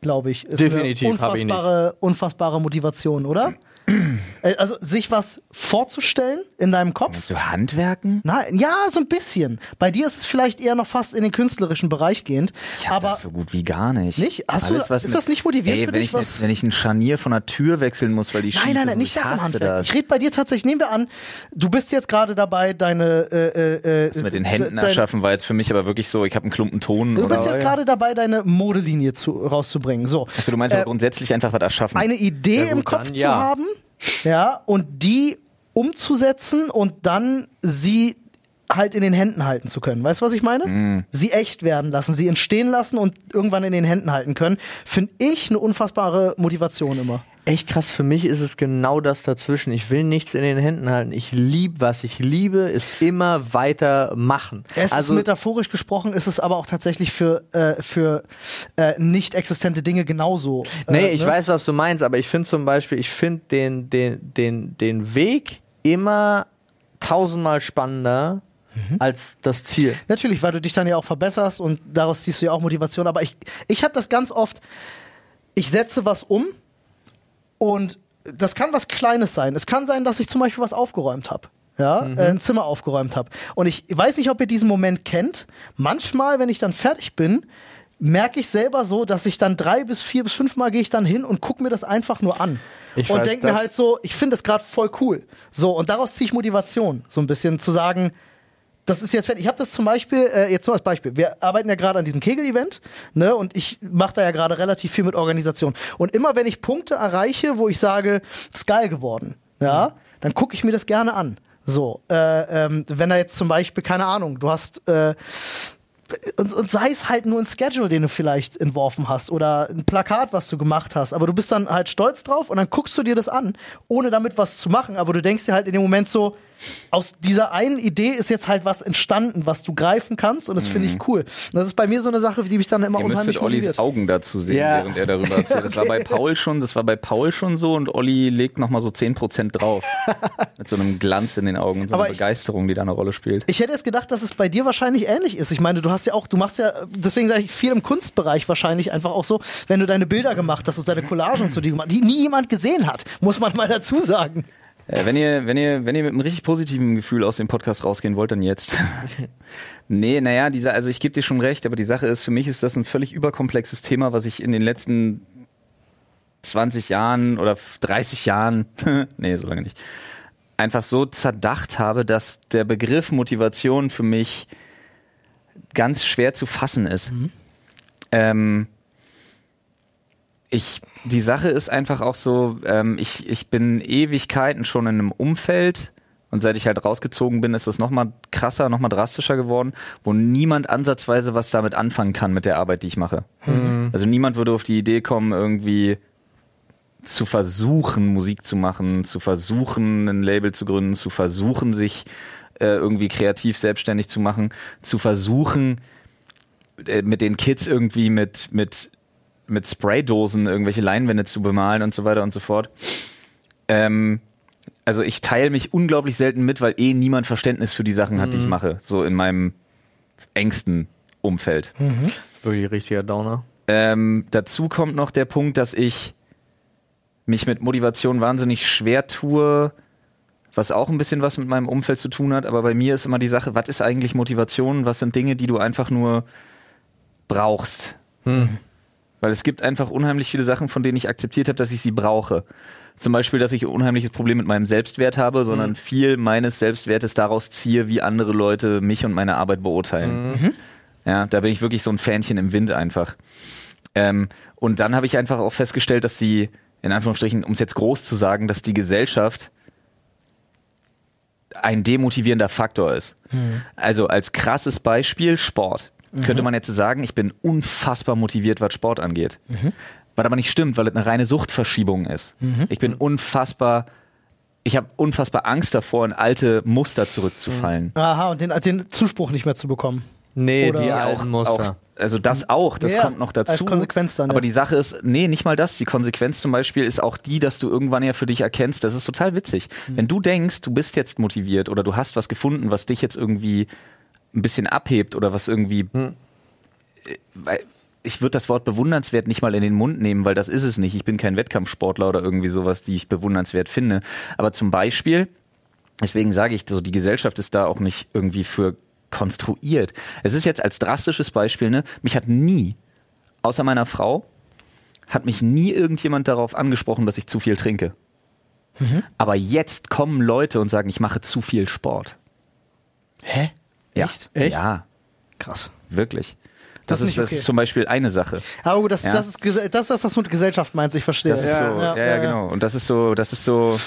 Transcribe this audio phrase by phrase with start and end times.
[0.00, 0.44] Glaube ich.
[0.44, 1.50] Ist Definitiv, eine hab ich nicht.
[1.52, 3.54] unfassbare, unfassbare Motivation, oder?
[3.86, 7.24] Äh, also sich was vorzustellen in deinem Kopf.
[7.26, 8.20] So Handwerken?
[8.24, 9.60] Nein, ja, so ein bisschen.
[9.78, 12.52] Bei dir ist es vielleicht eher noch fast in den künstlerischen Bereich gehend.
[12.80, 14.18] Ich aber das so gut wie gar nicht.
[14.18, 14.44] Nicht?
[14.48, 16.50] Hast du- was ist mit- das nicht motivierend Ey, für wenn dich, Ich, was- wenn
[16.50, 18.98] ich ein Scharnier von der Tür wechseln muss, weil die schief Nein, nein, ist, nein,
[18.98, 19.62] nicht ich das im Handwerk.
[19.62, 19.86] Das.
[19.86, 21.08] Ich rede bei dir tatsächlich, nehmen wir an,
[21.52, 23.74] du bist jetzt gerade dabei, deine äh,
[24.06, 26.24] äh, Das mit den äh, Händen dein- erschaffen war jetzt für mich aber wirklich so,
[26.24, 27.16] ich habe einen Klumpen Ton.
[27.16, 30.06] Du oder bist jetzt gerade dabei, deine Modelinie zu, rauszubringen.
[30.08, 30.26] So.
[30.36, 31.96] also du meinst Äh, grundsätzlich einfach was erschaffen.
[31.98, 33.34] eine Idee Ja, im Kopf dann zu ja.
[33.34, 33.64] haben,
[34.24, 35.38] ja, und die
[35.72, 38.16] umzusetzen und dann sie
[38.70, 40.02] halt in den Händen halten zu können.
[40.02, 40.66] Weißt du, was ich meine?
[40.66, 41.04] Mm.
[41.10, 45.12] Sie echt werden lassen, sie entstehen lassen und irgendwann in den Händen halten können, finde
[45.18, 47.24] ich eine unfassbare Motivation immer.
[47.46, 49.72] Echt krass, für mich ist es genau das dazwischen.
[49.72, 51.12] Ich will nichts in den Händen halten.
[51.12, 54.64] Ich liebe, was ich liebe, ist immer weiter machen.
[54.74, 58.22] Es also, ist metaphorisch gesprochen, ist es aber auch tatsächlich für, äh, für
[58.76, 60.64] äh, nicht existente Dinge genauso.
[60.88, 61.26] nee, äh, ich ne?
[61.26, 65.14] weiß, was du meinst, aber ich finde zum Beispiel, ich finde den, den, den, den
[65.14, 66.46] Weg immer
[67.00, 68.40] tausendmal spannender
[68.74, 68.96] Mhm.
[68.98, 69.94] als das Ziel.
[70.08, 73.06] Natürlich, weil du dich dann ja auch verbesserst und daraus ziehst du ja auch Motivation.
[73.06, 73.36] Aber ich,
[73.68, 74.60] ich habe das ganz oft,
[75.54, 76.46] ich setze was um
[77.72, 79.54] und das kann was Kleines sein.
[79.54, 81.48] Es kann sein, dass ich zum Beispiel was aufgeräumt habe.
[81.76, 83.30] Ja, äh, ein Zimmer aufgeräumt habe.
[83.56, 85.46] Und ich weiß nicht, ob ihr diesen Moment kennt.
[85.76, 87.46] Manchmal, wenn ich dann fertig bin,
[87.98, 90.90] merke ich selber so, dass ich dann drei bis vier bis fünf Mal gehe ich
[90.90, 92.60] dann hin und gucke mir das einfach nur an.
[92.96, 95.26] Ich und denke mir das- halt so, ich finde es gerade voll cool.
[95.50, 97.04] So, und daraus ziehe ich Motivation.
[97.08, 98.12] So ein bisschen zu sagen,
[98.86, 99.44] das ist jetzt fertig.
[99.44, 102.04] Ich habe das zum Beispiel, äh, jetzt nur als Beispiel, wir arbeiten ja gerade an
[102.04, 102.80] diesem Kegel-Event,
[103.14, 105.74] ne, und ich mache da ja gerade relativ viel mit Organisation.
[105.98, 108.20] Und immer wenn ich Punkte erreiche, wo ich sage,
[108.52, 111.38] ist geil geworden, ja, dann gucke ich mir das gerne an.
[111.66, 115.14] So, äh, ähm, wenn da jetzt zum Beispiel, keine Ahnung, du hast äh,
[116.36, 119.84] und, und sei es halt nur ein Schedule, den du vielleicht entworfen hast oder ein
[119.84, 122.96] Plakat, was du gemacht hast, aber du bist dann halt stolz drauf und dann guckst
[122.98, 123.56] du dir das an,
[123.88, 126.36] ohne damit was zu machen, aber du denkst dir halt in dem Moment so,
[126.90, 130.68] aus dieser einen Idee ist jetzt halt was entstanden, was du greifen kannst und das
[130.68, 131.20] finde ich cool.
[131.20, 133.42] Und das ist bei mir so eine Sache, die mich dann immer Ihr unheimlich müsstet
[133.42, 133.78] Ollis motiviert.
[133.78, 134.76] Augen dazu sehen, Ja.
[134.78, 135.64] während er darüber erzählt.
[135.64, 138.80] Das war bei Paul schon, das war bei Paul schon so und Olli legt nochmal
[138.80, 139.84] so 10% drauf.
[140.58, 142.82] Mit so einem Glanz in den Augen und so Aber einer ich- Begeisterung, die da
[142.82, 143.44] eine Rolle spielt.
[143.46, 145.50] Ich hätte jetzt gedacht, dass es bei dir wahrscheinlich ähnlich ist.
[145.52, 148.48] Ich meine, du hast ja auch, du machst ja, deswegen sage ich viel im Kunstbereich
[148.48, 151.70] wahrscheinlich einfach auch so, wenn du deine Bilder gemacht hast und deine Collagen zu dir
[151.72, 154.44] gemacht, die nie jemand gesehen hat, muss man mal dazu sagen.
[154.86, 157.84] Äh, wenn ihr, wenn ihr, wenn ihr mit einem richtig positiven Gefühl aus dem Podcast
[157.84, 158.76] rausgehen wollt, dann jetzt.
[159.88, 162.48] nee, naja, diese, also ich gebe dir schon recht, aber die Sache ist, für mich
[162.48, 165.26] ist das ein völlig überkomplexes Thema, was ich in den letzten
[166.42, 168.66] 20 Jahren oder 30 Jahren,
[169.16, 169.80] nee, so lange nicht,
[170.56, 174.46] einfach so zerdacht habe, dass der Begriff Motivation für mich
[175.72, 177.10] ganz schwer zu fassen ist.
[178.12, 178.68] Ähm,
[180.54, 185.12] ich, die Sache ist einfach auch so, ähm, ich, ich bin Ewigkeiten schon in einem
[185.12, 185.92] Umfeld
[186.34, 190.68] Und seit ich halt rausgezogen bin, ist das nochmal krasser, nochmal drastischer geworden, wo niemand
[190.68, 193.22] ansatzweise was damit anfangen kann mit der Arbeit, die ich mache.
[193.92, 195.96] Also niemand würde auf die Idee kommen, irgendwie
[197.04, 202.04] zu versuchen, Musik zu machen, zu versuchen, ein Label zu gründen, zu versuchen, sich
[202.58, 204.50] äh, irgendwie kreativ selbstständig zu machen,
[204.82, 205.80] zu versuchen,
[206.84, 208.90] äh, mit den Kids irgendwie mit, mit,
[209.46, 212.70] mit Spraydosen irgendwelche Leinwände zu bemalen und so weiter und so fort.
[213.68, 214.20] Ähm,
[214.84, 218.32] also ich teile mich unglaublich selten mit, weil eh niemand Verständnis für die Sachen hat,
[218.32, 219.54] die ich mache, so in meinem
[220.34, 220.88] engsten
[221.22, 221.72] Umfeld.
[222.42, 223.44] Wirklich richtiger Downer.
[223.66, 226.14] Ähm, dazu kommt noch der Punkt, dass ich
[227.26, 229.72] mich mit Motivation wahnsinnig schwer tue,
[230.52, 232.44] was auch ein bisschen was mit meinem Umfeld zu tun hat.
[232.44, 234.84] Aber bei mir ist immer die Sache, was ist eigentlich Motivation?
[234.84, 236.24] Was sind Dinge, die du einfach nur
[237.26, 237.96] brauchst?
[239.24, 241.92] Weil es gibt einfach unheimlich viele Sachen, von denen ich akzeptiert habe, dass ich sie
[241.92, 242.44] brauche.
[242.98, 247.14] Zum Beispiel, dass ich ein unheimliches Problem mit meinem Selbstwert habe, sondern viel meines Selbstwertes
[247.14, 250.54] daraus ziehe, wie andere Leute mich und meine Arbeit beurteilen.
[251.06, 253.16] Ja, da bin ich wirklich so ein Fähnchen im Wind einfach.
[253.94, 256.50] Ähm, und dann habe ich einfach auch festgestellt, dass die,
[256.82, 259.50] in Anführungsstrichen, um es jetzt groß zu sagen, dass die Gesellschaft
[261.62, 263.16] ein demotivierender Faktor ist.
[263.74, 265.92] Also als krasses Beispiel Sport.
[266.22, 269.38] Könnte man jetzt sagen, ich bin unfassbar motiviert, was Sport angeht.
[270.16, 272.34] Was aber nicht stimmt, weil es eine reine Suchtverschiebung ist.
[272.68, 273.86] Ich bin unfassbar,
[274.62, 277.92] ich habe unfassbar Angst davor, in alte Muster zurückzufallen.
[277.94, 280.04] Aha, und den, den Zuspruch nicht mehr zu bekommen.
[280.36, 281.52] Nee, Oder die auch- alten Muster.
[281.52, 283.52] Auch, also das auch, das Ja, kommt noch dazu.
[283.52, 284.42] als Konsequenz dann, Aber ja.
[284.42, 285.76] die Sache ist, nee, nicht mal das.
[285.76, 288.94] Die Konsequenz zum Beispiel ist auch die, dass du irgendwann ja für dich erkennst, das
[288.94, 289.68] ist total witzig.
[289.86, 289.96] Hm.
[289.96, 293.14] Wenn du denkst, du bist jetzt motiviert oder du hast was gefunden, was dich jetzt
[293.14, 293.68] irgendwie
[294.34, 296.14] ein bisschen abhebt oder was irgendwie, Hm.
[297.04, 297.60] äh, weil
[298.02, 300.76] ich würde das Wort bewundernswert nicht mal in den Mund nehmen, weil das ist es
[300.76, 300.94] nicht.
[300.94, 304.00] Ich bin kein Wettkampfsportler oder irgendwie sowas, die ich bewundernswert finde.
[304.36, 305.26] Aber zum Beispiel,
[306.02, 308.76] deswegen sage ich so, die Gesellschaft ist da auch nicht irgendwie für
[309.10, 309.94] konstruiert.
[310.22, 312.76] Es ist jetzt als drastisches Beispiel, ne, mich hat nie,
[313.42, 314.26] außer meiner Frau,
[315.08, 317.94] hat mich nie irgendjemand darauf angesprochen, dass ich zu viel trinke.
[319.18, 322.16] Aber jetzt kommen Leute und sagen, ich mache zu viel Sport.
[323.22, 323.50] Hä?
[323.96, 324.04] Ja.
[324.04, 324.30] Echt?
[324.34, 324.86] Ja,
[325.38, 325.70] Krass.
[325.90, 326.36] wirklich.
[326.86, 327.36] Das Das, ist das okay.
[327.36, 328.42] ist zum Beispiel eine Sache.
[328.62, 329.12] Aber gut, das, Ja.
[329.12, 331.32] das, ist, das ist das, mit Gesellschaft meinst, ich verstehe.
[331.32, 332.48] Das ist so, ja, ja, genau.
[332.48, 333.78] Und das ist so, das ist so,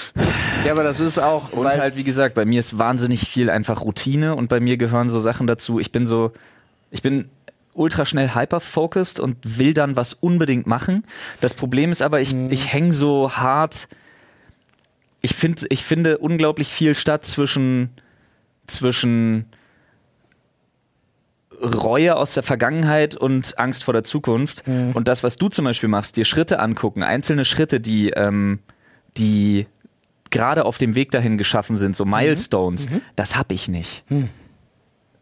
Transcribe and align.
Ja, 0.64 0.72
aber 0.72 0.82
das 0.82 0.98
ist 0.98 1.18
auch. 1.18 1.52
Und 1.52 1.66
halt, 1.68 1.94
wie 1.94 2.02
gesagt, 2.02 2.34
bei 2.34 2.44
mir 2.44 2.58
ist 2.58 2.76
wahnsinnig 2.76 3.28
viel 3.28 3.50
einfach 3.50 3.82
Routine 3.82 4.34
und 4.34 4.48
bei 4.48 4.58
mir 4.58 4.76
gehören 4.78 5.10
so 5.10 5.20
Sachen 5.20 5.46
dazu. 5.46 5.78
Ich 5.78 5.92
bin 5.92 6.08
so, 6.08 6.32
ich 6.90 7.02
bin 7.02 7.28
ultra 7.72 8.04
schnell 8.04 8.34
hyper-focused 8.34 9.20
und 9.20 9.36
will 9.58 9.74
dann 9.74 9.94
was 9.94 10.14
unbedingt 10.14 10.66
machen. 10.66 11.04
Das 11.40 11.54
Problem 11.54 11.92
ist 11.92 12.02
aber, 12.02 12.20
ich, 12.20 12.34
ich 12.34 12.72
hänge 12.72 12.92
so 12.92 13.30
hart. 13.36 13.86
Ich 15.20 15.36
finde, 15.36 15.66
ich 15.70 15.84
finde 15.84 16.18
unglaublich 16.18 16.66
viel 16.68 16.96
statt 16.96 17.24
zwischen, 17.24 17.90
zwischen 18.66 19.46
Reue 21.62 22.16
aus 22.16 22.34
der 22.34 22.42
Vergangenheit 22.42 23.14
und 23.14 23.58
Angst 23.58 23.84
vor 23.84 23.92
der 23.94 24.04
Zukunft. 24.04 24.62
Und 24.66 25.08
das, 25.08 25.22
was 25.22 25.36
du 25.36 25.48
zum 25.48 25.64
Beispiel 25.64 25.88
machst, 25.88 26.16
dir 26.16 26.24
Schritte 26.24 26.60
angucken, 26.60 27.02
einzelne 27.02 27.44
Schritte, 27.44 27.80
die, 27.80 28.10
ähm, 28.10 28.60
die 29.16 29.66
gerade 30.30 30.64
auf 30.64 30.78
dem 30.78 30.94
Weg 30.94 31.10
dahin 31.10 31.38
geschaffen 31.38 31.78
sind, 31.78 31.96
so 31.96 32.04
Milestones, 32.04 32.86
das 33.16 33.36
habe 33.36 33.54
ich 33.54 33.66
nicht. 33.68 34.04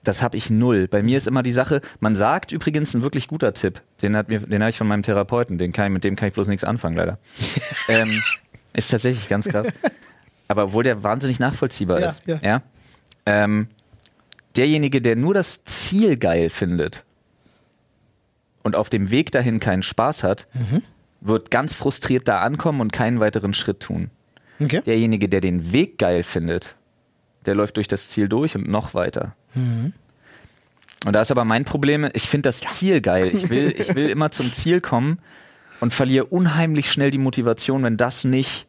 Das 0.03 0.23
habe 0.23 0.37
ich 0.37 0.51
null. 0.51 0.87
Bei 0.89 1.03
mir 1.03 1.17
ist 1.19 1.27
immer 1.27 1.43
die 1.43 1.53
Sache, 1.53 1.81
man 2.01 2.15
sagt 2.15 2.53
übrigens 2.53 2.95
ein 2.95 3.03
wirklich 3.03 3.27
guter 3.29 3.55
Tipp, 3.55 3.83
den 4.03 4.17
hat 4.17 4.29
mir, 4.29 4.41
den 4.41 4.63
habe 4.63 4.71
ich 4.71 4.79
von 4.79 4.87
meinem 4.87 5.03
Therapeuten, 5.03 5.59
den 5.59 5.73
kann 5.73 5.87
ich, 5.87 5.93
mit 5.93 6.05
dem 6.05 6.17
kann 6.17 6.29
ich 6.29 6.35
bloß 6.35 6.47
nichts 6.49 6.65
anfangen, 6.65 6.97
leider. 6.97 7.19
ähm, 7.89 8.11
ist 8.73 8.91
tatsächlich 8.91 9.29
ganz 9.29 9.49
krass. 9.49 9.69
Aber 10.49 10.65
obwohl 10.65 10.85
der 10.85 11.03
wahnsinnig 11.03 11.41
nachvollziehbar 11.41 11.99
Ja, 12.01 12.09
ist. 12.11 12.23
ja. 12.27 12.39
Ja. 12.43 12.63
Ähm, 13.27 13.69
derjenige, 14.57 15.01
der 15.03 15.17
nur 15.17 15.35
das 15.35 15.65
Ziel 15.65 16.17
geil 16.17 16.51
findet 16.51 17.05
und 18.63 18.77
auf 18.77 18.91
dem 18.91 19.11
Weg 19.11 19.31
dahin 19.33 19.61
keinen 19.61 19.83
Spaß 19.83 20.23
hat, 20.23 20.47
wird 21.21 21.51
ganz 21.51 21.75
frustriert 21.75 22.29
da 22.29 22.41
ankommen 22.41 22.81
und 22.81 22.93
keinen 22.93 23.21
weiteren 23.21 23.55
Schritt 23.55 23.81
tun. 23.81 24.11
Okay. 24.61 24.83
Derjenige, 24.85 25.29
der 25.29 25.41
den 25.41 25.73
Weg 25.73 25.99
geil 25.99 26.23
findet, 26.23 26.77
der 27.45 27.55
läuft 27.55 27.77
durch 27.77 27.89
das 27.89 28.09
Ziel 28.09 28.29
durch 28.29 28.55
und 28.57 28.69
noch 28.69 28.95
weiter. 28.95 29.37
Und 31.05 31.13
da 31.13 31.21
ist 31.21 31.31
aber 31.31 31.45
mein 31.45 31.65
Problem, 31.65 32.09
ich 32.15 32.29
finde 32.29 32.49
das 32.49 32.61
Ziel 32.61 33.01
geil. 33.01 33.31
Ich 33.33 33.51
will, 33.51 33.75
ich 33.79 33.95
will 33.95 34.09
immer 34.11 34.31
zum 34.31 34.53
Ziel 34.53 34.81
kommen 34.81 35.19
und 35.81 35.93
verliere 35.93 36.25
unheimlich 36.27 36.91
schnell 36.91 37.11
die 37.11 37.19
Motivation, 37.19 37.83
wenn 37.83 37.97
das 37.97 38.25
nicht 38.25 38.67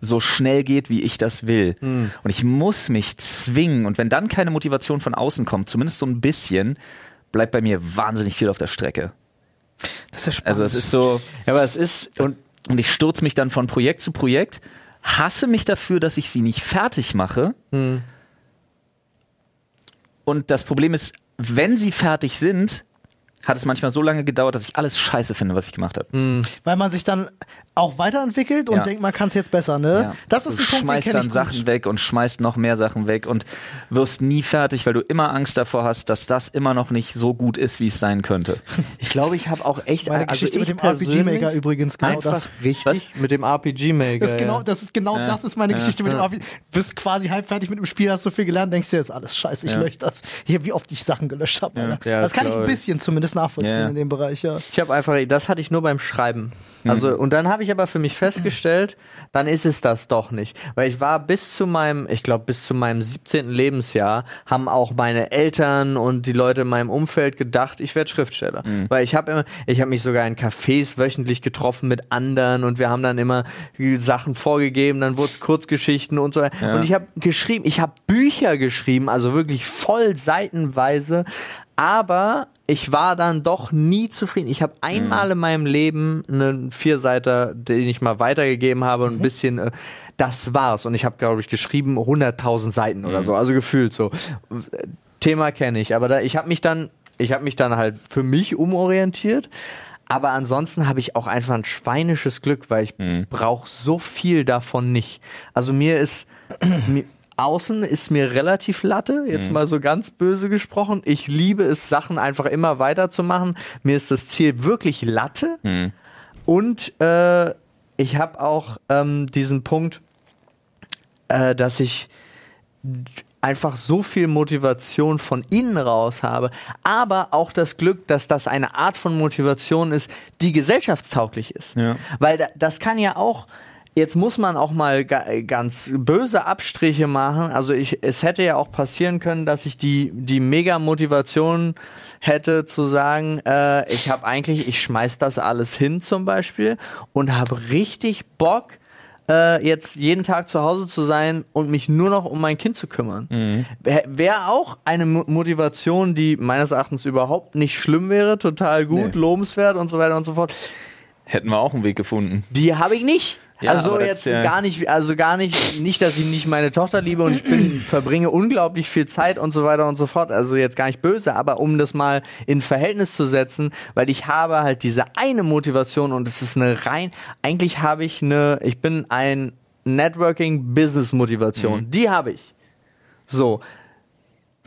so 0.00 0.20
schnell 0.20 0.62
geht, 0.62 0.90
wie 0.90 1.02
ich 1.02 1.18
das 1.18 1.46
will. 1.46 1.76
Und 1.80 2.30
ich 2.30 2.44
muss 2.44 2.88
mich 2.88 3.16
zwingen. 3.18 3.86
Und 3.86 3.98
wenn 3.98 4.08
dann 4.08 4.28
keine 4.28 4.50
Motivation 4.50 5.00
von 5.00 5.14
außen 5.14 5.44
kommt, 5.44 5.68
zumindest 5.68 5.98
so 5.98 6.06
ein 6.06 6.20
bisschen, 6.20 6.78
bleibt 7.32 7.52
bei 7.52 7.60
mir 7.60 7.80
wahnsinnig 7.96 8.34
viel 8.36 8.48
auf 8.48 8.58
der 8.58 8.66
Strecke. 8.66 9.12
Das 10.10 10.20
ist 10.20 10.26
ja 10.26 10.32
spannend. 10.32 10.48
Also 10.48 10.64
es 10.64 10.74
ist 10.74 10.90
so, 10.90 11.20
Ja, 11.46 11.52
aber 11.52 11.62
es 11.62 11.76
ist. 11.76 12.18
und, 12.18 12.36
und 12.68 12.80
ich 12.80 12.90
stürze 12.90 13.22
mich 13.22 13.34
dann 13.34 13.50
von 13.50 13.66
Projekt 13.66 14.00
zu 14.00 14.10
Projekt, 14.12 14.60
hasse 15.02 15.46
mich 15.46 15.64
dafür, 15.66 16.00
dass 16.00 16.16
ich 16.16 16.30
sie 16.30 16.40
nicht 16.40 16.60
fertig 16.62 17.14
mache. 17.14 17.54
Und 20.24 20.50
das 20.50 20.64
Problem 20.64 20.94
ist, 20.94 21.14
wenn 21.36 21.76
sie 21.76 21.92
fertig 21.92 22.38
sind, 22.38 22.85
hat 23.44 23.56
es 23.56 23.64
manchmal 23.64 23.90
so 23.90 24.02
lange 24.02 24.24
gedauert, 24.24 24.54
dass 24.54 24.64
ich 24.64 24.76
alles 24.76 24.98
scheiße 24.98 25.34
finde, 25.34 25.54
was 25.54 25.66
ich 25.66 25.72
gemacht 25.72 25.98
habe. 25.98 26.42
Weil 26.64 26.76
man 26.76 26.90
sich 26.90 27.04
dann 27.04 27.28
auch 27.76 27.98
weiterentwickelt 27.98 28.70
und 28.70 28.76
Ja. 28.78 28.82
denkt, 28.84 29.02
man 29.02 29.12
kann 29.12 29.28
es 29.28 29.34
jetzt 29.34 29.50
besser, 29.50 29.78
ne? 29.78 30.00
Ja. 30.04 30.16
Das 30.30 30.46
ist 30.46 30.58
du 30.58 30.62
ein 30.62 30.66
Punkt, 30.66 30.72
den 30.72 30.78
schmeißt 30.80 31.04
kenn 31.04 31.12
dann 31.12 31.26
ich 31.26 31.32
Sachen 31.32 31.56
gut. 31.58 31.66
weg 31.66 31.86
und 31.86 32.00
schmeißt 32.00 32.40
noch 32.40 32.56
mehr 32.56 32.76
Sachen 32.78 33.06
weg 33.06 33.26
und 33.26 33.44
wirst 33.90 34.22
nie 34.22 34.42
fertig, 34.42 34.86
weil 34.86 34.94
du 34.94 35.00
immer 35.00 35.32
Angst 35.34 35.58
davor 35.58 35.84
hast, 35.84 36.08
dass 36.08 36.24
das 36.24 36.48
immer 36.48 36.72
noch 36.72 36.90
nicht 36.90 37.12
so 37.12 37.34
gut 37.34 37.58
ist, 37.58 37.78
wie 37.78 37.88
es 37.88 38.00
sein 38.00 38.22
könnte. 38.22 38.58
Ich 38.98 39.10
glaube, 39.10 39.36
ich 39.36 39.48
habe 39.50 39.64
auch 39.64 39.80
echt. 39.86 40.08
Meine 40.08 40.28
also 40.28 40.32
Geschichte 40.46 40.58
ich 40.58 40.68
mit 40.68 40.68
dem 40.70 40.78
RPG-Maker 40.78 41.22
persönlich 41.38 41.54
übrigens, 41.56 41.98
genau 41.98 42.12
einfach 42.16 42.32
das. 42.32 42.48
richtig 42.64 43.14
mit 43.16 43.30
dem 43.30 43.44
RPG-Maker. 43.44 44.18
Das 44.18 44.30
ist 44.30 44.38
genau, 44.38 44.62
das 44.62 44.82
ist 44.82 44.94
genau, 44.94 45.18
Ja. 45.18 45.26
das 45.26 45.44
ist 45.44 45.56
meine 45.56 45.74
Ja. 45.74 45.78
Geschichte 45.78 46.02
mit 46.02 46.12
dem 46.12 46.18
RPG. 46.18 46.42
Bist 46.72 46.96
quasi 46.96 47.28
halb 47.28 47.46
fertig 47.46 47.68
mit 47.70 47.78
dem 47.78 47.86
Spiel, 47.86 48.10
hast 48.10 48.22
so 48.24 48.30
viel 48.30 48.44
gelernt, 48.46 48.72
denkst 48.72 48.90
dir, 48.90 49.00
ist 49.00 49.10
alles 49.10 49.36
scheiße, 49.36 49.66
ich 49.66 49.74
Ja. 49.74 49.78
lösche 49.80 49.98
das. 49.98 50.22
Hier, 50.44 50.64
wie 50.64 50.72
oft 50.72 50.90
ich 50.92 51.04
Sachen 51.04 51.28
gelöscht 51.28 51.60
habe, 51.62 51.80
das 51.80 51.98
das 52.02 52.32
kann 52.32 52.46
ich 52.46 52.54
ein 52.54 52.64
bisschen 52.64 53.00
zumindest. 53.00 53.25
Das 53.26 53.34
nachvollziehen 53.34 53.80
Ja. 53.80 53.88
in 53.88 53.94
dem 53.94 54.08
Bereich, 54.08 54.42
ja. 54.42 54.58
Ich 54.72 54.80
habe 54.80 54.94
einfach, 54.94 55.16
das 55.26 55.48
hatte 55.48 55.60
ich 55.60 55.70
nur 55.70 55.82
beim 55.82 55.98
Schreiben. 55.98 56.52
Also, 56.88 57.16
und 57.16 57.32
dann 57.32 57.48
habe 57.48 57.64
ich 57.64 57.72
aber 57.72 57.88
für 57.88 57.98
mich 57.98 58.16
festgestellt, 58.16 58.96
dann 59.32 59.48
ist 59.48 59.66
es 59.66 59.80
das 59.80 60.06
doch 60.06 60.30
nicht. 60.30 60.56
Weil 60.76 60.88
ich 60.88 61.00
war 61.00 61.18
bis 61.18 61.54
zu 61.56 61.66
meinem, 61.66 62.06
ich 62.08 62.22
glaube, 62.22 62.44
bis 62.44 62.64
zu 62.64 62.74
meinem 62.74 63.02
17. 63.02 63.50
Lebensjahr, 63.50 64.24
haben 64.46 64.68
auch 64.68 64.92
meine 64.96 65.32
Eltern 65.32 65.96
und 65.96 66.26
die 66.26 66.32
Leute 66.32 66.60
in 66.60 66.68
meinem 66.68 66.88
Umfeld 66.88 67.36
gedacht, 67.36 67.80
ich 67.80 67.96
werde 67.96 68.08
Schriftsteller. 68.08 68.62
Weil 68.88 69.02
ich 69.02 69.16
habe 69.16 69.32
immer, 69.32 69.44
ich 69.66 69.80
habe 69.80 69.88
mich 69.90 70.02
sogar 70.02 70.26
in 70.28 70.36
Cafés 70.36 70.96
wöchentlich 70.96 71.42
getroffen 71.42 71.88
mit 71.88 72.12
anderen 72.12 72.62
und 72.62 72.78
wir 72.78 72.88
haben 72.88 73.02
dann 73.02 73.18
immer 73.18 73.42
Sachen 73.98 74.36
vorgegeben, 74.36 75.00
dann 75.00 75.16
wurde 75.16 75.30
es 75.30 75.40
Kurzgeschichten 75.40 76.18
und 76.20 76.34
so 76.34 76.40
weiter. 76.42 76.76
Und 76.76 76.84
ich 76.84 76.92
habe 76.94 77.08
geschrieben, 77.16 77.64
ich 77.66 77.80
habe 77.80 77.94
Bücher 78.06 78.58
geschrieben, 78.58 79.08
also 79.08 79.34
wirklich 79.34 79.66
voll 79.66 80.16
seitenweise, 80.16 81.24
aber 81.74 82.46
ich 82.66 82.92
war 82.92 83.16
dann 83.16 83.42
doch 83.42 83.70
nie 83.70 84.08
zufrieden. 84.08 84.48
Ich 84.48 84.62
habe 84.62 84.74
einmal 84.80 85.30
in 85.30 85.38
meinem 85.38 85.66
Leben 85.66 86.22
einen 86.28 86.72
Vierseiter, 86.72 87.54
den 87.54 87.88
ich 87.88 88.00
mal 88.00 88.18
weitergegeben 88.18 88.84
habe 88.84 89.04
und 89.04 89.14
ein 89.14 89.22
bisschen, 89.22 89.58
äh, 89.58 89.70
das 90.16 90.52
war's. 90.52 90.86
Und 90.86 90.94
ich 90.94 91.04
habe, 91.04 91.16
glaube 91.18 91.40
ich, 91.40 91.48
geschrieben 91.48 91.98
100.000 91.98 92.72
Seiten 92.72 93.04
oder 93.04 93.22
so, 93.22 93.34
also 93.34 93.52
gefühlt 93.52 93.92
so. 93.92 94.10
Thema 95.20 95.52
kenne 95.52 95.80
ich, 95.80 95.94
aber 95.94 96.08
da, 96.08 96.20
ich 96.20 96.36
habe 96.36 96.48
mich 96.48 96.60
dann, 96.60 96.90
ich 97.18 97.32
habe 97.32 97.44
mich 97.44 97.56
dann 97.56 97.76
halt 97.76 97.96
für 98.10 98.22
mich 98.22 98.56
umorientiert. 98.56 99.48
Aber 100.08 100.30
ansonsten 100.30 100.86
habe 100.88 101.00
ich 101.00 101.16
auch 101.16 101.26
einfach 101.26 101.54
ein 101.54 101.64
schweinisches 101.64 102.40
Glück, 102.40 102.70
weil 102.70 102.84
ich 102.84 102.94
brauche 103.28 103.68
so 103.68 103.98
viel 103.98 104.44
davon 104.44 104.92
nicht. 104.92 105.20
Also 105.52 105.72
mir 105.72 105.98
ist 105.98 106.28
mir, 106.86 107.04
außen 107.36 107.82
ist 107.82 108.10
mir 108.10 108.32
relativ 108.32 108.82
latte, 108.82 109.24
jetzt 109.26 109.50
mal 109.50 109.66
so 109.66 109.80
ganz 109.80 110.10
böse 110.10 110.48
gesprochen. 110.48 111.02
Ich 111.04 111.26
liebe 111.28 111.64
es, 111.64 111.88
Sachen 111.88 112.18
einfach 112.18 112.46
immer 112.46 112.78
weiterzumachen. 112.78 113.56
Mir 113.82 113.96
ist 113.96 114.10
das 114.10 114.28
Ziel 114.28 114.64
wirklich 114.64 115.02
Latte. 115.02 115.58
Und 116.46 116.98
äh, 117.00 117.50
ich 117.96 118.16
habe 118.16 118.40
auch 118.40 118.78
ähm, 118.88 119.26
diesen 119.26 119.64
Punkt, 119.64 120.00
äh, 121.28 121.54
dass 121.54 121.80
ich 121.80 122.08
einfach 123.40 123.76
so 123.76 124.02
viel 124.02 124.26
Motivation 124.26 125.18
von 125.18 125.42
innen 125.50 125.76
raus 125.76 126.22
habe, 126.22 126.50
aber 126.82 127.28
auch 127.30 127.52
das 127.52 127.76
Glück, 127.76 128.06
dass 128.08 128.26
das 128.26 128.48
eine 128.48 128.74
Art 128.74 128.96
von 128.96 129.16
Motivation 129.16 129.92
ist, 129.92 130.10
die 130.40 130.52
gesellschaftstauglich 130.52 131.54
ist. 131.54 131.76
Ja. 131.76 131.96
Weil 132.18 132.38
da, 132.38 132.46
das 132.56 132.80
kann 132.80 132.98
ja 132.98 133.16
auch, 133.16 133.46
jetzt 133.96 134.14
muss 134.14 134.38
man 134.38 134.56
auch 134.56 134.70
mal 134.72 135.04
ga, 135.04 135.24
ganz 135.46 135.92
böse 135.96 136.44
Abstriche 136.46 137.06
machen. 137.06 137.50
Also 137.50 137.72
ich, 137.72 137.98
es 138.02 138.22
hätte 138.22 138.42
ja 138.42 138.56
auch 138.56 138.70
passieren 138.70 139.18
können, 139.20 139.46
dass 139.46 139.66
ich 139.66 139.76
die, 139.76 140.10
die 140.12 140.38
mega 140.40 140.78
Motivation 140.78 141.74
hätte 142.20 142.66
zu 142.66 142.84
sagen, 142.84 143.40
äh, 143.46 143.90
ich 143.92 144.10
habe 144.10 144.24
eigentlich, 144.26 144.68
ich 144.68 144.80
schmeiß 144.82 145.18
das 145.18 145.38
alles 145.38 145.76
hin 145.76 146.00
zum 146.00 146.24
Beispiel 146.24 146.76
und 147.12 147.36
habe 147.36 147.70
richtig 147.70 148.26
Bock, 148.38 148.72
äh, 149.28 149.64
jetzt 149.66 149.96
jeden 149.96 150.22
Tag 150.22 150.48
zu 150.48 150.60
Hause 150.60 150.86
zu 150.86 151.02
sein 151.02 151.44
und 151.52 151.70
mich 151.70 151.88
nur 151.88 152.10
noch 152.10 152.26
um 152.26 152.40
mein 152.40 152.58
Kind 152.58 152.76
zu 152.76 152.86
kümmern. 152.86 153.64
Wäre 153.82 154.04
wär 154.06 154.48
auch 154.50 154.78
eine 154.84 155.06
Mo 155.06 155.24
Motivation, 155.26 156.14
die 156.14 156.36
meines 156.36 156.70
Erachtens 156.70 157.06
überhaupt 157.06 157.54
nicht 157.54 157.78
schlimm 157.78 158.08
wäre, 158.10 158.38
total 158.38 158.86
gut, 158.86 159.14
Nee. 159.14 159.20
lobenswert 159.20 159.76
und 159.76 159.88
so 159.88 159.98
weiter 159.98 160.16
und 160.16 160.24
so 160.24 160.34
fort. 160.34 160.54
Hätten 161.24 161.48
wir 161.48 161.58
auch 161.58 161.74
einen 161.74 161.82
Weg 161.82 161.96
gefunden. 161.96 162.44
Die 162.50 162.76
habe 162.76 162.94
ich 162.94 163.02
nicht. 163.02 163.40
Ja, 163.60 163.70
also 163.70 163.96
das 163.96 164.06
jetzt 164.06 164.26
ja- 164.26 164.42
gar 164.42 164.60
nicht, 164.60 164.88
also 164.88 165.16
gar 165.16 165.36
nicht, 165.36 165.80
nicht, 165.80 166.02
dass 166.02 166.18
ich 166.18 166.26
nicht 166.26 166.46
meine 166.46 166.72
Tochter 166.72 167.00
liebe 167.00 167.22
und 167.22 167.36
ich 167.36 167.42
bin, 167.42 167.80
verbringe 167.88 168.30
unglaublich 168.30 168.88
viel 168.90 169.06
Zeit 169.06 169.38
und 169.38 169.52
so 169.52 169.64
weiter 169.64 169.88
und 169.88 169.96
so 169.96 170.06
fort. 170.06 170.30
Also 170.30 170.56
jetzt 170.56 170.76
gar 170.76 170.86
nicht 170.86 171.00
böse, 171.00 171.34
aber 171.34 171.58
um 171.58 171.78
das 171.78 171.94
mal 171.94 172.22
in 172.46 172.60
Verhältnis 172.60 173.14
zu 173.14 173.24
setzen, 173.24 173.72
weil 173.94 174.10
ich 174.10 174.26
habe 174.26 174.60
halt 174.60 174.82
diese 174.82 175.04
eine 175.16 175.42
Motivation 175.42 176.12
und 176.12 176.28
es 176.28 176.42
ist 176.42 176.56
eine 176.56 176.84
rein, 176.86 177.12
eigentlich 177.42 177.78
habe 177.80 178.04
ich 178.04 178.22
eine, 178.22 178.58
ich 178.62 178.80
bin 178.80 179.06
ein 179.08 179.52
Networking-Business-Motivation. 179.84 181.80
Mhm. 181.82 181.90
Die 181.90 182.10
habe 182.10 182.32
ich. 182.32 182.54
So. 183.26 183.60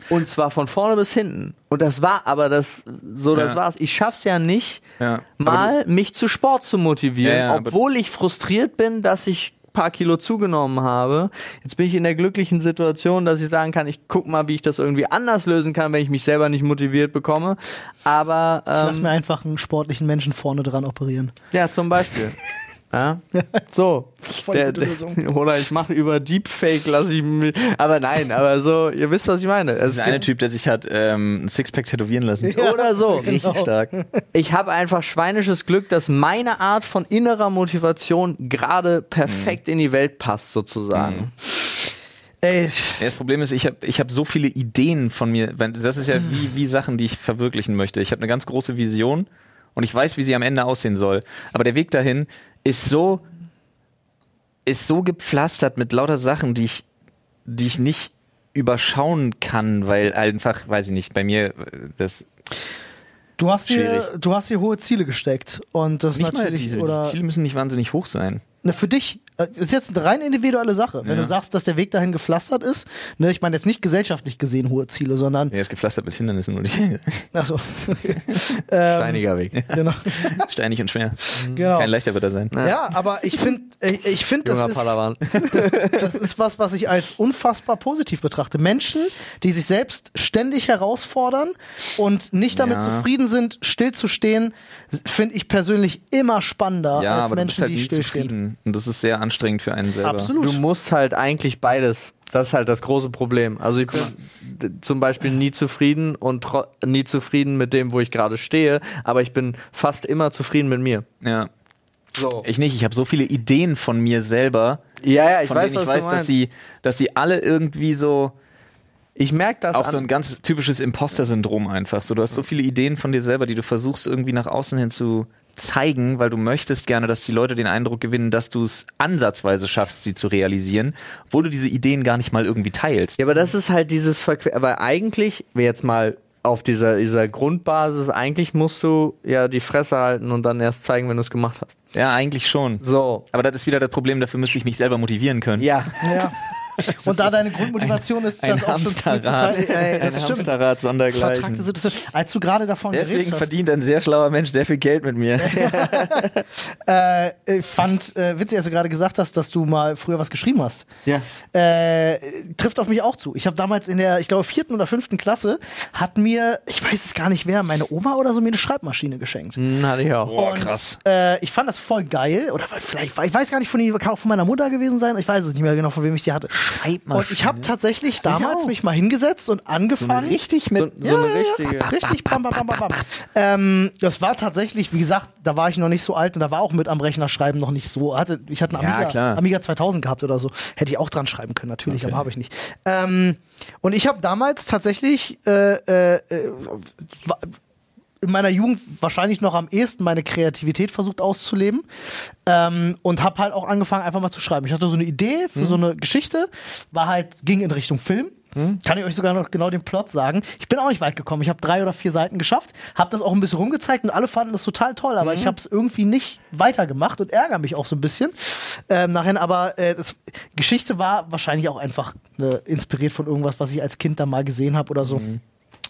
Und 0.08 0.28
zwar 0.28 0.50
von 0.50 0.66
vorne 0.66 0.96
bis 0.96 1.12
hinten. 1.12 1.54
Und 1.68 1.82
das 1.82 2.02
war 2.02 2.22
aber 2.24 2.48
das, 2.48 2.84
so 3.14 3.36
das 3.36 3.52
Ja. 3.52 3.56
war's. 3.60 3.74
Ich 3.78 3.92
schaff's 3.94 4.24
ja 4.24 4.38
nicht, 4.38 4.82
Ja. 4.98 5.20
mal 5.38 5.84
mich 5.86 6.14
zu 6.14 6.26
Sport 6.28 6.64
zu 6.64 6.78
motivieren, 6.78 7.36
Ja, 7.38 7.54
obwohl 7.56 7.96
ich 7.96 8.10
frustriert 8.10 8.76
bin, 8.76 9.02
dass 9.02 9.26
ich 9.26 9.54
ein 9.68 9.72
paar 9.72 9.90
Kilo 9.92 10.16
zugenommen 10.16 10.80
habe. 10.80 11.30
Jetzt 11.62 11.76
bin 11.76 11.86
ich 11.86 11.94
in 11.94 12.02
der 12.02 12.16
glücklichen 12.16 12.60
Situation, 12.60 13.24
dass 13.24 13.40
ich 13.40 13.48
sagen 13.48 13.70
kann, 13.70 13.86
ich 13.86 14.00
guck 14.08 14.26
mal, 14.26 14.48
wie 14.48 14.56
ich 14.56 14.62
das 14.62 14.80
irgendwie 14.80 15.06
anders 15.06 15.46
lösen 15.46 15.72
kann, 15.72 15.92
wenn 15.92 16.02
ich 16.02 16.08
mich 16.10 16.24
selber 16.24 16.48
nicht 16.48 16.62
motiviert 16.64 17.12
bekomme. 17.12 17.56
Aber 18.02 18.62
Ich 18.66 18.72
lass 18.72 18.96
ähm, 18.96 19.02
mir 19.04 19.10
einfach 19.10 19.44
einen 19.44 19.58
sportlichen 19.58 20.06
Menschen 20.08 20.32
vorne 20.32 20.62
dran 20.64 20.84
operieren. 20.84 21.30
ja, 21.52 21.70
zum 21.70 21.88
Beispiel. 21.88 22.32
Ja? 22.92 23.20
So. 23.70 24.12
Voll 24.20 24.56
Der, 24.56 24.72
der, 24.72 24.88
oder 25.36 25.56
ich 25.56 25.70
mache 25.70 25.92
über 25.92 26.18
Deepfake, 26.20 26.86
lasse 26.86 27.14
ich 27.14 27.22
mich. 27.22 27.54
Aber 27.78 28.00
nein, 28.00 28.32
aber 28.32 28.60
so, 28.60 28.90
ihr 28.90 29.10
wisst, 29.10 29.28
was 29.28 29.40
ich 29.40 29.46
meine. 29.46 29.72
Es 29.72 29.94
Der 29.96 30.04
eine 30.04 30.14
gibt- 30.14 30.24
Typ, 30.24 30.38
der 30.40 30.48
sich 30.48 30.66
hat 30.68 30.86
ähm, 30.90 31.44
ein 31.44 31.48
Sixpack 31.48 31.86
tätowieren 31.86 32.24
lassen. 32.24 32.52
oder 32.54 32.94
so. 32.94 33.16
Richtig 33.26 33.58
stark. 33.60 33.90
Ich 34.32 34.52
habe 34.52 34.72
einfach 34.72 35.02
schweinisches 35.02 35.66
Glück, 35.66 35.88
dass 35.88 36.08
meine 36.08 36.60
Art 36.60 36.84
von 36.84 37.04
innerer 37.08 37.48
Motivation 37.50 38.36
gerade 38.48 39.02
perfekt 39.02 39.68
in 39.68 39.78
die 39.78 39.92
Welt 39.92 40.18
passt, 40.18 40.52
sozusagen. 40.52 41.32
Ey, 42.42 42.64
Ja, 42.64 42.70
das 43.04 43.16
Problem 43.16 43.42
ist, 43.42 43.52
ich 43.52 43.66
habe 43.66 43.76
ich 43.84 44.00
hab 44.00 44.10
so 44.10 44.24
viele 44.24 44.48
Ideen 44.48 45.10
von 45.10 45.30
mir. 45.30 45.52
Das 45.52 45.96
ist 45.96 46.08
ja 46.08 46.16
wie, 46.30 46.50
wie 46.54 46.66
Sachen, 46.66 46.96
die 46.98 47.04
ich 47.04 47.18
verwirklichen 47.18 47.74
möchte. 47.76 48.00
Ich 48.00 48.12
habe 48.12 48.20
eine 48.20 48.28
ganz 48.28 48.46
große 48.46 48.76
Vision 48.76 49.26
und 49.74 49.82
ich 49.84 49.94
weiß, 49.94 50.16
wie 50.16 50.22
sie 50.22 50.34
am 50.34 50.42
Ende 50.42 50.64
aussehen 50.64 50.96
soll. 50.96 51.22
Aber 51.52 51.64
der 51.64 51.74
Weg 51.74 51.90
dahin 51.90 52.26
ist 52.64 52.86
so, 52.86 53.20
ist 54.64 54.86
so 54.86 55.02
gepflastert 55.02 55.78
mit 55.78 55.92
lauter 55.92 56.16
Sachen, 56.16 56.54
die 56.54 56.64
ich, 56.64 56.84
die 57.44 57.66
ich 57.66 57.78
nicht 57.78 58.12
überschauen 58.52 59.38
kann, 59.40 59.86
weil 59.86 60.12
einfach, 60.12 60.68
weiß 60.68 60.88
ich 60.88 60.92
nicht, 60.92 61.14
bei 61.14 61.24
mir 61.24 61.46
äh, 61.46 61.52
das 61.96 62.26
du 63.36 63.50
hast 63.50 63.68
Schwierig. 63.68 64.02
du 64.20 64.34
hast 64.34 64.50
dir 64.50 64.60
hohe 64.60 64.76
Ziele 64.78 65.04
gesteckt 65.04 65.60
und 65.72 66.02
das 66.02 66.12
ist 66.12 66.18
nicht 66.18 66.32
mal 66.32 66.42
natürlich 66.42 66.62
diese, 66.62 66.80
oder 66.80 67.04
die 67.04 67.10
Ziele 67.10 67.22
müssen 67.22 67.42
nicht 67.42 67.54
wahnsinnig 67.54 67.92
hoch 67.92 68.06
sein. 68.06 68.40
Ne, 68.62 68.74
für 68.74 68.88
dich 68.88 69.20
äh, 69.38 69.46
ist 69.54 69.72
jetzt 69.72 69.96
eine 69.96 70.04
rein 70.04 70.20
individuelle 70.20 70.74
Sache. 70.74 71.00
Wenn 71.04 71.12
Ja. 71.16 71.22
du 71.22 71.24
sagst, 71.24 71.54
dass 71.54 71.64
der 71.64 71.76
Weg 71.78 71.90
dahin 71.92 72.12
gepflastert 72.12 72.62
ist, 72.62 72.86
ne, 73.16 73.30
ich 73.30 73.40
meine 73.40 73.56
jetzt 73.56 73.64
nicht 73.64 73.80
gesellschaftlich 73.80 74.36
gesehen 74.36 74.68
hohe 74.68 74.86
Ziele, 74.86 75.16
sondern 75.16 75.50
Er 75.50 75.62
ist 75.62 75.70
gepflastert 75.70 76.04
mit 76.04 76.12
Hindernissen 76.14 76.58
und 76.58 76.68
achso, 77.32 77.56
Steiniger 78.68 79.38
Weg. 79.38 79.64
genau, 79.68 79.92
steinig 80.48 80.80
und 80.80 80.90
schwer. 80.90 81.12
genau. 81.54 81.78
Kein 81.78 81.90
leichter 81.90 82.14
wird 82.14 82.24
er 82.24 82.30
sein. 82.30 82.50
Ja, 82.54 82.90
aber 82.92 83.20
ich 83.22 83.38
finde, 83.38 83.62
ich, 83.80 84.04
ich 84.04 84.26
finde, 84.26 84.52
das 84.52 84.74
das, 84.74 85.70
das 86.00 86.14
ist 86.14 86.38
was, 86.38 86.58
was 86.58 86.72
ich 86.72 86.88
als 86.88 87.12
unfassbar 87.12 87.76
positiv 87.76 88.20
betrachte. 88.20 88.58
Menschen, 88.58 89.00
die 89.42 89.52
sich 89.52 89.64
selbst 89.66 90.10
ständig 90.14 90.68
herausfordern 90.68 91.48
und 91.96 92.32
nicht 92.32 92.58
damit 92.58 92.78
Ja. 92.78 92.84
zufrieden 92.84 93.26
sind, 93.26 93.58
stillzustehen, 93.62 94.52
finde 95.06 95.34
ich 95.34 95.48
persönlich 95.48 96.02
immer 96.10 96.42
spannender 96.42 97.02
Ja, 97.02 97.22
als 97.22 97.30
Menschen, 97.34 97.62
halt 97.62 97.70
die 97.70 97.78
stillstehen. 97.78 98.49
Und 98.64 98.76
das 98.76 98.86
ist 98.86 99.00
sehr 99.00 99.20
anstrengend 99.20 99.62
für 99.62 99.74
einen 99.74 99.92
selber. 99.92 100.10
Absolut. 100.10 100.46
Du 100.46 100.52
musst 100.52 100.92
halt 100.92 101.14
eigentlich 101.14 101.60
beides. 101.60 102.12
Das 102.32 102.48
ist 102.48 102.54
halt 102.54 102.68
das 102.68 102.80
große 102.82 103.10
Problem. 103.10 103.60
Also 103.60 103.80
ich 103.80 103.88
bin 103.88 104.80
zum 104.82 105.00
Beispiel 105.00 105.30
nie 105.30 105.50
zufrieden 105.50 106.14
und 106.14 106.46
nie 106.84 107.04
zufrieden 107.04 107.56
mit 107.56 107.72
dem, 107.72 107.92
wo 107.92 108.00
ich 108.00 108.10
gerade 108.10 108.38
stehe, 108.38 108.80
aber 109.04 109.22
ich 109.22 109.32
bin 109.32 109.56
fast 109.72 110.04
immer 110.04 110.30
zufrieden 110.30 110.68
mit 110.68 110.80
mir. 110.80 111.04
Ja. 111.20 111.48
So. 112.16 112.42
Ich 112.46 112.58
nicht, 112.58 112.74
ich 112.74 112.84
habe 112.84 112.94
so 112.94 113.04
viele 113.04 113.24
Ideen 113.24 113.76
von 113.76 114.00
mir 114.00 114.22
selber, 114.22 114.80
Ja, 115.04 115.30
ja, 115.30 115.42
ich 115.42 115.48
von 115.48 115.56
weiß, 115.56 115.72
denen 115.72 115.82
ich 115.82 115.88
was 115.88 115.94
weiß, 115.96 116.04
du 116.04 116.10
dass 116.10 116.26
sie, 116.26 116.48
dass 116.82 116.98
sie 116.98 117.16
alle 117.16 117.40
irgendwie 117.40 117.94
so 117.94 118.32
ich 119.14 119.32
merke 119.32 119.60
das 119.60 119.76
auch 119.76 119.84
so 119.84 119.98
ein 119.98 120.06
ganz 120.06 120.40
typisches 120.40 120.80
Imposter-Syndrom 120.80 121.68
einfach. 121.68 122.02
So, 122.02 122.14
du 122.14 122.22
hast 122.22 122.34
so 122.34 122.42
viele 122.42 122.62
Ideen 122.62 122.96
von 122.96 123.12
dir 123.12 123.20
selber, 123.20 123.44
die 123.44 123.54
du 123.54 123.62
versuchst 123.62 124.06
irgendwie 124.06 124.32
nach 124.32 124.46
außen 124.46 124.78
hin 124.78 124.90
zu 124.90 125.26
zeigen, 125.56 126.18
weil 126.18 126.30
du 126.30 126.36
möchtest 126.36 126.86
gerne, 126.86 127.06
dass 127.06 127.24
die 127.24 127.32
Leute 127.32 127.54
den 127.54 127.66
Eindruck 127.66 128.00
gewinnen, 128.00 128.30
dass 128.30 128.50
du 128.50 128.64
es 128.64 128.86
ansatzweise 128.98 129.68
schaffst, 129.68 130.02
sie 130.02 130.14
zu 130.14 130.28
realisieren, 130.28 130.94
obwohl 131.26 131.44
du 131.44 131.50
diese 131.50 131.68
Ideen 131.68 132.04
gar 132.04 132.16
nicht 132.16 132.32
mal 132.32 132.44
irgendwie 132.44 132.70
teilst. 132.70 133.18
Ja, 133.18 133.26
aber 133.26 133.34
das 133.34 133.54
ist 133.54 133.70
halt 133.70 133.90
dieses 133.90 134.20
Verquer. 134.20 134.54
Aber 134.54 134.80
eigentlich, 134.80 135.44
wir 135.54 135.64
jetzt 135.64 135.84
mal 135.84 136.16
auf 136.42 136.62
dieser, 136.62 136.98
dieser 136.98 137.28
Grundbasis, 137.28 138.08
eigentlich 138.08 138.54
musst 138.54 138.82
du 138.82 139.14
ja 139.24 139.48
die 139.48 139.60
Fresse 139.60 139.96
halten 139.96 140.32
und 140.32 140.42
dann 140.42 140.60
erst 140.60 140.84
zeigen, 140.84 141.08
wenn 141.08 141.16
du 141.16 141.20
es 141.20 141.30
gemacht 141.30 141.60
hast. 141.60 141.76
Ja, 141.92 142.14
eigentlich 142.14 142.48
schon. 142.48 142.78
So. 142.82 143.26
Aber 143.32 143.42
das 143.42 143.54
ist 143.54 143.66
wieder 143.66 143.80
das 143.80 143.90
Problem, 143.90 144.20
dafür 144.20 144.40
müsste 144.40 144.56
ich 144.56 144.64
mich 144.64 144.76
selber 144.76 144.96
motivieren 144.96 145.40
können. 145.40 145.62
Ja. 145.62 145.84
Ja. 146.02 146.32
Und 147.04 147.18
da 147.18 147.30
deine 147.30 147.50
Grundmotivation 147.50 148.24
ist, 148.24 148.42
ein 148.42 148.50
das 148.50 148.64
auch 148.64 148.78
schon 148.78 148.92
früh 148.92 148.94
zu 148.94 149.02
teilen. 149.02 149.68
Ey, 149.68 149.94
Ein 149.94 150.00
das 150.00 150.22
stimmt. 150.22 150.38
Hamsterrad 150.38 150.80
sondergleichen. 150.80 151.42
Vertragte 151.42 151.62
Situation. 151.62 152.02
Als 152.12 152.32
du 152.32 152.40
gerade 152.40 152.66
davon 152.66 152.92
Deswegen 152.92 153.18
geredet 153.18 153.32
hast, 153.32 153.38
verdient 153.38 153.70
ein 153.70 153.82
sehr 153.82 154.00
schlauer 154.00 154.30
Mensch 154.30 154.50
sehr 154.50 154.66
viel 154.66 154.78
Geld 154.78 155.04
mit 155.04 155.16
mir. 155.16 155.40
äh, 156.86 157.58
ich 157.58 157.64
fand 157.64 158.16
äh, 158.16 158.38
witzig, 158.38 158.58
als 158.58 158.64
du 158.64 158.70
gerade 158.70 158.88
gesagt 158.88 159.18
hast, 159.18 159.36
dass 159.36 159.50
du 159.50 159.64
mal 159.64 159.96
früher 159.96 160.18
was 160.18 160.30
geschrieben 160.30 160.62
hast. 160.62 160.86
Ja. 161.04 161.20
Äh, 161.52 162.18
trifft 162.56 162.78
auf 162.78 162.88
mich 162.88 163.02
auch 163.02 163.16
zu. 163.16 163.34
Ich 163.34 163.46
habe 163.46 163.56
damals 163.56 163.88
in 163.88 163.98
der, 163.98 164.20
ich 164.20 164.28
glaube, 164.28 164.44
vierten 164.44 164.74
oder 164.74 164.86
fünften 164.86 165.16
Klasse, 165.16 165.58
hat 165.92 166.18
mir, 166.18 166.60
ich 166.66 166.82
weiß 166.82 167.04
es 167.04 167.14
gar 167.14 167.28
nicht 167.28 167.46
wer, 167.46 167.62
meine 167.62 167.90
Oma 167.90 168.14
oder 168.14 168.32
so 168.34 168.40
mir 168.40 168.48
eine 168.48 168.58
Schreibmaschine 168.58 169.18
geschenkt. 169.18 169.56
Hm, 169.56 169.86
hatte 169.86 170.02
ich 170.02 170.12
auch. 170.12 170.26
Boah, 170.26 170.54
krass. 170.54 170.98
Äh, 171.06 171.42
ich 171.44 171.52
fand 171.52 171.68
das 171.68 171.78
voll 171.78 172.04
geil. 172.04 172.50
Oder 172.52 172.64
vielleicht, 172.68 173.18
ich 173.18 173.34
weiß 173.34 173.50
gar 173.50 173.58
nicht, 173.58 173.68
von 173.68 173.80
die, 173.80 173.90
kann 173.92 174.12
auch 174.12 174.18
von 174.18 174.28
meiner 174.28 174.44
Mutter 174.44 174.70
gewesen 174.70 174.98
sein. 174.98 175.16
Ich 175.18 175.26
weiß 175.26 175.44
es 175.44 175.52
nicht 175.52 175.62
mehr 175.62 175.74
genau, 175.74 175.90
von 175.90 176.04
wem 176.04 176.14
ich 176.14 176.22
die 176.22 176.32
hatte. 176.32 176.48
Und 177.06 177.30
ich 177.30 177.44
habe 177.44 177.60
tatsächlich 177.60 178.20
damals 178.20 178.66
mich 178.66 178.82
mal 178.82 178.92
hingesetzt 178.92 179.48
und 179.48 179.66
angefangen. 179.66 180.28
Richtig 180.28 180.70
mit. 180.70 180.92
So, 181.00 181.08
so 181.08 181.16
eine 181.16 181.34
richtige. 181.34 181.92
Richtig, 181.92 182.24
bam, 182.24 182.42
bam, 182.42 182.52
bam, 182.52 182.66
bam, 182.66 182.78
bam. 182.78 182.88
Ähm, 183.34 183.90
das 184.00 184.20
war 184.20 184.36
tatsächlich, 184.36 184.92
wie 184.92 184.98
gesagt, 184.98 185.28
da 185.42 185.56
war 185.56 185.68
ich 185.68 185.76
noch 185.76 185.88
nicht 185.88 186.02
so 186.02 186.14
alt 186.14 186.34
und 186.36 186.40
da 186.40 186.50
war 186.50 186.60
auch 186.60 186.72
mit 186.72 186.88
am 186.88 187.00
Rechner 187.00 187.28
schreiben 187.28 187.58
noch 187.58 187.70
nicht 187.70 187.88
so. 187.88 188.16
Hatte, 188.16 188.40
ich 188.48 188.62
hatte 188.62 188.76
einen 188.76 188.84
Ja, 188.86 188.94
Amiga, 188.94 189.10
klar. 189.10 189.38
Amiga 189.38 189.60
2000 189.60 190.02
gehabt 190.02 190.22
oder 190.22 190.38
so. 190.38 190.50
Hätte 190.76 190.92
ich 190.92 190.98
auch 190.98 191.10
dran 191.10 191.26
schreiben 191.26 191.54
können, 191.54 191.70
natürlich, 191.70 192.04
aber 192.04 192.16
habe 192.16 192.30
ich 192.30 192.36
nicht. 192.36 192.52
Ähm, 192.84 193.36
und 193.80 193.94
ich 193.94 194.06
habe 194.06 194.20
damals 194.20 194.66
tatsächlich 194.66 195.38
äh, 195.46 195.74
äh, 195.74 196.14
äh, 196.28 196.52
in 198.22 198.30
meiner 198.30 198.48
Jugend 198.48 198.80
wahrscheinlich 199.00 199.40
noch 199.40 199.54
am 199.54 199.68
ehesten 199.70 200.04
meine 200.04 200.22
Kreativität 200.22 200.90
versucht 200.90 201.20
auszuleben 201.20 201.82
ähm, 202.46 202.96
und 203.02 203.22
habe 203.22 203.42
halt 203.42 203.52
auch 203.52 203.66
angefangen 203.66 204.04
einfach 204.04 204.20
mal 204.20 204.30
zu 204.30 204.40
schreiben. 204.40 204.66
Ich 204.66 204.72
hatte 204.72 204.88
so 204.88 204.94
eine 204.94 205.04
Idee 205.04 205.48
für 205.48 205.66
so 205.66 205.76
eine 205.76 205.96
Geschichte, 205.96 206.48
war 206.90 207.06
halt 207.06 207.36
ging 207.44 207.60
in 207.60 207.70
Richtung 207.70 207.98
Film. 207.98 208.30
Kann 208.84 208.98
ich 208.98 209.04
euch 209.04 209.14
sogar 209.14 209.32
noch 209.32 209.50
genau 209.52 209.70
den 209.70 209.82
Plot 209.82 210.10
sagen. 210.10 210.42
Ich 210.58 210.68
bin 210.68 210.78
auch 210.80 210.88
nicht 210.88 211.00
weit 211.00 211.14
gekommen. 211.14 211.40
Ich 211.42 211.48
habe 211.48 211.60
drei 211.60 211.82
oder 211.82 211.92
vier 211.92 212.10
Seiten 212.10 212.36
geschafft, 212.36 212.72
habe 212.96 213.10
das 213.10 213.22
auch 213.22 213.32
ein 213.32 213.38
bisschen 213.38 213.58
rumgezeigt 213.58 214.02
und 214.02 214.10
alle 214.10 214.26
fanden 214.26 214.52
das 214.52 214.64
total 214.64 214.94
toll, 214.94 215.16
aber 215.16 215.34
ich 215.34 215.46
habe 215.46 215.56
es 215.56 215.66
irgendwie 215.66 216.04
nicht 216.04 216.40
weitergemacht 216.50 217.20
und 217.20 217.32
ärgere 217.32 217.58
mich 217.58 217.76
auch 217.76 217.86
so 217.86 217.94
ein 217.94 218.00
bisschen. 218.00 218.32
Ähm, 218.88 219.12
nachher 219.12 219.40
aber 219.40 219.78
äh, 219.78 219.94
das, 219.94 220.16
Geschichte 220.56 220.98
war 220.98 221.30
wahrscheinlich 221.30 221.68
auch 221.68 221.76
einfach 221.76 222.14
äh, 222.40 222.56
inspiriert 222.64 223.12
von 223.12 223.26
irgendwas, 223.26 223.60
was 223.60 223.70
ich 223.70 223.80
als 223.80 223.98
Kind 223.98 224.18
da 224.18 224.26
mal 224.26 224.42
gesehen 224.42 224.76
habe 224.76 224.90
oder 224.90 225.04
so 225.04 225.20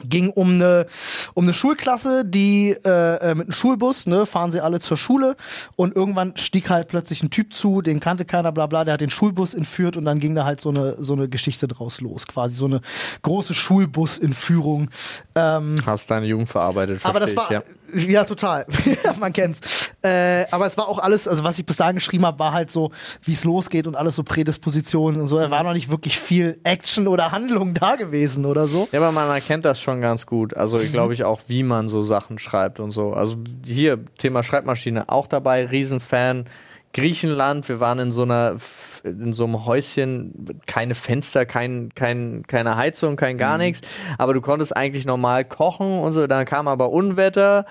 ging 0.09 0.31
um 0.31 0.55
eine 0.55 0.87
um 1.35 1.45
eine 1.45 1.55
Schulklasse, 1.55 2.25
die 2.25 2.71
äh, 2.85 3.17
äh, 3.17 3.35
mit 3.35 3.47
einem 3.47 3.53
Schulbus, 3.53 4.07
ne, 4.07 4.27
fahren 4.27 4.53
sie 4.53 4.61
alle 4.61 4.81
zur 4.81 4.97
Schule 4.97 5.37
und 5.77 5.95
irgendwann 5.95 6.37
stieg 6.37 6.71
halt 6.71 6.89
plötzlich 6.89 7.23
ein 7.23 7.31
Typ 7.31 7.53
zu, 7.53 7.83
den 7.83 8.01
kannte 8.01 8.25
keiner, 8.25 8.53
bla 8.53 8.67
bla, 8.67 8.85
der 8.85 8.95
hat 8.95 9.01
den 9.01 9.11
Schulbus 9.11 9.55
entführt 9.55 9.97
und 9.97 10.05
dann 10.05 10.21
ging 10.21 10.35
da 10.35 10.45
halt 10.45 10.61
so 10.61 10.71
eine 10.71 10.97
so 11.03 11.15
eine 11.15 11.29
Geschichte 11.29 11.69
draus 11.69 12.01
los, 12.01 12.27
quasi 12.27 12.57
so 12.57 12.67
eine 12.67 12.81
große 13.23 13.55
Schulbus-Entführung. 13.55 14.91
Ähm, 15.35 15.77
Hast 15.85 16.11
deine 16.11 16.27
Jugend 16.27 16.49
verarbeitet, 16.49 17.01
aber 17.05 17.21
das 17.21 17.35
war 17.37 17.45
ich, 17.45 17.51
ja. 17.51 17.63
Ja, 17.95 18.25
total. 18.25 18.67
Man 19.21 19.33
kennt's. 19.33 19.93
Äh, 20.03 20.47
aber 20.51 20.67
es 20.67 20.77
war 20.77 20.89
auch 20.89 20.99
alles, 20.99 21.29
also 21.29 21.45
was 21.45 21.59
ich 21.59 21.67
bis 21.67 21.77
dahin 21.77 21.97
geschrieben 21.97 22.25
habe, 22.25 22.39
war 22.39 22.53
halt 22.53 22.71
so, 22.71 22.91
wie 23.23 23.33
es 23.33 23.45
losgeht 23.45 23.87
und 23.87 23.97
alles 23.97 24.17
so 24.17 24.23
Prädispositionen 24.23 25.21
und 25.21 25.29
so. 25.29 25.39
Da 25.39 25.51
war 25.51 25.63
noch 25.63 25.75
nicht 25.75 25.91
wirklich 25.91 26.19
viel 26.19 26.59
Action 26.65 27.07
oder 27.07 27.33
Handlung 27.33 27.75
da 27.75 27.97
gewesen 27.97 28.45
oder 28.47 28.67
so. 28.67 28.89
Ja, 28.93 29.01
aber 29.01 29.13
man 29.13 29.29
erkennt 29.29 29.65
das 29.65 29.81
schon 29.81 30.01
ganz 30.01 30.27
gut. 30.27 30.57
Also 30.57 30.79
ich 30.79 30.93
glaube 30.93 31.15
ich 31.15 31.25
auch, 31.25 31.41
wie 31.49 31.63
man 31.63 31.89
so 31.89 32.03
Sachen 32.03 32.39
schreibt 32.39 32.81
und 32.81 32.91
so. 32.93 33.13
Also 33.13 33.37
hier, 33.65 34.05
Thema 34.19 34.43
Schreibmaschine, 34.43 35.09
auch 35.09 35.27
dabei, 35.27 35.67
Riesenfan. 35.67 36.47
Griechenland, 36.93 37.69
wir 37.69 37.79
waren 37.81 37.99
in 37.99 38.13
so 38.13 38.23
einer 38.23 38.57
in 39.05 39.33
so 39.33 39.45
einem 39.45 39.65
Häuschen, 39.65 40.61
keine 40.67 40.95
Fenster, 40.95 41.47
kein, 41.47 41.91
kein, 41.95 42.43
keine 42.47 42.77
Heizung, 42.77 43.17
kein 43.17 43.39
gar 43.39 43.59
nichts. 43.59 43.81
Aber 44.19 44.35
du 44.35 44.41
konntest 44.41 44.77
eigentlich 44.77 45.07
normal 45.07 45.45
kochen 45.45 46.01
und 46.01 46.13
so. 46.13 46.27
Dann 46.27 46.45
kam 46.45 46.69
aber 46.69 46.91
Unwetter 46.91 47.65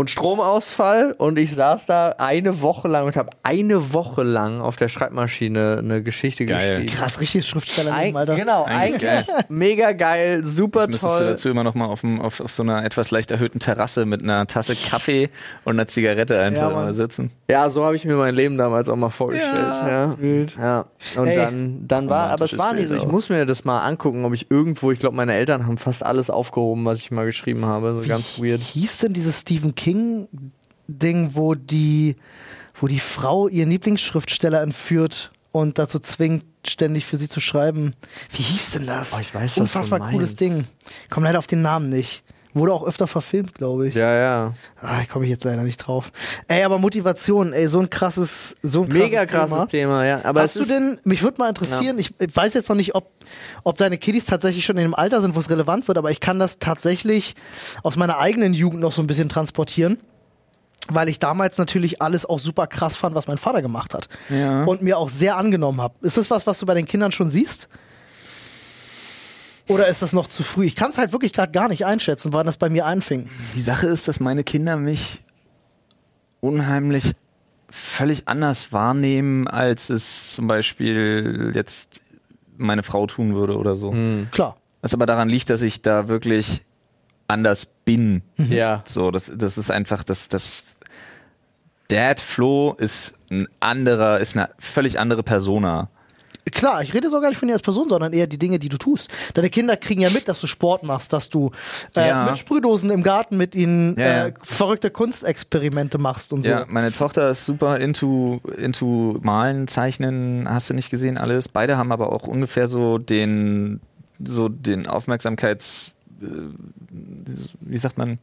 und 0.00 0.08
Stromausfall 0.08 1.12
und 1.18 1.38
ich 1.38 1.52
saß 1.54 1.84
da 1.84 2.14
eine 2.18 2.62
Woche 2.62 2.88
lang 2.88 3.04
und 3.06 3.16
habe 3.16 3.30
eine 3.42 3.92
Woche 3.92 4.22
lang 4.22 4.60
auf 4.62 4.76
der 4.76 4.88
Schreibmaschine 4.88 5.76
eine 5.78 6.02
Geschichte 6.02 6.46
Geil. 6.46 6.70
geschrieben. 6.76 6.94
Krass, 6.94 7.20
richtig 7.20 7.46
Schriftsteller, 7.46 7.92
Eig 7.94 8.14
Alter. 8.16 8.34
genau, 8.36 8.64
Eigentlich 8.64 9.06
eigentlich 9.10 9.26
mega 9.50 9.92
geil, 9.92 10.42
super 10.44 10.86
du 10.86 10.96
toll. 10.96 11.26
dazu 11.26 11.50
immer 11.50 11.64
noch 11.64 11.74
mal 11.74 11.84
auf, 11.84 12.00
dem- 12.00 12.20
auf, 12.20 12.40
auf 12.40 12.50
so 12.50 12.62
einer 12.62 12.82
etwas 12.84 13.10
leicht 13.10 13.30
erhöhten 13.30 13.58
Terrasse 13.60 14.06
mit 14.06 14.22
einer 14.22 14.46
Tasse 14.46 14.74
Kaffee 14.74 15.28
und 15.64 15.74
einer 15.74 15.86
Zigarette 15.86 16.40
einfach 16.40 16.70
Ja, 16.70 16.80
immer 16.82 16.92
sitzen. 16.94 17.30
Ja, 17.50 17.68
so 17.68 17.84
habe 17.84 17.94
ich 17.96 18.06
mir 18.06 18.14
mein 18.16 18.34
Leben 18.34 18.56
damals 18.56 18.88
auch 18.88 18.96
mal 18.96 19.10
vorgestellt. 19.10 19.58
Ja, 19.58 20.16
ja. 20.58 20.84
Und 21.16 21.26
Ey. 21.28 21.36
dann, 21.36 21.84
dann 21.86 22.08
war, 22.08 22.30
aber 22.30 22.46
es 22.46 22.56
war 22.56 22.72
nicht 22.72 22.88
so. 22.88 22.94
Ich 22.94 23.06
muss 23.06 23.28
mir 23.28 23.44
das 23.44 23.64
mal 23.64 23.80
angucken, 23.86 24.24
ob 24.24 24.32
ich 24.32 24.50
irgendwo, 24.50 24.90
ich 24.92 24.98
glaube, 24.98 25.16
meine 25.16 25.34
Eltern 25.34 25.66
haben 25.66 25.76
fast 25.76 26.04
alles 26.06 26.30
aufgehoben, 26.30 26.84
was 26.86 26.98
ich 26.98 27.10
mal 27.10 27.26
geschrieben 27.26 27.66
habe. 27.66 28.00
So 28.02 28.08
ganz 28.08 28.40
weird. 28.40 28.60
hieß 28.62 28.98
denn 28.98 29.12
dieses 29.12 29.40
Stephen 29.40 29.74
King 29.74 29.89
Ding, 30.88 31.30
wo 31.34 31.54
die, 31.54 32.16
wo 32.74 32.86
die 32.86 32.98
Frau 32.98 33.48
ihren 33.48 33.70
Lieblingsschriftsteller 33.70 34.62
entführt 34.62 35.30
und 35.52 35.78
dazu 35.78 35.98
zwingt, 35.98 36.44
ständig 36.66 37.06
für 37.06 37.16
sie 37.16 37.28
zu 37.28 37.40
schreiben? 37.40 37.92
Wie 38.32 38.42
hieß 38.42 38.72
denn 38.72 38.86
das? 38.86 39.14
Oh, 39.14 39.20
ich 39.20 39.34
weiß, 39.34 39.58
Unfassbar 39.58 40.10
cooles. 40.10 40.34
Ding. 40.34 40.66
Komm 41.08 41.24
leider 41.24 41.38
auf 41.38 41.46
den 41.46 41.62
Namen 41.62 41.88
nicht. 41.88 42.22
Wurde 42.52 42.72
auch 42.72 42.84
öfter 42.84 43.06
verfilmt, 43.06 43.54
glaube 43.54 43.86
ich. 43.86 43.94
Ja, 43.94 44.12
ja. 44.12 44.54
Ah, 44.80 45.02
ich 45.02 45.08
komme 45.08 45.26
jetzt 45.26 45.44
leider 45.44 45.62
nicht 45.62 45.76
drauf. 45.76 46.10
Ey, 46.48 46.64
aber 46.64 46.78
Motivation, 46.78 47.52
ey, 47.52 47.68
so 47.68 47.78
ein 47.78 47.90
krasses, 47.90 48.56
so 48.62 48.82
ein 48.82 48.88
krasses 48.88 49.04
Mega 49.04 49.26
krasses 49.26 49.50
Thema. 49.50 49.66
Thema, 49.66 50.04
ja. 50.04 50.24
Aber 50.24 50.42
Hast 50.42 50.56
du 50.56 50.64
denn, 50.64 50.98
mich 51.04 51.22
würde 51.22 51.38
mal 51.38 51.48
interessieren, 51.48 51.98
ich, 51.98 52.12
ich 52.18 52.34
weiß 52.34 52.54
jetzt 52.54 52.68
noch 52.68 52.76
nicht, 52.76 52.96
ob, 52.96 53.12
ob 53.62 53.78
deine 53.78 53.98
Kiddies 53.98 54.24
tatsächlich 54.24 54.64
schon 54.64 54.76
in 54.78 54.82
dem 54.82 54.94
Alter 54.94 55.20
sind, 55.20 55.36
wo 55.36 55.38
es 55.38 55.48
relevant 55.48 55.86
wird, 55.86 55.96
aber 55.96 56.10
ich 56.10 56.18
kann 56.18 56.40
das 56.40 56.58
tatsächlich 56.58 57.36
aus 57.84 57.94
meiner 57.96 58.18
eigenen 58.18 58.52
Jugend 58.52 58.80
noch 58.80 58.92
so 58.92 59.02
ein 59.02 59.06
bisschen 59.06 59.28
transportieren. 59.28 60.00
Weil 60.88 61.08
ich 61.08 61.20
damals 61.20 61.56
natürlich 61.56 62.02
alles 62.02 62.26
auch 62.26 62.40
super 62.40 62.66
krass 62.66 62.96
fand, 62.96 63.14
was 63.14 63.28
mein 63.28 63.38
Vater 63.38 63.62
gemacht 63.62 63.94
hat. 63.94 64.08
Ja. 64.28 64.64
Und 64.64 64.82
mir 64.82 64.98
auch 64.98 65.08
sehr 65.08 65.36
angenommen 65.36 65.80
habe. 65.80 65.94
Ist 66.00 66.16
das 66.16 66.30
was, 66.30 66.48
was 66.48 66.58
du 66.58 66.66
bei 66.66 66.74
den 66.74 66.86
Kindern 66.86 67.12
schon 67.12 67.30
siehst? 67.30 67.68
Oder 69.70 69.86
ist 69.86 70.02
das 70.02 70.12
noch 70.12 70.28
zu 70.28 70.42
früh? 70.42 70.66
Ich 70.66 70.74
kann 70.74 70.90
es 70.90 70.98
halt 70.98 71.12
wirklich 71.12 71.32
gerade 71.32 71.52
gar 71.52 71.68
nicht 71.68 71.86
einschätzen, 71.86 72.32
wann 72.32 72.44
das 72.44 72.56
bei 72.56 72.68
mir 72.68 72.86
anfing. 72.86 73.30
Die 73.54 73.60
Sache 73.60 73.86
ist, 73.86 74.08
dass 74.08 74.18
meine 74.18 74.42
Kinder 74.42 74.76
mich 74.76 75.22
unheimlich 76.40 77.14
völlig 77.68 78.26
anders 78.26 78.72
wahrnehmen, 78.72 79.46
als 79.46 79.88
es 79.88 80.32
zum 80.32 80.48
Beispiel 80.48 81.52
jetzt 81.54 82.00
meine 82.56 82.82
Frau 82.82 83.06
tun 83.06 83.34
würde 83.34 83.56
oder 83.56 83.76
so. 83.76 83.94
Klar. 84.32 84.56
Was 84.82 84.92
aber 84.92 85.06
daran 85.06 85.28
liegt, 85.28 85.50
dass 85.50 85.62
ich 85.62 85.82
da 85.82 86.08
wirklich 86.08 86.64
anders 87.28 87.66
bin. 87.66 88.22
ja. 88.36 88.82
So, 88.86 89.12
das, 89.12 89.32
das 89.32 89.56
ist 89.56 89.70
einfach, 89.70 90.02
das, 90.02 90.28
das 90.28 90.64
Dad 91.88 92.18
Flo 92.18 92.74
ist 92.76 93.14
ein 93.30 93.46
anderer, 93.60 94.18
ist 94.18 94.36
eine 94.36 94.50
völlig 94.58 94.98
andere 94.98 95.22
Persona. 95.22 95.90
Klar, 96.50 96.82
ich 96.82 96.92
rede 96.94 97.10
so 97.10 97.20
gar 97.20 97.28
nicht 97.28 97.38
von 97.38 97.48
dir 97.48 97.54
als 97.54 97.62
Person, 97.62 97.88
sondern 97.88 98.12
eher 98.12 98.26
die 98.26 98.38
Dinge, 98.38 98.58
die 98.58 98.68
du 98.68 98.76
tust. 98.78 99.10
Deine 99.34 99.50
Kinder 99.50 99.76
kriegen 99.76 100.00
ja 100.00 100.10
mit, 100.10 100.28
dass 100.28 100.40
du 100.40 100.46
Sport 100.46 100.82
machst, 100.82 101.12
dass 101.12 101.28
du 101.28 101.50
äh, 101.96 102.08
Ja. 102.08 102.24
mit 102.26 102.38
Sprühdosen 102.38 102.90
im 102.90 103.02
Garten 103.02 103.36
mit 103.36 103.54
ihnen 103.54 103.96
Ja, 103.98 104.06
ja. 104.06 104.26
äh, 104.28 104.32
verrückte 104.42 104.90
Kunstexperimente 104.90 105.98
machst 105.98 106.32
und 106.32 106.44
so. 106.44 106.50
Ja, 106.50 106.66
meine 106.68 106.92
Tochter 106.92 107.30
ist 107.30 107.44
super 107.46 107.78
into, 107.78 108.40
into 108.56 109.18
Malen, 109.22 109.68
Zeichnen, 109.68 110.46
hast 110.48 110.70
du 110.70 110.74
nicht 110.74 110.90
gesehen, 110.90 111.18
alles. 111.18 111.48
Beide 111.48 111.76
haben 111.78 111.92
aber 111.92 112.12
auch 112.12 112.24
ungefähr 112.26 112.66
so 112.66 112.98
den, 112.98 113.80
so 114.22 114.48
den 114.48 114.86
Aufmerksamkeits, 114.86 115.92
äh, 116.22 116.26
wie 117.60 117.78
sagt 117.78 117.98
man, 117.98 118.18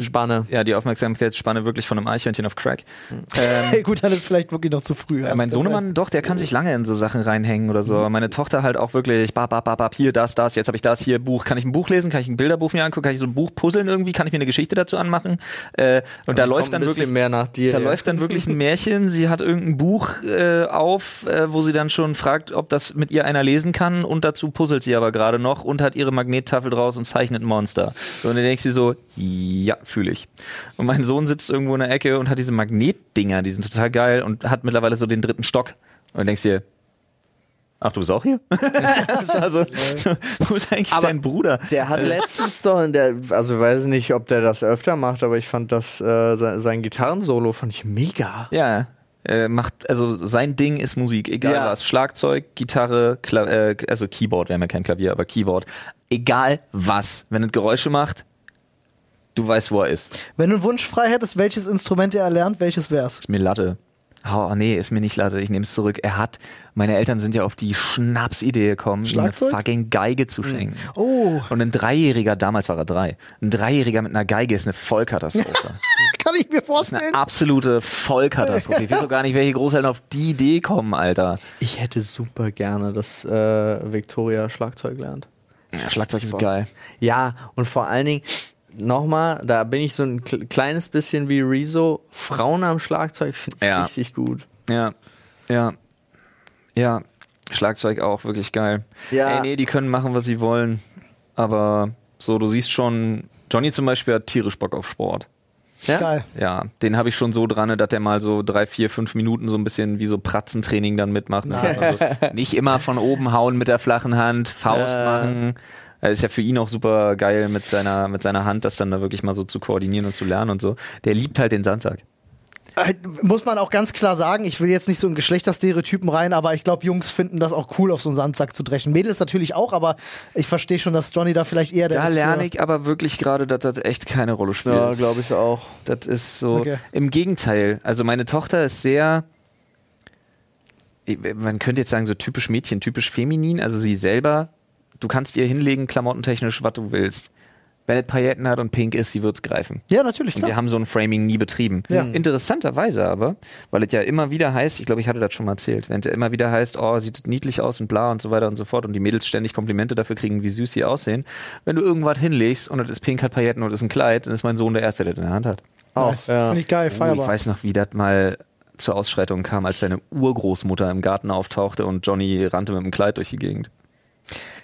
Spanne. 0.00 0.46
ja, 0.50 0.64
die 0.64 0.74
Aufmerksamkeitsspanne 0.74 1.64
wirklich 1.64 1.86
von 1.86 1.98
einem 1.98 2.06
Eichhörnchen 2.06 2.46
auf 2.46 2.56
Crack. 2.56 2.84
Hey, 3.70 3.82
gut, 3.82 4.02
dann 4.02 4.12
ist 4.12 4.26
vielleicht 4.26 4.52
wirklich 4.52 4.72
noch 4.72 4.82
zu 4.82 4.94
früh. 4.94 5.22
Ja, 5.22 5.34
mein 5.34 5.50
Sohnemann, 5.50 5.94
doch, 5.94 6.10
der 6.10 6.22
kann 6.22 6.38
sich 6.38 6.50
lange 6.50 6.74
in 6.74 6.84
so 6.84 6.94
Sachen 6.94 7.20
reinhängen 7.20 7.70
oder 7.70 7.82
so. 7.82 8.08
Meine 8.08 8.30
Tochter 8.30 8.62
halt 8.62 8.76
auch 8.76 8.94
wirklich, 8.94 9.34
bap, 9.34 9.50
bap, 9.50 9.64
bap, 9.64 9.94
hier, 9.94 10.12
das, 10.12 10.34
das, 10.34 10.54
jetzt 10.54 10.66
habe 10.66 10.76
ich 10.76 10.82
das, 10.82 11.00
hier, 11.00 11.18
Buch. 11.18 11.44
Kann 11.44 11.58
ich 11.58 11.64
ein 11.64 11.72
Buch 11.72 11.88
lesen? 11.88 12.10
Kann 12.10 12.20
ich 12.20 12.28
ein 12.28 12.36
Bilderbuch 12.36 12.72
mir 12.72 12.84
angucken? 12.84 13.04
Kann 13.04 13.12
ich 13.12 13.20
so 13.20 13.26
ein 13.26 13.34
Buch 13.34 13.50
puzzeln 13.54 13.88
irgendwie? 13.88 14.12
Kann 14.12 14.26
ich 14.26 14.32
mir 14.32 14.38
eine 14.38 14.46
Geschichte 14.46 14.74
dazu 14.74 14.96
anmachen? 14.96 15.38
Äh, 15.74 16.02
und 16.26 16.38
da 16.38 16.44
läuft 16.44 16.72
dann 16.72 16.82
wirklich 16.82 17.08
mehr 17.08 17.28
nach 17.28 17.48
dir. 17.48 17.72
Da 17.72 17.78
ja. 17.78 17.84
läuft 17.84 18.06
dann 18.08 18.20
wirklich 18.20 18.46
ein 18.46 18.56
Märchen. 18.56 19.08
Sie 19.08 19.28
hat 19.28 19.40
irgendein 19.40 19.76
Buch 19.76 20.22
äh, 20.22 20.64
auf, 20.64 21.26
äh, 21.26 21.52
wo 21.52 21.62
sie 21.62 21.72
dann 21.72 21.90
schon 21.90 22.14
fragt, 22.14 22.52
ob 22.52 22.68
das 22.68 22.94
mit 22.94 23.10
ihr 23.10 23.24
einer 23.24 23.42
lesen 23.42 23.72
kann. 23.72 24.04
Und 24.04 24.24
dazu 24.24 24.50
puzzelt 24.50 24.82
sie 24.82 24.94
aber 24.96 25.12
gerade 25.12 25.38
noch 25.38 25.64
und 25.64 25.80
hat 25.80 25.94
ihre 25.94 26.12
Magnettafel 26.12 26.70
draus 26.70 26.96
und 26.96 27.04
zeichnet 27.04 27.42
Monster. 27.42 27.94
So, 28.22 28.28
und 28.28 28.36
dann 28.36 28.44
denkt 28.44 28.62
sie 28.62 28.70
so, 28.70 28.94
ja, 29.16 29.29
fühle 29.82 30.10
ich. 30.10 30.28
Und 30.76 30.86
mein 30.86 31.04
Sohn 31.04 31.26
sitzt 31.26 31.50
irgendwo 31.50 31.74
in 31.74 31.80
der 31.80 31.90
Ecke 31.90 32.18
und 32.18 32.28
hat 32.28 32.38
diese 32.38 32.52
Magnetdinger, 32.52 33.42
die 33.42 33.50
sind 33.52 33.62
total 33.70 33.90
geil 33.90 34.22
und 34.22 34.44
hat 34.48 34.64
mittlerweile 34.64 34.96
so 34.96 35.06
den 35.06 35.20
dritten 35.22 35.42
Stock. 35.42 35.74
Und 36.12 36.20
du 36.20 36.24
denkst 36.26 36.42
dir, 36.42 36.62
ach, 37.80 37.92
du 37.92 38.00
bist 38.00 38.10
auch 38.10 38.22
hier? 38.22 38.40
also, 39.40 39.60
wo 40.40 40.54
ist 40.54 40.72
eigentlich 40.72 40.92
Aber 40.92 41.06
dein 41.06 41.20
Bruder? 41.20 41.58
Der 41.70 41.88
hat 41.88 42.02
letztens 42.02 42.62
doch, 42.62 42.82
in 42.82 42.92
der, 42.92 43.14
also 43.30 43.54
ich 43.54 43.60
weiß 43.60 43.84
nicht, 43.84 44.12
ob 44.14 44.26
der 44.26 44.40
das 44.40 44.62
öfter 44.62 44.96
macht, 44.96 45.22
aber 45.22 45.38
ich 45.38 45.48
fand 45.48 45.72
das, 45.72 46.00
äh, 46.00 46.36
sein, 46.36 46.60
sein 46.60 46.82
Gitarrensolo 46.82 47.52
fand 47.52 47.72
ich 47.72 47.84
mega. 47.84 48.48
Ja, 48.50 48.86
Äh, 49.22 49.48
macht, 49.48 49.86
also 49.90 50.16
sein 50.26 50.56
Ding 50.56 50.78
ist 50.78 50.96
Musik, 50.96 51.28
egal 51.28 51.52
Ja. 51.52 51.66
was. 51.70 51.84
Schlagzeug, 51.84 52.54
Gitarre, 52.54 53.18
Kla 53.20 53.44
äh, 53.46 53.76
also 53.86 54.08
Keyboard, 54.08 54.48
wir 54.48 54.54
haben 54.54 54.62
ja 54.62 54.66
kein 54.66 54.82
Klavier, 54.82 55.12
aber 55.12 55.26
Keyboard. 55.26 55.66
Egal 56.08 56.60
was. 56.72 57.26
Wenn 57.28 57.42
es 57.44 57.52
Geräusche 57.52 57.90
macht, 57.90 58.24
du 59.34 59.46
weißt, 59.46 59.70
wo 59.70 59.82
er 59.82 59.90
ist. 59.90 60.18
Wenn 60.36 60.50
du 60.50 60.56
einen 60.56 60.64
Wunsch 60.64 60.86
frei 60.86 61.08
hättest, 61.08 61.36
welches 61.36 61.66
Instrument 61.66 62.14
er 62.14 62.24
erlernt, 62.24 62.60
welches 62.60 62.90
wär's? 62.90 63.20
Ist 63.20 63.28
mir 63.28 63.38
Latte. 63.38 63.78
Oh, 64.30 64.52
nee, 64.54 64.76
ist 64.76 64.90
mir 64.90 65.00
nicht 65.00 65.16
Latte, 65.16 65.40
ich 65.40 65.48
nehme 65.48 65.62
es 65.62 65.72
zurück. 65.72 65.98
Er 66.02 66.18
hat, 66.18 66.38
meine 66.74 66.94
Eltern 66.94 67.20
sind 67.20 67.34
ja 67.34 67.42
auf 67.42 67.56
die 67.56 67.72
Schnapsidee 67.72 68.68
gekommen, 68.68 69.06
ihm 69.06 69.18
eine 69.18 69.32
fucking 69.32 69.88
Geige 69.88 70.26
zu 70.26 70.42
schenken. 70.42 70.76
Oh, 70.94 71.40
Und 71.48 71.62
ein 71.62 71.70
Dreijähriger, 71.70 72.36
damals 72.36 72.68
war 72.68 72.76
er 72.76 72.84
drei, 72.84 73.16
ein 73.40 73.48
Dreijähriger 73.50 74.02
mit 74.02 74.10
einer 74.14 74.26
Geige 74.26 74.54
ist 74.54 74.66
eine 74.66 74.74
Vollkatastrophe. 74.74 75.70
kann 76.18 76.34
ich 76.34 76.50
mir 76.50 76.56
Das 76.56 76.62
ist 76.64 76.66
vorstellen. 76.66 77.02
eine 77.02 77.14
absolute 77.14 77.80
Vollkatastrophe. 77.80 78.82
Ich 78.84 78.90
weiß 78.90 79.04
auch 79.04 79.08
gar 79.08 79.22
nicht, 79.22 79.34
welche 79.34 79.54
Großeltern 79.54 79.88
auf 79.90 80.02
die 80.12 80.30
Idee 80.30 80.60
kommen, 80.60 80.92
Alter. 80.92 81.38
Ich 81.60 81.80
hätte 81.80 82.02
super 82.02 82.50
gerne, 82.50 82.92
dass 82.92 83.24
äh, 83.24 83.30
Victoria 83.90 84.50
Schlagzeug 84.50 84.98
lernt. 84.98 85.28
Ja, 85.72 85.88
Schlagzeug 85.90 86.24
ist 86.24 86.36
geil. 86.38 86.66
Ja, 86.98 87.36
und 87.54 87.64
vor 87.66 87.86
allen 87.86 88.04
Dingen, 88.04 88.22
nochmal, 88.76 89.40
da 89.44 89.64
bin 89.64 89.80
ich 89.82 89.94
so 89.94 90.02
ein 90.04 90.20
kle- 90.22 90.46
kleines 90.48 90.88
bisschen 90.88 91.28
wie 91.28 91.40
Rezo. 91.40 92.00
Frauen 92.10 92.64
am 92.64 92.78
Schlagzeug 92.78 93.34
finde 93.34 93.56
ich 93.60 93.66
Ja. 93.66 93.82
richtig 93.84 94.14
gut. 94.14 94.46
Ja, 94.68 94.92
ja, 95.48 95.72
ja. 96.74 97.02
Schlagzeug 97.52 98.00
auch, 98.00 98.24
wirklich 98.24 98.52
geil. 98.52 98.84
Ja. 99.10 99.28
Ey, 99.36 99.40
nee, 99.40 99.56
die 99.56 99.66
können 99.66 99.88
machen, 99.88 100.14
was 100.14 100.24
sie 100.24 100.38
wollen. 100.40 100.80
Aber 101.34 101.90
so, 102.18 102.38
du 102.38 102.46
siehst 102.46 102.70
schon, 102.70 103.24
Johnny 103.50 103.72
zum 103.72 103.86
Beispiel 103.86 104.14
hat 104.14 104.26
tierisch 104.28 104.58
Bock 104.58 104.74
auf 104.76 104.88
Sport. 104.88 105.26
Ja? 105.82 105.98
Geil. 105.98 106.24
Ja, 106.38 106.64
den 106.82 106.96
habe 106.96 107.08
ich 107.08 107.16
schon 107.16 107.32
so 107.32 107.46
dran, 107.46 107.76
dass 107.76 107.88
der 107.88 108.00
mal 108.00 108.20
so 108.20 108.42
drei, 108.42 108.66
vier, 108.66 108.90
fünf 108.90 109.14
Minuten 109.14 109.48
so 109.48 109.56
ein 109.56 109.64
bisschen 109.64 109.98
wie 109.98 110.04
so 110.06 110.18
Pratzentraining 110.18 110.96
dann 110.98 111.10
mitmacht. 111.10 111.46
Ne? 111.46 111.58
Also 111.58 112.04
nicht 112.34 112.54
immer 112.54 112.78
von 112.78 112.98
oben 112.98 113.32
hauen 113.32 113.56
mit 113.56 113.66
der 113.66 113.78
flachen 113.78 114.16
Hand, 114.16 114.48
Faust 114.50 114.94
Äh. 114.94 115.04
machen. 115.04 115.54
Das 116.00 116.12
ist 116.12 116.22
ja 116.22 116.28
für 116.28 116.42
ihn 116.42 116.56
auch 116.58 116.68
super 116.68 117.14
geil 117.16 117.48
mit 117.48 117.66
seiner, 117.68 118.08
mit 118.08 118.22
seiner 118.22 118.44
Hand, 118.44 118.64
das 118.64 118.76
dann 118.76 118.90
da 118.90 119.00
wirklich 119.00 119.22
mal 119.22 119.34
so 119.34 119.44
zu 119.44 119.60
koordinieren 119.60 120.06
und 120.06 120.14
zu 120.14 120.24
lernen 120.24 120.50
und 120.50 120.60
so. 120.62 120.76
Der 121.04 121.14
liebt 121.14 121.38
halt 121.38 121.52
den 121.52 121.62
Sandsack. 121.64 121.98
Äh, 122.76 122.94
Muss 123.22 123.44
man 123.44 123.58
auch 123.58 123.68
ganz 123.68 123.92
klar 123.92 124.14
sagen, 124.14 124.44
ich 124.44 124.60
will 124.60 124.70
jetzt 124.70 124.86
nicht 124.86 125.00
so 125.00 125.08
in 125.08 125.16
Geschlechterstereotypen 125.16 126.08
rein, 126.08 126.32
aber 126.32 126.54
ich 126.54 126.62
glaube, 126.62 126.86
Jungs 126.86 127.10
finden 127.10 127.40
das 127.40 127.52
auch 127.52 127.78
cool, 127.78 127.90
auf 127.90 128.00
so 128.00 128.10
einen 128.10 128.16
Sandsack 128.16 128.54
zu 128.54 128.62
dreschen. 128.62 128.92
Mädels 128.92 129.18
natürlich 129.18 129.54
auch, 129.56 129.72
aber 129.72 129.96
ich 130.34 130.46
verstehe 130.46 130.78
schon, 130.78 130.92
dass 130.94 131.10
Johnny 131.12 131.32
da 131.32 131.42
vielleicht 131.44 131.74
eher 131.74 131.88
der 131.88 131.98
Da 132.02 132.06
ist. 132.08 132.14
lerne 132.14 132.42
für- 132.42 132.46
ich 132.46 132.60
aber 132.62 132.86
wirklich 132.86 133.18
gerade, 133.18 133.46
dass 133.48 133.58
das 133.58 133.76
echt 133.84 134.06
keine 134.06 134.32
Rolle 134.32 134.54
spielt. 134.54 134.76
Ja, 134.76 134.92
glaube 134.92 135.20
ich 135.20 135.32
auch. 135.32 135.62
Das 135.84 136.06
ist 136.06 136.38
so. 136.38 136.54
Okay. 136.58 136.76
Im 136.92 137.10
Gegenteil. 137.10 137.80
Also 137.82 138.04
meine 138.04 138.24
Tochter 138.24 138.64
ist 138.64 138.82
sehr. 138.82 139.24
Man 141.34 141.58
könnte 141.58 141.80
jetzt 141.80 141.90
sagen, 141.90 142.06
so 142.06 142.14
typisch 142.14 142.48
Mädchen, 142.48 142.80
typisch 142.80 143.10
feminin. 143.10 143.60
Also 143.60 143.78
sie 143.80 143.96
selber, 143.96 144.50
du 145.00 145.08
kannst 145.08 145.36
ihr 145.36 145.46
hinlegen, 145.46 145.86
klamottentechnisch, 145.86 146.62
was 146.62 146.72
du 146.74 146.92
willst. 146.92 147.30
Wenn 147.86 147.98
es 147.98 148.04
Pailletten 148.06 148.46
hat 148.46 148.60
und 148.60 148.70
pink 148.70 148.94
ist, 148.94 149.10
sie 149.10 149.22
wird's 149.24 149.42
greifen. 149.42 149.80
Ja, 149.90 150.04
natürlich, 150.04 150.36
Und 150.36 150.42
wir 150.42 150.48
klar. 150.48 150.58
haben 150.58 150.68
so 150.68 150.76
ein 150.76 150.86
Framing 150.86 151.26
nie 151.26 151.38
betrieben. 151.38 151.82
Ja. 151.88 152.02
Interessanterweise 152.02 153.04
aber, 153.08 153.34
weil 153.72 153.82
es 153.82 153.90
ja 153.92 154.00
immer 154.02 154.30
wieder 154.30 154.54
heißt, 154.54 154.78
ich 154.78 154.86
glaube, 154.86 155.00
ich 155.00 155.08
hatte 155.08 155.18
das 155.18 155.32
schon 155.32 155.46
mal 155.46 155.52
erzählt, 155.52 155.88
wenn 155.88 155.98
es 156.00 156.06
ja 156.06 156.12
immer 156.12 156.30
wieder 156.30 156.52
heißt, 156.52 156.78
oh, 156.78 156.98
sieht 157.00 157.26
niedlich 157.26 157.60
aus 157.60 157.80
und 157.80 157.88
bla 157.88 158.12
und 158.12 158.22
so 158.22 158.30
weiter 158.30 158.46
und 158.46 158.54
so 158.54 158.64
fort 158.64 158.86
und 158.86 158.92
die 158.92 159.00
Mädels 159.00 159.26
ständig 159.26 159.54
Komplimente 159.54 159.96
dafür 159.96 160.14
kriegen, 160.14 160.42
wie 160.44 160.50
süß 160.50 160.70
sie 160.70 160.84
aussehen. 160.84 161.24
Wenn 161.64 161.74
du 161.74 161.82
irgendwas 161.82 162.18
hinlegst 162.18 162.68
und 162.68 162.78
es 162.80 162.90
ist 162.90 163.00
pink, 163.00 163.24
hat 163.24 163.32
Pailletten 163.32 163.62
und 163.64 163.72
ist 163.72 163.82
ein 163.82 163.88
Kleid, 163.88 164.26
dann 164.26 164.34
ist 164.34 164.44
mein 164.44 164.56
Sohn 164.56 164.74
der 164.74 164.82
Erste, 164.84 165.02
der 165.02 165.14
das 165.14 165.18
in 165.22 165.26
der 165.26 165.34
Hand 165.34 165.46
hat. 165.46 165.62
Auch, 165.94 166.10
Nice. 166.10 166.28
ja. 166.28 166.46
Finde 166.48 166.60
ich 166.60 166.68
geil, 166.68 166.88
Oh, 166.90 166.92
ich 166.92 166.98
feierbar. 166.98 167.26
weiß 167.26 167.46
noch, 167.46 167.64
wie 167.64 167.72
das 167.72 167.88
mal 167.92 168.38
zur 168.78 168.94
Ausschreitung 168.94 169.42
kam, 169.42 169.66
als 169.66 169.80
seine 169.80 169.98
Urgroßmutter 170.10 170.88
im 170.90 171.00
Garten 171.02 171.32
auftauchte 171.32 171.84
und 171.86 172.06
Johnny 172.06 172.44
rannte 172.46 172.72
mit 172.72 172.84
dem 172.84 172.92
Kleid 172.92 173.16
durch 173.16 173.30
die 173.30 173.36
Gegend. 173.36 173.70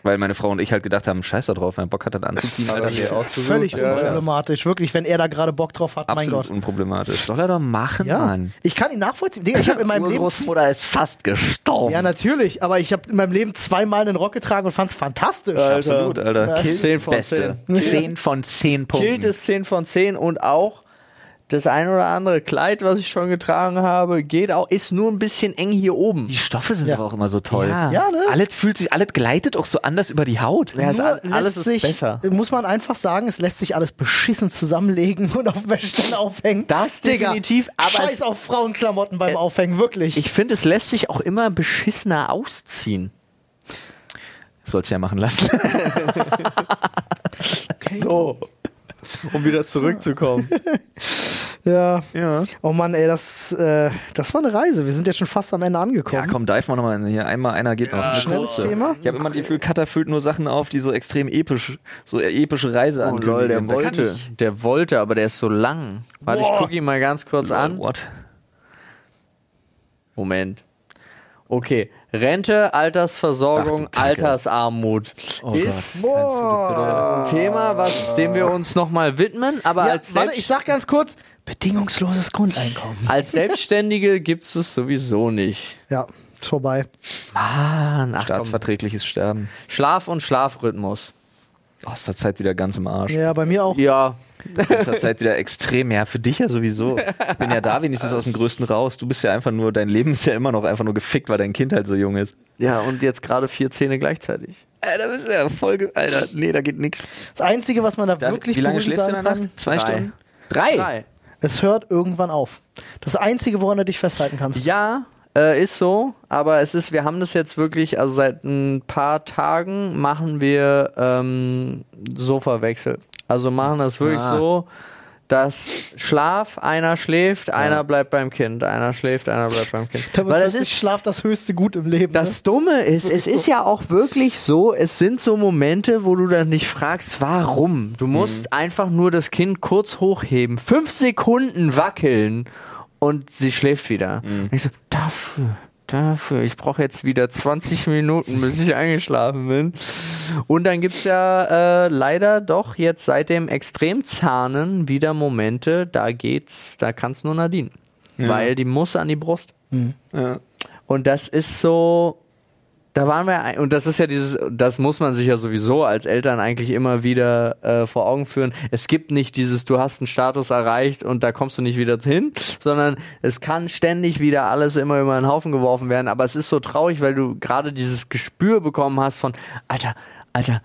Weil 0.07 0.19
meine 0.19 0.35
Frau 0.35 0.51
und 0.51 0.61
ich 0.61 0.73
halt 0.73 0.83
gedacht 0.83 1.09
haben, 1.09 1.23
scheiß 1.23 1.47
da 1.47 1.55
drauf, 1.55 1.77
wenn 1.77 1.85
er 1.85 1.89
Bock 1.89 2.07
hat, 2.07 2.15
das 2.15 2.23
anzuziehen, 2.23 2.71
Alter, 2.71 2.89
hier. 2.89 3.09
Völlig 3.25 3.75
unproblematisch. 3.75 4.65
Wirklich, 4.65 4.95
wenn 4.95 5.05
er 5.05 5.19
da 5.19 5.27
gerade 5.27 5.53
Bock 5.53 5.73
drauf 5.73 5.97
hat, 5.97 6.09
mein 6.09 6.19
Absolut 6.19 6.43
Gott. 6.45 6.51
unproblematisch. 6.51 7.25
Soll 7.25 7.41
er 7.41 7.49
doch 7.49 7.59
machen, 7.59 8.07
Ja, 8.07 8.19
Mann. 8.19 8.53
ich 8.63 8.75
kann 8.77 8.93
ihn 8.93 9.01
nachvollziehen. 9.01 9.45
Digga, 9.45 9.59
ich 9.61 9.69
habe 9.69 9.81
in 9.83 9.89
meinem 9.89 10.05
Leben 10.05 10.19
Urgroßmutter 10.19 10.71
ist 10.71 10.85
fast 10.85 11.25
gestorben. 11.25 11.93
Ja, 11.93 12.03
natürlich, 12.03 12.63
aber 12.63 12.79
ich 12.79 12.93
habe 12.93 13.03
in 13.11 13.17
meinem 13.17 13.33
Leben 13.33 13.55
zweimal 13.55 14.03
einen 14.03 14.17
Rock 14.17 14.33
getragen 14.33 14.67
und 14.67 14.73
fand 14.73 14.91
es 14.91 14.97
fantastisch. 14.97 15.59
Absolut, 15.59 16.19
Alter. 16.19 16.49
Ja. 16.49 16.63
Kill 16.63 16.75
10 16.75 17.01
von 17.01 17.15
Beste. 17.15 17.57
10 17.75 18.17
von 18.17 18.43
10 18.45 18.87
Punkten. 18.87 19.09
Kilt 19.09 19.25
ist 19.25 19.45
10 19.45 19.65
von 19.65 19.87
10 19.87 20.17
und 20.17 20.41
auch 20.43 20.83
das 21.49 21.69
ein 21.69 21.87
oder 21.89 22.07
andere 22.07 22.41
Kleid, 22.41 22.83
was 22.83 22.99
ich 22.99 23.09
schon 23.09 23.29
getragen 23.29 23.79
habe, 23.79 24.25
geht 24.25 24.51
auch, 24.51 24.69
ist 24.69 24.91
nur 24.91 25.13
ein 25.13 25.21
bisschen 25.21 25.57
eng 25.57 25.71
hier 25.71 25.95
oben. 25.95 26.27
Die 26.27 26.37
Stoffe 26.37 26.75
sind 26.75 26.89
Ja. 26.89 26.97
aber 26.97 27.05
auch 27.05 27.13
immer 27.13 27.29
so 27.29 27.39
toll. 27.39 27.69
Ja. 27.69 27.93
Ja, 27.93 28.11
ne? 28.11 28.19
Alles 28.33 28.49
fühlt 28.51 28.77
sich, 28.77 28.93
alles 28.93 29.09
gleitet 29.13 29.57
auch 29.57 29.65
so 29.67 29.81
anders 29.83 30.11
über 30.11 30.25
die 30.25 30.41
Haut. 30.41 30.75
Ja, 30.75 30.89
all- 30.89 31.21
alles 31.31 31.55
lässt 31.55 31.57
ist 31.59 31.65
sich, 31.65 31.83
besser. 31.83 32.21
Muss 32.31 32.51
man 32.51 32.65
einfach 32.65 32.97
sagen, 32.97 33.29
es 33.29 33.39
lässt 33.39 33.59
sich 33.61 33.77
alles 33.77 33.93
beschissen 33.93 34.51
zusammenlegen 34.51 35.31
und 35.31 35.47
auf 35.47 35.61
dem 35.61 35.71
Wäscheständer 35.71 36.19
aufhängen. 36.19 36.67
Das 36.67 37.01
Digga, 37.03 37.29
definitiv, 37.29 37.69
aber 37.77 37.91
Scheiß 37.91 38.13
es- 38.15 38.23
auf 38.23 38.41
Frauenklamotten 38.43 39.19
beim 39.19 39.37
Aufhängen, 39.37 39.79
wirklich. 39.79 40.17
Ich 40.17 40.33
finde, 40.33 40.55
es 40.55 40.65
lässt 40.65 40.91
sich 40.91 41.11
auch 41.11 41.21
immer 41.21 41.51
beschissener 41.51 42.33
ausziehen. 42.33 43.13
Soll's 44.65 44.91
ja 44.91 44.99
machen 44.99 45.19
lassen. 45.19 45.49
So. 48.03 48.39
Um 49.33 49.45
wieder 49.45 49.65
zurückzukommen. 49.65 50.49
ja. 51.67 52.01
ja. 52.15 52.45
Oh 52.63 52.73
Mann, 52.73 52.95
ey, 52.95 53.07
das, 53.07 53.53
äh, 53.53 53.91
das 54.15 54.33
war 54.33 54.43
eine 54.43 54.55
Reise. 54.55 54.87
Wir 54.87 54.93
sind 54.93 55.07
jetzt 55.07 55.17
schon 55.19 55.27
fast 55.27 55.53
am 55.53 55.61
Ende 55.63 55.79
angekommen. 55.79 56.25
Ja, 56.25 56.31
komm, 56.31 56.47
dive 56.47 56.65
mal 56.69 56.77
nochmal 56.77 57.07
hier. 57.07 57.27
Einmal, 57.27 57.55
einer 57.55 57.77
geht 57.77 57.93
noch. 57.93 58.03
Eine 58.03 58.15
Schnelles 58.15 58.47
kurze. 58.55 58.69
Thema? 58.69 58.97
Ich 59.01 59.07
habe 59.07 59.19
immer 59.19 59.29
das 59.29 59.37
Gefühl, 59.39 59.59
Cutter 59.59 59.87
füllt 59.87 60.09
nur 60.09 60.21
Sachen 60.21 60.49
auf, 60.49 60.69
die 60.71 60.81
so 60.81 60.93
extrem 60.93 61.29
episch, 61.29 61.79
so 62.05 62.21
epische 62.21 62.73
Reise 62.73 63.07
Oh 63.13 63.17
lol, 63.19 63.49
der 63.49 63.69
wollte. 63.69 64.15
ich- 64.15 64.37
Der 64.37 64.63
wollte, 64.63 65.01
aber 65.01 65.15
der 65.15 65.27
ist 65.27 65.39
so 65.39 65.49
lang. 65.49 66.03
Warte, 66.21 66.43
ich 66.43 66.49
gucke 66.59 66.73
ihn 66.75 66.85
mal 66.85 67.01
ganz 67.01 67.27
kurz 67.27 67.51
an. 67.51 67.79
What? 67.79 68.09
Moment. 70.15 70.65
Okay, 71.49 71.91
Rente, 72.13 72.75
Altersversorgung, 72.75 73.89
Ach. 73.95 74.03
Altersarmut 74.03 75.15
Oh 75.45 75.53
ist 75.55 76.03
Gott. 76.03 76.11
Boah. 76.11 77.23
ein 77.25 77.31
Thema, 77.31 77.77
was, 77.77 78.17
dem 78.17 78.35
wir 78.35 78.51
uns 78.51 78.75
nochmal 78.75 79.17
widmen. 79.19 79.61
Aber 79.63 79.87
Ja, 79.87 79.93
als, 79.93 80.13
warte, 80.17 80.35
ich 80.35 80.45
sag 80.47 80.65
ganz 80.65 80.89
kurz, 80.89 81.15
bedingungsloses 81.47 82.33
Grundeinkommen. 82.33 82.99
als 83.09 83.33
Selbstständige 83.33 84.21
gibt 84.21 84.45
es 84.45 84.55
es 84.57 84.75
sowieso 84.75 85.31
nicht. 85.31 85.79
Ja, 85.89 86.07
ist 86.41 86.49
vorbei. 86.49 86.85
Mann, 87.33 88.15
ach 88.15 88.19
komm. 88.19 88.21
Staatsverträgliches 88.23 89.05
Sterben. 89.07 89.49
Schlaf 89.69 90.09
und 90.09 90.23
Schlafrhythmus. 90.23 91.15
Oh, 91.87 91.93
ist 91.93 92.07
der 92.09 92.17
Zeit 92.17 92.39
wieder 92.39 92.55
ganz 92.55 92.77
im 92.77 92.87
Arsch. 92.87 93.13
Ja, 93.13 93.33
bei 93.33 93.47
mir 93.47 93.65
auch. 93.65 93.77
Ja, 93.79 94.17
Ist 94.69 94.87
der 94.87 94.99
Zeit 94.99 95.21
wieder 95.21 95.37
extrem. 95.39 95.91
Ja, 95.91 96.05
für 96.07 96.19
dich 96.21 96.39
ja 96.39 96.49
sowieso. 96.49 96.97
Ich 96.99 97.37
bin 97.39 97.51
ja 97.51 97.61
da 97.61 97.83
wenigstens 97.83 98.13
aus 98.13 98.25
dem 98.25 98.33
Größten 98.33 98.65
raus. 98.65 98.97
Du 98.97 99.07
bist 99.07 99.25
ja 99.25 99.33
einfach 99.33 99.51
nur, 99.51 99.73
dein 99.73 99.89
Leben 99.89 100.13
ist 100.13 100.25
ja 100.25 100.35
immer 100.35 100.53
noch 100.53 100.63
einfach 100.65 100.85
nur 100.85 100.95
gefickt, 100.95 101.29
weil 101.29 101.39
dein 101.39 101.53
Kind 101.53 101.73
halt 101.73 101.87
so 101.89 101.95
jung 101.97 102.17
ist. 102.17 102.37
ja, 102.59 102.79
und 102.81 103.03
jetzt 103.03 103.23
gerade 103.23 103.49
vier 103.49 103.71
Zähne 103.73 103.99
gleichzeitig. 103.99 104.67
Alter, 104.83 105.09
bist 105.09 105.27
du 105.27 105.33
ja 105.33 105.49
voll. 105.49 105.79
ge- 105.79 105.91
Alter, 105.95 106.29
nee, 106.33 106.53
da 106.53 106.61
geht 106.61 106.79
nichts. 106.79 107.03
Das 107.35 107.45
Einzige, 107.47 107.83
was 107.83 107.97
man 107.97 108.09
da 108.09 108.21
wirklich 108.21 108.57
Wie 108.57 108.61
lange 108.61 108.81
schläfst 108.81 109.01
du 109.01 109.07
in 109.09 109.11
sagen 109.15 109.25
der 109.25 109.35
Nacht? 109.37 109.59
Zwei 109.59 109.77
Drei. 109.77 109.81
Stunden? 109.93 110.13
Drei? 110.49 110.77
Drei. 110.77 111.05
Es 111.47 111.63
hört 111.63 111.91
irgendwann 111.91 112.31
auf. 112.31 112.61
Das 113.01 113.17
Einzige, 113.17 113.61
woran 113.61 113.79
du 113.79 113.85
dich 113.85 113.99
festhalten 113.99 114.37
kannst. 114.39 114.65
Ja, 114.67 115.07
äh, 115.37 115.63
ist 115.63 115.77
so, 115.79 116.15
aber 116.29 116.61
es 116.61 116.75
ist, 116.75 116.93
wir 116.93 117.05
haben 117.05 117.21
das 117.21 117.33
jetzt 117.33 117.57
wirklich, 117.57 117.99
also 117.99 118.15
seit 118.15 118.45
ein 118.45 118.83
paar 118.87 119.25
Tagen 119.25 119.99
machen 119.99 120.41
wir 120.41 120.93
ähm, 120.97 121.85
Sofawechsel. 122.17 122.99
Also 123.29 123.51
machen 123.51 123.79
das 123.79 123.99
wirklich 124.01 124.21
Ah. 124.21 124.37
so, 124.37 124.67
dass 125.29 125.93
Schlaf, 125.97 126.59
einer 126.59 126.97
schläft, 126.97 127.53
einer 127.53 127.83
bleibt 127.85 128.11
beim 128.11 128.31
Kind, 128.31 128.63
einer 128.63 128.93
schläft, 128.93 129.29
einer 129.29 129.49
bleibt 129.49 129.73
beim 129.73 129.89
Kind. 129.89 130.05
Da 130.13 130.19
wird 130.19 130.29
Weil 130.29 130.43
es 130.43 130.53
plötzlich 130.53 130.73
ist 130.73 130.79
Schlaf 130.79 131.03
das 131.03 131.25
höchste 131.25 131.55
Gut 131.55 131.77
im 131.77 131.87
Leben. 131.87 132.13
ne? 132.13 132.19
das 132.21 132.43
Dumme 132.43 132.83
ist, 132.83 133.11
es 133.11 133.27
ist 133.27 133.47
ja 133.47 133.63
auch 133.63 133.89
wirklich 133.91 134.39
so, 134.39 134.73
es 134.73 134.99
sind 134.99 135.21
so 135.21 135.37
Momente, 135.37 136.05
wo 136.05 136.15
du 136.15 136.27
dann 136.27 136.49
nicht 136.49 136.69
fragst, 136.69 137.21
warum. 137.21 137.95
Du 137.99 138.07
musst 138.07 138.53
einfach 138.53 138.89
nur 138.89 139.11
das 139.11 139.31
Kind 139.31 139.61
kurz 139.61 140.01
hochheben, 140.01 140.59
fünf 140.59 140.91
Sekunden 140.91 141.77
wackeln 141.77 142.45
und 142.99 143.31
sie 143.31 143.53
schläft 143.53 143.91
wieder. 143.91 144.23
Und 144.25 144.53
ich 144.53 144.63
so, 144.63 144.71
dafür, 144.91 145.57
dafür, 145.87 146.43
ich 146.43 146.57
brauche 146.57 146.83
jetzt 146.83 147.05
wieder 147.05 147.29
20 147.29 147.87
Minuten, 147.87 148.41
bis 148.41 148.59
ich 148.59 148.75
eingeschlafen 148.75 149.49
bin. 149.49 149.73
Und 150.47 150.65
dann 150.65 150.81
gibt's 150.81 151.05
ja 151.05 151.85
äh, 151.85 151.89
leider 151.89 152.41
doch 152.41 152.77
jetzt 152.77 153.05
seit 153.05 153.29
dem 153.29 153.49
Extremzahnen 153.49 154.89
wieder 154.89 155.15
Momente, 155.15 155.87
da 155.87 156.13
geht's, 156.13 156.77
da 156.79 156.93
kann's 156.93 157.25
nur 157.25 157.35
Nadine. 157.35 157.71
Weil 158.19 158.55
die 158.55 158.65
muss 158.65 158.97
an 158.97 159.09
die 159.09 159.17
Brust. 159.17 159.53
Ja. 160.13 160.41
Und 160.87 161.07
das 161.07 161.29
ist 161.29 161.61
so, 161.61 162.19
Da 162.97 163.07
waren 163.07 163.27
wir, 163.27 163.61
und 163.61 163.75
das 163.75 163.87
ist 163.87 163.99
ja 163.99 164.07
dieses, 164.07 164.39
das 164.51 164.79
muss 164.79 165.01
man 165.01 165.15
sich 165.15 165.27
ja 165.27 165.37
sowieso 165.37 165.85
als 165.85 166.07
Eltern 166.07 166.41
eigentlich 166.41 166.71
immer 166.71 167.03
wieder 167.03 167.63
äh, 167.63 167.87
vor 167.87 168.07
Augen 168.07 168.25
führen. 168.25 168.55
Es 168.71 168.89
gibt 168.89 169.11
nicht 169.11 169.37
dieses, 169.37 169.67
du 169.67 169.79
hast 169.79 170.01
einen 170.01 170.07
Status 170.07 170.49
erreicht 170.49 171.03
und 171.03 171.23
da 171.23 171.31
kommst 171.31 171.59
du 171.59 171.63
nicht 171.63 171.77
wieder 171.77 171.99
hin, 172.03 172.33
sondern 172.59 172.97
es 173.21 173.43
kann 173.43 173.69
ständig 173.69 174.19
wieder 174.19 174.45
alles 174.45 174.77
immer 174.77 174.99
über 174.99 175.21
den 175.21 175.29
Haufen 175.29 175.53
geworfen 175.53 175.91
werden. 175.91 176.09
Aber 176.09 176.25
es 176.25 176.37
ist 176.37 176.49
so 176.49 176.59
traurig, 176.59 177.03
weil 177.03 177.15
du 177.15 177.39
gerade 177.39 177.75
dieses 177.75 178.09
Gespür 178.09 178.63
bekommen 178.63 178.99
hast 178.99 179.19
von, 179.19 179.35
Alter, 179.69 179.95
Alter, 180.33 180.63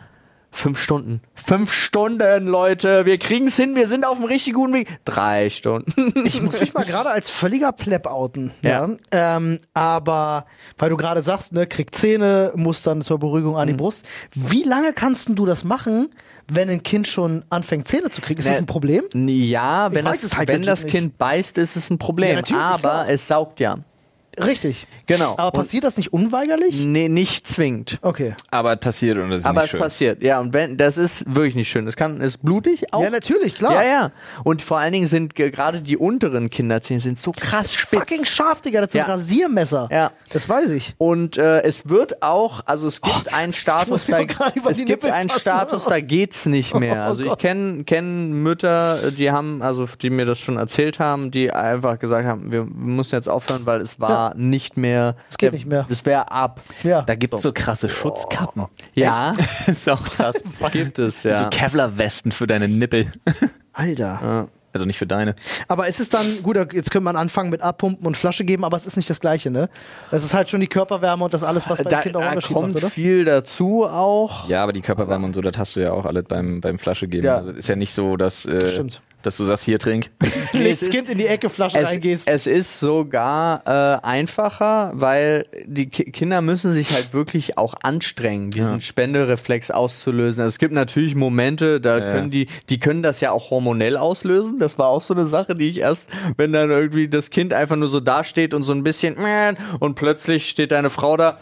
fünf 0.51 0.79
Stunden. 0.79 1.21
Fünf 1.33 1.71
Stunden, 1.73 2.45
Leute. 2.47 3.05
Wir 3.05 3.17
kriegen's 3.17 3.55
hin, 3.55 3.75
wir 3.75 3.87
sind 3.87 4.05
auf 4.05 4.17
dem 4.17 4.25
richtig 4.25 4.53
guten 4.53 4.73
Weg. 4.73 4.87
Drei 5.05 5.49
Stunden. 5.49 6.13
Ich 6.25 6.41
muss 6.41 6.59
mich 6.59 6.73
mal 6.73 6.83
gerade 6.85 7.09
als 7.09 7.29
völliger 7.29 7.71
Plepp 7.71 8.05
outen. 8.05 8.51
Ja. 8.61 8.89
Ähm, 9.11 9.59
aber 9.73 10.45
weil 10.77 10.89
du 10.89 10.97
gerade 10.97 11.21
sagst, 11.21 11.53
ne, 11.53 11.65
kriegt 11.67 11.95
Zähne, 11.95 12.51
muss 12.55 12.83
dann 12.83 13.01
zur 13.01 13.17
Beruhigung 13.19 13.53
Mhm. 13.53 13.59
an 13.59 13.67
die 13.67 13.73
Brust. 13.73 14.05
Wie 14.35 14.63
lange 14.63 14.93
kannst 14.93 15.29
du 15.31 15.45
das 15.45 15.63
machen, 15.63 16.09
wenn 16.47 16.69
ein 16.69 16.83
Kind 16.83 17.07
schon 17.07 17.45
anfängt, 17.49 17.87
Zähne 17.87 18.09
zu 18.09 18.19
kriegen? 18.21 18.39
Ist 18.39 18.47
das 18.49 18.55
Ne, 18.57 18.63
ein 18.63 18.65
Problem? 18.65 19.03
Ja, 19.13 19.91
wenn, 19.93 20.05
das, 20.05 20.23
es 20.23 20.35
halt 20.37 20.49
wenn 20.49 20.61
das 20.63 20.83
nicht. 20.83 20.91
Kind 20.91 21.17
beißt, 21.17 21.57
ist 21.57 21.75
es 21.77 21.89
ein 21.89 21.97
Problem. 21.97 22.39
Ja, 22.47 22.57
aber 22.71 22.77
klar. 22.79 23.09
es 23.09 23.27
saugt 23.27 23.59
ja. 23.61 23.77
Richtig. 24.39 24.87
Genau. 25.07 25.35
Aber 25.37 25.51
passiert 25.51 25.83
das 25.83 25.97
nicht 25.97 26.13
unweigerlich? 26.13 26.85
Nee, 26.85 27.09
nicht 27.09 27.47
zwingend. 27.47 27.99
Okay. 28.01 28.33
Aber 28.49 28.73
es 28.73 28.79
passiert 28.79 29.17
und 29.17 29.29
das 29.29 29.41
ist 29.41 29.45
Aber 29.45 29.61
nicht 29.61 29.65
es 29.65 29.71
schön. 29.71 29.79
passiert, 29.81 30.23
ja. 30.23 30.39
Und 30.39 30.53
wenn, 30.53 30.77
das 30.77 30.97
ist 30.97 31.25
wirklich 31.35 31.55
nicht 31.55 31.69
schön. 31.69 31.85
Es 31.87 31.97
kann, 31.97 32.21
ist 32.21 32.41
blutig 32.41 32.93
auch. 32.93 33.03
Ja, 33.03 33.09
natürlich, 33.09 33.55
klar. 33.55 33.73
Ja, 33.73 33.83
ja. 33.83 34.11
Und 34.45 34.61
vor 34.61 34.77
allen 34.79 34.93
Dingen 34.93 35.07
sind 35.07 35.35
ge- 35.35 35.51
gerade 35.51 35.81
die 35.81 35.97
unteren 35.97 36.49
Kinderzähne 36.49 37.01
sind 37.01 37.19
so 37.19 37.33
krass 37.33 37.73
spitz. 37.73 37.99
Fucking 37.99 38.23
scharf, 38.25 38.61
Digga. 38.61 38.81
Das 38.81 38.93
sind 38.93 38.99
Ja. 38.99 39.07
Rasiermesser. 39.07 39.89
Ja. 39.91 40.11
Das 40.31 40.47
weiß 40.47 40.69
ich. 40.71 40.95
Und 40.97 41.37
äh, 41.37 41.61
es 41.63 41.89
wird 41.89 42.21
auch, 42.23 42.61
also 42.67 42.87
es 42.87 43.01
gibt 43.01 43.33
einen 43.33 43.51
Status, 43.51 44.05
da, 44.07 44.19
es 44.21 44.85
gibt 44.85 45.03
einen 45.05 45.27
fassen. 45.29 45.41
Status, 45.41 45.85
da 45.85 45.99
geht's 45.99 46.45
nicht 46.45 46.73
mehr. 46.73 46.95
Oh 47.05 47.09
Also 47.09 47.25
ich 47.25 47.37
kenne 47.37 47.83
kenn 47.83 48.41
Mütter, 48.43 49.11
die 49.11 49.29
haben, 49.31 49.61
also 49.61 49.85
die 50.01 50.09
mir 50.09 50.25
das 50.25 50.39
schon 50.39 50.55
erzählt 50.57 50.99
haben, 50.99 51.31
die 51.31 51.51
einfach 51.51 51.99
gesagt 51.99 52.25
haben, 52.25 52.51
wir 52.53 52.63
müssen 52.63 53.15
jetzt 53.15 53.27
aufhören, 53.27 53.65
weil 53.65 53.81
es 53.81 53.99
war 53.99 54.20
nicht 54.35 54.77
mehr. 54.77 55.15
Es 55.29 55.37
geht 55.37 55.53
nicht 55.53 55.65
mehr. 55.65 55.85
Es 55.89 56.05
wäre 56.05 56.31
ab. 56.31 56.61
Ja. 56.83 57.01
Da 57.01 57.15
gibt 57.15 57.33
es 57.33 57.41
so 57.41 57.51
krasse 57.51 57.89
Schutzkappen. 57.89 58.67
Ja, 58.93 59.33
ist 59.67 59.89
auch 59.89 60.03
krass. 60.03 60.35
gibt 60.71 60.99
es 60.99 61.23
So 61.23 61.29
ja. 61.29 61.49
Kevlar-Westen 61.49 62.31
für 62.31 62.47
deine 62.47 62.67
Nippel. 62.67 63.11
Alter. 63.73 64.47
Also 64.73 64.85
nicht 64.85 64.97
für 64.97 65.07
deine. 65.07 65.35
Aber 65.67 65.87
es 65.87 65.99
ist 65.99 66.13
dann, 66.13 66.43
gut, 66.43 66.55
jetzt 66.55 66.91
könnte 66.91 67.03
man 67.03 67.17
anfangen 67.17 67.49
mit 67.49 67.61
Abpumpen 67.61 68.07
und 68.07 68.15
Flasche 68.15 68.45
geben, 68.45 68.63
aber 68.63 68.77
es 68.77 68.85
ist 68.85 68.95
nicht 68.95 69.09
das 69.09 69.19
Gleiche, 69.19 69.51
ne? 69.51 69.69
Es 70.11 70.23
ist 70.23 70.33
halt 70.33 70.49
schon 70.49 70.61
die 70.61 70.67
Körperwärme 70.67 71.25
und 71.25 71.33
das 71.33 71.43
alles, 71.43 71.69
was 71.69 71.79
bei 71.79 71.89
Da, 71.89 71.97
den 71.97 72.03
Kindern 72.03 72.21
auch 72.21 72.25
da 72.25 72.31
Unterschied 72.31 72.55
kommt 72.55 72.73
macht, 72.73 72.83
oder? 72.83 72.89
viel 72.89 73.25
dazu 73.25 73.83
auch. 73.83 74.47
Ja, 74.47 74.63
aber 74.63 74.71
die 74.71 74.81
Körperwärme 74.81 75.25
und 75.25 75.33
so, 75.33 75.41
das 75.41 75.57
hast 75.57 75.75
du 75.75 75.81
ja 75.81 75.91
auch 75.91 76.05
alle 76.05 76.23
beim, 76.23 76.61
beim 76.61 76.79
Flasche 76.79 77.07
geben. 77.09 77.25
Ja. 77.25 77.37
Also 77.37 77.51
ist 77.51 77.67
ja 77.67 77.75
nicht 77.75 77.93
so, 77.93 78.15
dass, 78.15 78.45
äh, 78.45 78.69
Stimmt. 78.69 79.01
Dass 79.23 79.37
du 79.37 79.43
sagst, 79.43 79.63
hier 79.65 79.79
trink. 79.79 80.09
Legst 80.53 80.83
es 80.83 80.89
ist- 80.89 80.91
Kind 80.91 81.09
in 81.09 81.17
die 81.17 81.27
Ecke, 81.27 81.49
Flasche 81.49 81.79
Es, 81.79 81.87
reingehst. 81.89 82.27
es 82.27 82.47
ist 82.47 82.79
sogar 82.79 83.63
äh, 83.65 84.05
einfacher, 84.05 84.91
weil 84.95 85.45
die 85.65 85.89
Ki 85.89 86.05
Kinder 86.11 86.41
müssen 86.41 86.73
sich 86.73 86.91
halt 86.91 87.13
wirklich 87.13 87.57
auch 87.57 87.73
anstrengen, 87.83 88.49
diesen 88.51 88.81
Spendereflex 88.81 89.71
auszulösen. 89.71 90.41
Also 90.41 90.49
es 90.49 90.59
gibt 90.59 90.73
natürlich 90.73 91.15
Momente, 91.15 91.79
da 91.81 91.97
Ja. 91.99 92.11
können 92.11 92.31
die, 92.31 92.47
die 92.69 92.79
können 92.79 93.03
das 93.03 93.21
ja 93.21 93.31
auch 93.31 93.49
hormonell 93.51 93.97
auslösen. 93.97 94.59
Das 94.59 94.77
war 94.77 94.87
auch 94.87 95.01
so 95.01 95.13
eine 95.13 95.25
Sache, 95.25 95.55
die 95.55 95.69
ich 95.69 95.79
erst, 95.79 96.09
wenn 96.37 96.51
dann 96.53 96.69
irgendwie 96.69 97.07
das 97.07 97.29
Kind 97.29 97.53
einfach 97.53 97.75
nur 97.75 97.89
so 97.89 97.99
dasteht 97.99 98.53
und 98.53 98.63
so 98.63 98.73
ein 98.73 98.83
bisschen 98.83 99.15
und 99.79 99.95
plötzlich 99.95 100.49
steht 100.49 100.71
deine 100.71 100.89
Frau 100.89 101.17
da 101.17 101.39